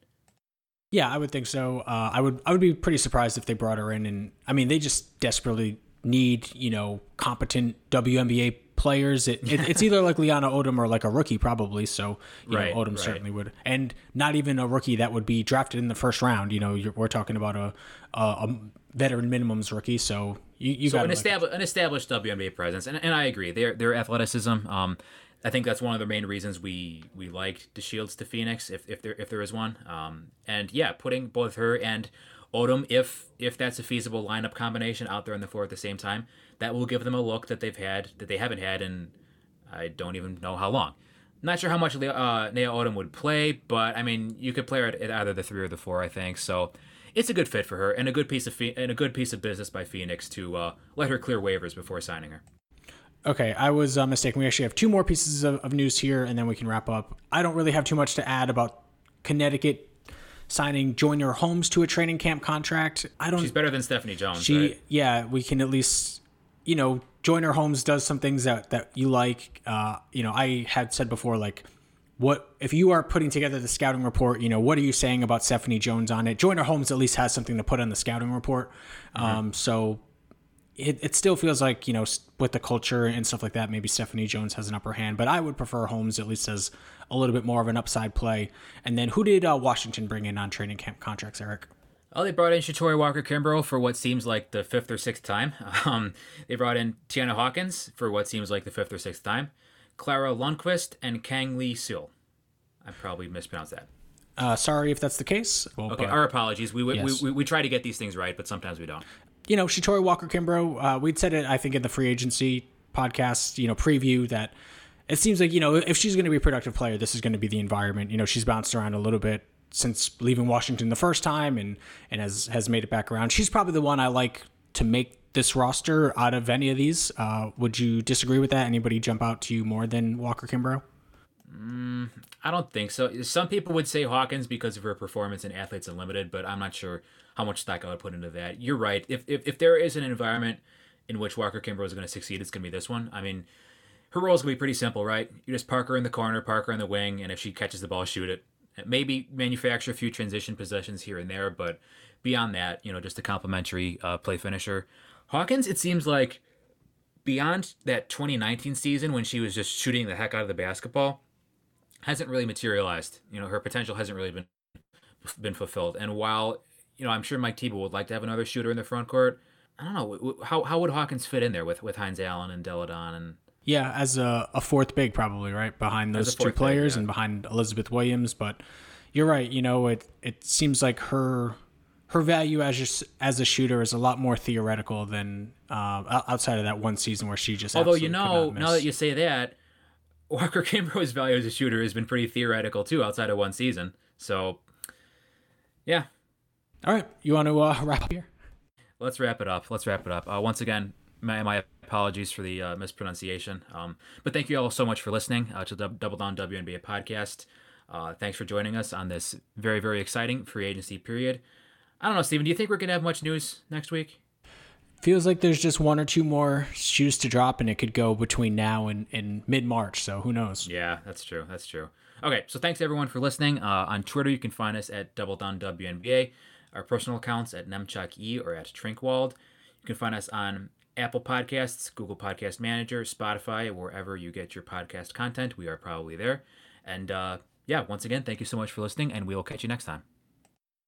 Yeah, 0.91 1.09
I 1.09 1.17
would 1.17 1.31
think 1.31 1.45
so. 1.45 1.81
Uh, 1.81 2.09
I 2.13 2.21
would 2.21 2.41
I 2.45 2.51
would 2.51 2.61
be 2.61 2.73
pretty 2.73 2.97
surprised 2.97 3.37
if 3.37 3.45
they 3.45 3.53
brought 3.53 3.77
her 3.77 3.91
in, 3.91 4.05
and 4.05 4.31
I 4.47 4.53
mean 4.53 4.67
they 4.67 4.79
just 4.79 5.19
desperately 5.19 5.79
need 6.03 6.49
you 6.55 6.69
know 6.69 7.01
competent 7.17 7.75
WNBA 7.91 8.55
players. 8.75 9.27
It, 9.27 9.41
it, 9.43 9.69
it's 9.69 9.83
either 9.83 10.01
like 10.01 10.17
Leaonna 10.17 10.49
Odom 10.51 10.79
or 10.79 10.87
like 10.87 11.03
a 11.03 11.09
rookie 11.09 11.37
probably. 11.37 11.85
So 11.85 12.17
you 12.47 12.57
right, 12.57 12.73
know 12.73 12.81
Odom 12.81 12.91
right. 12.91 12.99
certainly 12.99 13.29
would, 13.29 13.51
and 13.65 13.93
not 14.15 14.35
even 14.35 14.57
a 14.57 14.65
rookie 14.65 14.95
that 14.95 15.13
would 15.13 15.25
be 15.25 15.43
drafted 15.43 15.77
in 15.77 15.89
the 15.89 15.95
first 15.95 16.21
round. 16.23 16.51
You 16.51 16.59
know 16.59 16.91
we're 16.95 17.07
talking 17.07 17.35
about 17.35 17.55
a, 17.55 17.73
a, 18.15 18.21
a 18.21 18.59
veteran 18.95 19.29
minimums 19.29 19.71
rookie. 19.71 19.99
So 19.99 20.39
you, 20.57 20.73
you 20.73 20.89
so 20.89 20.97
got 20.97 21.05
an 21.05 21.11
established 21.11 21.53
an 21.53 21.61
established 21.61 22.09
WNBA 22.09 22.55
presence, 22.55 22.87
and, 22.87 22.97
and 23.03 23.13
I 23.13 23.25
agree. 23.25 23.51
Their 23.51 23.75
their 23.75 23.93
athleticism. 23.93 24.67
Um, 24.67 24.97
I 25.43 25.49
think 25.49 25.65
that's 25.65 25.81
one 25.81 25.93
of 25.93 25.99
the 25.99 26.05
main 26.05 26.25
reasons 26.25 26.59
we 26.59 27.03
we 27.15 27.29
like 27.29 27.69
DeShields 27.73 28.17
to 28.17 28.25
Phoenix, 28.25 28.69
if 28.69 28.87
if 28.89 29.01
there 29.01 29.15
if 29.17 29.29
there 29.29 29.41
is 29.41 29.53
one. 29.53 29.77
Um, 29.85 30.31
and 30.47 30.71
yeah, 30.73 30.91
putting 30.91 31.27
both 31.27 31.55
her 31.55 31.77
and 31.77 32.09
Odom, 32.53 32.85
if 32.89 33.27
if 33.37 33.57
that's 33.57 33.79
a 33.79 33.83
feasible 33.83 34.27
lineup 34.27 34.53
combination 34.53 35.07
out 35.07 35.25
there 35.25 35.33
on 35.33 35.41
the 35.41 35.47
floor 35.47 35.63
at 35.63 35.69
the 35.69 35.77
same 35.77 35.97
time, 35.97 36.27
that 36.59 36.73
will 36.73 36.85
give 36.85 37.03
them 37.03 37.15
a 37.15 37.21
look 37.21 37.47
that 37.47 37.59
they've 37.59 37.77
had 37.77 38.09
that 38.17 38.27
they 38.27 38.37
haven't 38.37 38.59
had 38.59 38.81
in 38.81 39.11
I 39.71 39.87
don't 39.87 40.15
even 40.15 40.39
know 40.41 40.57
how 40.57 40.69
long. 40.69 40.93
Not 41.41 41.59
sure 41.59 41.69
how 41.69 41.77
much 41.77 41.95
uh, 41.95 42.51
Nea 42.51 42.67
Odom 42.67 42.95
would 42.95 43.13
play, 43.13 43.53
but 43.53 43.95
I 43.95 44.03
mean 44.03 44.35
you 44.39 44.51
could 44.51 44.67
play 44.67 44.79
her 44.79 44.87
at 44.87 45.11
either 45.11 45.33
the 45.33 45.43
three 45.43 45.61
or 45.61 45.67
the 45.69 45.77
four, 45.77 46.01
I 46.01 46.09
think. 46.09 46.37
So 46.37 46.73
it's 47.15 47.29
a 47.29 47.33
good 47.33 47.47
fit 47.47 47.65
for 47.65 47.77
her 47.77 47.91
and 47.91 48.09
a 48.09 48.11
good 48.11 48.27
piece 48.27 48.45
of 48.45 48.53
fe- 48.53 48.73
and 48.75 48.91
a 48.91 48.95
good 48.95 49.13
piece 49.13 49.31
of 49.31 49.41
business 49.41 49.69
by 49.69 49.85
Phoenix 49.85 50.27
to 50.29 50.55
uh, 50.55 50.73
let 50.95 51.09
her 51.09 51.17
clear 51.17 51.39
waivers 51.39 51.75
before 51.75 52.01
signing 52.01 52.31
her. 52.31 52.43
Okay, 53.25 53.53
I 53.53 53.69
was 53.71 53.97
uh, 53.97 54.07
mistaken. 54.07 54.39
We 54.39 54.47
actually 54.47 54.63
have 54.63 54.75
two 54.75 54.89
more 54.89 55.03
pieces 55.03 55.43
of, 55.43 55.59
of, 55.59 55.73
news 55.73 55.99
here, 55.99 56.23
and 56.23 56.37
then 56.37 56.47
we 56.47 56.55
can 56.55 56.67
wrap 56.67 56.87
up. 56.87 57.19
I 57.31 57.43
don't 57.43 57.53
really 57.53 57.71
have 57.71 57.83
too 57.83 57.95
much 57.95 58.15
to 58.15 58.27
add 58.27 58.49
about 58.49 58.81
Connecticut 59.23 59.89
signing 60.47 60.95
Joyner 60.95 61.33
Holmes 61.33 61.69
to 61.71 61.83
a 61.83 61.87
training 61.87 62.17
camp 62.17 62.41
contract. 62.41 63.05
I 63.19 63.29
don't. 63.29 63.41
She's 63.41 63.51
better 63.51 63.69
than 63.69 63.83
Stephanie 63.83 64.15
Jones. 64.15 64.43
She, 64.43 64.57
right? 64.57 64.81
yeah, 64.87 65.25
we 65.25 65.43
can 65.43 65.59
at 65.59 65.69
least, 65.69 66.21
you 66.63 66.75
know, 66.75 67.01
Joyner 67.21 67.51
Holmes 67.51 67.83
does 67.83 68.05
some 68.05 68.19
things 68.19 68.45
that 68.45 68.69
that 68.69 68.91
you 68.95 69.09
like. 69.09 69.61
Uh, 69.65 69.97
you 70.13 70.23
know, 70.23 70.31
I 70.31 70.65
had 70.69 70.93
said 70.93 71.09
before, 71.09 71.37
like 71.37 71.63
what 72.19 72.53
if 72.59 72.73
you 72.73 72.91
are 72.91 73.01
putting 73.01 73.29
together 73.29 73.59
the 73.59 73.67
scouting 73.67 74.03
report? 74.03 74.41
You 74.41 74.49
know, 74.49 74.59
what 74.59 74.77
are 74.77 74.81
you 74.81 74.91
saying 74.91 75.23
about 75.23 75.41
Stephanie 75.43 75.79
Jones 75.79 76.11
on 76.11 76.27
it? 76.27 76.37
Joyner 76.37 76.63
Holmes 76.63 76.91
at 76.91 76.97
least 76.97 77.15
has 77.15 77.33
something 77.33 77.55
to 77.55 77.63
put 77.63 77.79
on 77.79 77.87
the 77.87 77.95
scouting 77.95 78.31
report. 78.31 78.71
Mm-hmm. 79.15 79.25
Um, 79.25 79.53
so 79.53 79.99
it, 80.79 80.99
it 81.01 81.15
still 81.15 81.35
feels 81.35 81.61
like 81.61 81.87
you 81.87 81.93
know 81.93 82.05
with 82.39 82.53
the 82.53 82.59
culture 82.59 83.05
and 83.05 83.25
stuff 83.27 83.43
like 83.43 83.53
that, 83.53 83.69
maybe 83.69 83.87
Stephanie 83.87 84.27
Jones 84.27 84.53
has 84.53 84.67
an 84.67 84.75
upper 84.75 84.93
hand. 84.93 85.17
But 85.17 85.27
I 85.27 85.39
would 85.41 85.57
prefer 85.57 85.87
Holmes 85.87 86.19
at 86.19 86.27
least 86.27 86.47
as 86.47 86.71
a 87.11 87.17
little 87.17 87.33
bit 87.33 87.45
more 87.45 87.61
of 87.61 87.67
an 87.67 87.77
upside 87.77 88.15
play. 88.15 88.49
And 88.85 88.97
then 88.97 89.09
who 89.09 89.23
did 89.23 89.43
uh, 89.43 89.57
Washington 89.61 90.07
bring 90.07 90.25
in 90.25 90.37
on 90.37 90.49
training 90.49 90.77
camp 90.77 90.99
contracts, 90.99 91.41
Eric? 91.41 91.67
Oh, 92.13 92.23
they 92.23 92.31
brought 92.31 92.53
in 92.53 92.61
Shatori 92.61 92.97
Walker 92.97 93.21
Kimbrough 93.21 93.65
for 93.65 93.79
what 93.79 93.95
seems 93.95 94.25
like 94.25 94.51
the 94.51 94.63
fifth 94.63 94.89
or 94.89 94.97
sixth 94.97 95.23
time. 95.23 95.53
Um, 95.85 96.13
they 96.47 96.55
brought 96.55 96.77
in 96.77 96.95
Tianna 97.07 97.33
Hawkins 97.33 97.91
for 97.95 98.11
what 98.11 98.27
seems 98.27 98.51
like 98.51 98.63
the 98.63 98.71
fifth 98.71 98.91
or 98.91 98.97
sixth 98.97 99.23
time. 99.23 99.51
Klara 99.97 100.35
Lundquist 100.35 100.95
and 101.01 101.23
Kang 101.23 101.57
Lee-seul. 101.57 102.09
I 102.85 102.91
probably 102.91 103.27
mispronounced 103.27 103.71
that. 103.71 103.87
Uh, 104.37 104.55
sorry 104.55 104.91
if 104.91 104.99
that's 104.99 105.17
the 105.17 105.23
case. 105.23 105.67
Well, 105.75 105.91
okay, 105.93 106.05
but, 106.05 106.11
our 106.11 106.23
apologies. 106.23 106.73
We, 106.73 106.83
yes. 106.95 107.21
we, 107.21 107.29
we, 107.29 107.35
we, 107.37 107.43
try 107.43 107.61
to 107.61 107.69
get 107.69 107.83
these 107.83 107.97
things 107.97 108.15
right, 108.15 108.35
but 108.35 108.47
sometimes 108.47 108.79
we 108.79 108.85
don't. 108.85 109.03
You 109.47 109.55
know, 109.55 109.65
Shatori 109.65 110.03
Walker 110.03 110.27
Kimbrough, 110.27 110.95
uh, 110.95 110.99
we'd 110.99 111.17
said 111.17 111.33
it, 111.33 111.45
I 111.45 111.57
think, 111.57 111.75
in 111.75 111.81
the 111.81 111.89
free 111.89 112.07
agency 112.07 112.67
podcast, 112.95 113.57
you 113.57 113.67
know, 113.67 113.75
preview 113.75 114.27
that 114.29 114.53
it 115.07 115.17
seems 115.17 115.39
like, 115.39 115.51
you 115.51 115.59
know, 115.59 115.75
if 115.75 115.97
she's 115.97 116.15
going 116.15 116.25
to 116.25 116.31
be 116.31 116.37
a 116.37 116.41
productive 116.41 116.75
player, 116.75 116.97
this 116.97 117.15
is 117.15 117.21
going 117.21 117.33
to 117.33 117.39
be 117.39 117.47
the 117.47 117.59
environment. 117.59 118.11
You 118.11 118.17
know, 118.17 118.25
she's 118.25 118.45
bounced 118.45 118.75
around 118.75 118.93
a 118.93 118.99
little 118.99 119.19
bit 119.19 119.45
since 119.71 120.19
leaving 120.21 120.47
Washington 120.47 120.89
the 120.89 120.95
first 120.95 121.23
time 121.23 121.57
and 121.57 121.77
and 122.11 122.21
has 122.21 122.47
has 122.47 122.69
made 122.69 122.83
it 122.83 122.89
back 122.89 123.11
around. 123.11 123.31
She's 123.31 123.49
probably 123.49 123.73
the 123.73 123.81
one 123.81 123.99
I 123.99 124.07
like 124.07 124.43
to 124.73 124.83
make 124.83 125.17
this 125.33 125.55
roster 125.55 126.17
out 126.17 126.33
of 126.33 126.49
any 126.49 126.69
of 126.69 126.77
these. 126.77 127.11
Uh, 127.17 127.51
would 127.57 127.77
you 127.79 128.01
disagree 128.01 128.39
with 128.39 128.51
that? 128.51 128.65
Anybody 128.65 128.99
jump 128.99 129.21
out 129.21 129.41
to 129.43 129.55
you 129.55 129.63
more 129.63 129.87
than 129.87 130.17
Walker 130.17 130.47
Kimbrough? 130.47 130.81
Mm, 131.55 132.09
I 132.43 132.51
don't 132.51 132.71
think 132.71 132.91
so. 132.91 133.21
Some 133.21 133.47
people 133.47 133.73
would 133.73 133.87
say 133.87 134.03
Hawkins 134.03 134.47
because 134.47 134.77
of 134.77 134.83
her 134.83 134.95
performance 134.95 135.43
in 135.43 135.51
Athletes 135.51 135.87
Unlimited, 135.87 136.31
but 136.31 136.45
I'm 136.45 136.59
not 136.59 136.73
sure 136.73 137.01
how 137.39 137.45
much 137.45 137.61
stock 137.61 137.85
I 137.85 137.89
would 137.89 137.99
put 137.99 138.13
into 138.13 138.29
that. 138.31 138.61
You're 138.61 138.75
right. 138.75 139.05
If 139.07 139.23
if, 139.25 139.47
if 139.47 139.57
there 139.57 139.77
is 139.77 139.95
an 139.95 140.03
environment 140.03 140.59
in 141.07 141.19
which 141.19 141.37
Walker 141.37 141.61
Kimbrough 141.61 141.85
is 141.85 141.93
going 141.93 142.03
to 142.03 142.11
succeed, 142.11 142.41
it's 142.41 142.51
going 142.51 142.61
to 142.61 142.69
be 142.69 142.77
this 142.77 142.89
one. 142.89 143.09
I 143.13 143.21
mean, 143.21 143.45
her 144.09 144.19
role 144.19 144.35
is 144.35 144.41
going 144.41 144.51
to 144.51 144.57
be 144.57 144.59
pretty 144.59 144.73
simple, 144.73 145.05
right? 145.05 145.31
You 145.45 145.53
just 145.53 145.65
park 145.65 145.87
her 145.87 145.95
in 145.95 146.03
the 146.03 146.09
corner, 146.09 146.41
park 146.41 146.65
her 146.65 146.73
in 146.73 146.79
the 146.79 146.85
wing, 146.85 147.21
and 147.23 147.31
if 147.31 147.39
she 147.39 147.53
catches 147.53 147.79
the 147.79 147.87
ball, 147.87 148.03
shoot 148.03 148.29
it. 148.29 148.43
Maybe 148.85 149.29
manufacture 149.31 149.91
a 149.91 149.93
few 149.93 150.11
transition 150.11 150.57
possessions 150.57 151.03
here 151.03 151.17
and 151.17 151.29
there, 151.29 151.49
but 151.49 151.79
beyond 152.23 152.53
that, 152.55 152.85
you 152.85 152.91
know, 152.91 152.99
just 152.99 153.17
a 153.17 153.21
complimentary 153.21 153.99
uh, 154.03 154.17
play 154.17 154.35
finisher. 154.35 154.85
Hawkins, 155.27 155.65
it 155.65 155.79
seems 155.79 156.05
like 156.05 156.41
beyond 157.23 157.73
that 157.85 158.09
2019 158.09 158.75
season 158.75 159.13
when 159.13 159.23
she 159.23 159.39
was 159.39 159.55
just 159.55 159.71
shooting 159.71 160.07
the 160.07 160.15
heck 160.17 160.33
out 160.33 160.41
of 160.41 160.49
the 160.49 160.53
basketball, 160.53 161.23
hasn't 162.01 162.29
really 162.29 162.45
materialized. 162.45 163.19
You 163.31 163.39
know, 163.39 163.47
her 163.47 163.61
potential 163.61 163.95
hasn't 163.95 164.17
really 164.17 164.31
been 164.31 164.45
been 165.39 165.53
fulfilled. 165.53 165.97
And 165.99 166.15
while 166.15 166.63
you 166.99 167.05
know, 167.05 167.11
I'm 167.11 167.23
sure 167.23 167.37
Mike 167.37 167.59
Thibault 167.59 167.79
would 167.79 167.93
like 167.93 168.07
to 168.07 168.13
have 168.13 168.23
another 168.23 168.45
shooter 168.45 168.69
in 168.69 168.77
the 168.77 168.83
front 168.83 169.07
court. 169.07 169.41
I 169.79 169.85
don't 169.85 169.93
know 169.93 170.35
how 170.43 170.63
how 170.63 170.79
would 170.79 170.91
Hawkins 170.91 171.25
fit 171.25 171.41
in 171.41 171.53
there 171.53 171.65
with 171.65 171.81
with 171.81 171.95
Hines 171.95 172.19
Allen 172.19 172.51
and 172.51 172.63
Delle 172.63 172.85
Donne 172.85 173.15
and 173.15 173.35
yeah, 173.63 173.91
as 173.91 174.17
a, 174.17 174.49
a 174.53 174.61
fourth 174.61 174.95
big 174.95 175.13
probably 175.13 175.53
right 175.53 175.77
behind 175.77 176.13
those 176.13 176.35
two 176.35 176.51
players 176.51 176.93
big, 176.93 176.97
yeah. 176.97 176.99
and 176.99 177.07
behind 177.07 177.45
Elizabeth 177.45 177.91
Williams. 177.91 178.33
But 178.33 178.61
you're 179.13 179.25
right. 179.25 179.49
You 179.49 179.61
know, 179.61 179.87
it 179.87 180.07
it 180.21 180.43
seems 180.43 180.81
like 180.81 180.99
her 180.99 181.55
her 182.07 182.21
value 182.21 182.61
as 182.61 182.77
just, 182.77 183.03
as 183.21 183.39
a 183.39 183.45
shooter 183.45 183.81
is 183.81 183.93
a 183.93 183.97
lot 183.97 184.17
more 184.17 184.35
theoretical 184.35 185.05
than 185.05 185.53
uh, 185.69 186.21
outside 186.27 186.57
of 186.57 186.65
that 186.65 186.79
one 186.79 186.97
season 186.97 187.27
where 187.27 187.37
she 187.37 187.55
just. 187.55 187.75
Although 187.75 187.93
you 187.93 188.09
know, 188.09 188.49
now 188.49 188.71
that 188.71 188.83
you 188.83 188.91
say 188.91 189.13
that, 189.13 189.53
Walker 190.29 190.63
Kimbrough's 190.63 191.11
value 191.11 191.37
as 191.37 191.45
a 191.45 191.51
shooter 191.51 191.81
has 191.83 191.93
been 191.93 192.05
pretty 192.05 192.27
theoretical 192.27 192.83
too, 192.83 193.03
outside 193.03 193.29
of 193.29 193.37
one 193.37 193.53
season. 193.53 193.93
So, 194.17 194.59
yeah. 195.85 196.05
All 196.85 196.93
right, 196.93 197.05
you 197.21 197.33
want 197.33 197.47
to 197.47 197.59
uh, 197.59 197.77
wrap 197.83 198.03
up 198.03 198.11
here? 198.11 198.27
Let's 198.99 199.19
wrap 199.19 199.41
it 199.41 199.47
up. 199.47 199.69
Let's 199.69 199.85
wrap 199.85 200.05
it 200.05 200.13
up. 200.13 200.31
Uh, 200.31 200.39
once 200.39 200.61
again, 200.61 200.93
my, 201.19 201.43
my 201.43 201.63
apologies 201.83 202.31
for 202.31 202.41
the 202.41 202.61
uh, 202.61 202.75
mispronunciation. 202.77 203.63
Um, 203.73 203.97
but 204.23 204.31
thank 204.31 204.49
you 204.49 204.57
all 204.57 204.69
so 204.69 204.85
much 204.85 205.01
for 205.01 205.11
listening 205.11 205.51
uh, 205.53 205.65
to 205.65 205.75
the 205.75 205.89
Double 205.89 206.17
Down 206.17 206.37
WNBA 206.37 206.81
podcast. 206.81 207.45
Uh, 207.89 208.13
thanks 208.13 208.37
for 208.37 208.45
joining 208.45 208.77
us 208.77 208.93
on 208.93 209.09
this 209.09 209.35
very, 209.57 209.79
very 209.81 209.99
exciting 209.99 210.45
free 210.45 210.65
agency 210.65 210.97
period. 210.97 211.41
I 211.99 212.07
don't 212.07 212.15
know, 212.15 212.21
Steven. 212.21 212.45
Do 212.45 212.49
you 212.49 212.55
think 212.55 212.69
we're 212.69 212.77
gonna 212.77 212.93
have 212.93 213.03
much 213.03 213.23
news 213.23 213.59
next 213.69 213.91
week? 213.91 214.21
Feels 215.01 215.25
like 215.25 215.41
there's 215.41 215.61
just 215.61 215.79
one 215.79 215.99
or 215.99 216.05
two 216.05 216.23
more 216.23 216.67
shoes 216.73 217.17
to 217.19 217.29
drop, 217.29 217.59
and 217.59 217.69
it 217.69 217.75
could 217.75 217.93
go 217.93 218.15
between 218.15 218.55
now 218.55 218.87
and, 218.87 219.05
and 219.11 219.43
mid 219.47 219.65
March. 219.65 220.03
So 220.03 220.21
who 220.21 220.31
knows? 220.31 220.67
Yeah, 220.67 220.99
that's 221.05 221.23
true. 221.25 221.45
That's 221.49 221.67
true. 221.67 221.89
Okay, 222.23 222.43
so 222.47 222.59
thanks 222.59 222.79
everyone 222.81 223.07
for 223.07 223.19
listening. 223.19 223.59
Uh, 223.59 223.85
on 223.87 224.03
Twitter, 224.03 224.29
you 224.29 224.37
can 224.37 224.51
find 224.51 224.75
us 224.77 224.89
at 224.89 225.15
Double 225.15 225.35
Down 225.35 225.57
WNBA. 225.59 226.31
Our 226.73 226.83
personal 226.83 227.17
accounts 227.17 227.53
at 227.53 227.67
Nemchuk 227.67 228.17
E 228.17 228.39
or 228.39 228.53
at 228.53 228.67
Trinkwald. 228.67 229.31
You 229.81 229.87
can 229.87 229.95
find 229.95 230.13
us 230.13 230.29
on 230.29 230.69
Apple 230.97 231.21
Podcasts, 231.21 231.93
Google 231.93 232.15
Podcast 232.15 232.59
Manager, 232.59 233.03
Spotify, 233.03 233.73
wherever 233.73 234.15
you 234.17 234.31
get 234.31 234.55
your 234.55 234.63
podcast 234.63 235.13
content. 235.13 235.57
We 235.57 235.67
are 235.67 235.77
probably 235.77 236.15
there. 236.15 236.43
And 236.85 237.09
uh, 237.09 237.37
yeah, 237.65 237.85
once 237.87 238.05
again, 238.05 238.23
thank 238.23 238.39
you 238.39 238.45
so 238.45 238.57
much 238.57 238.71
for 238.71 238.81
listening, 238.81 239.13
and 239.13 239.25
we 239.25 239.35
will 239.35 239.43
catch 239.43 239.63
you 239.63 239.69
next 239.69 239.85
time. 239.85 240.03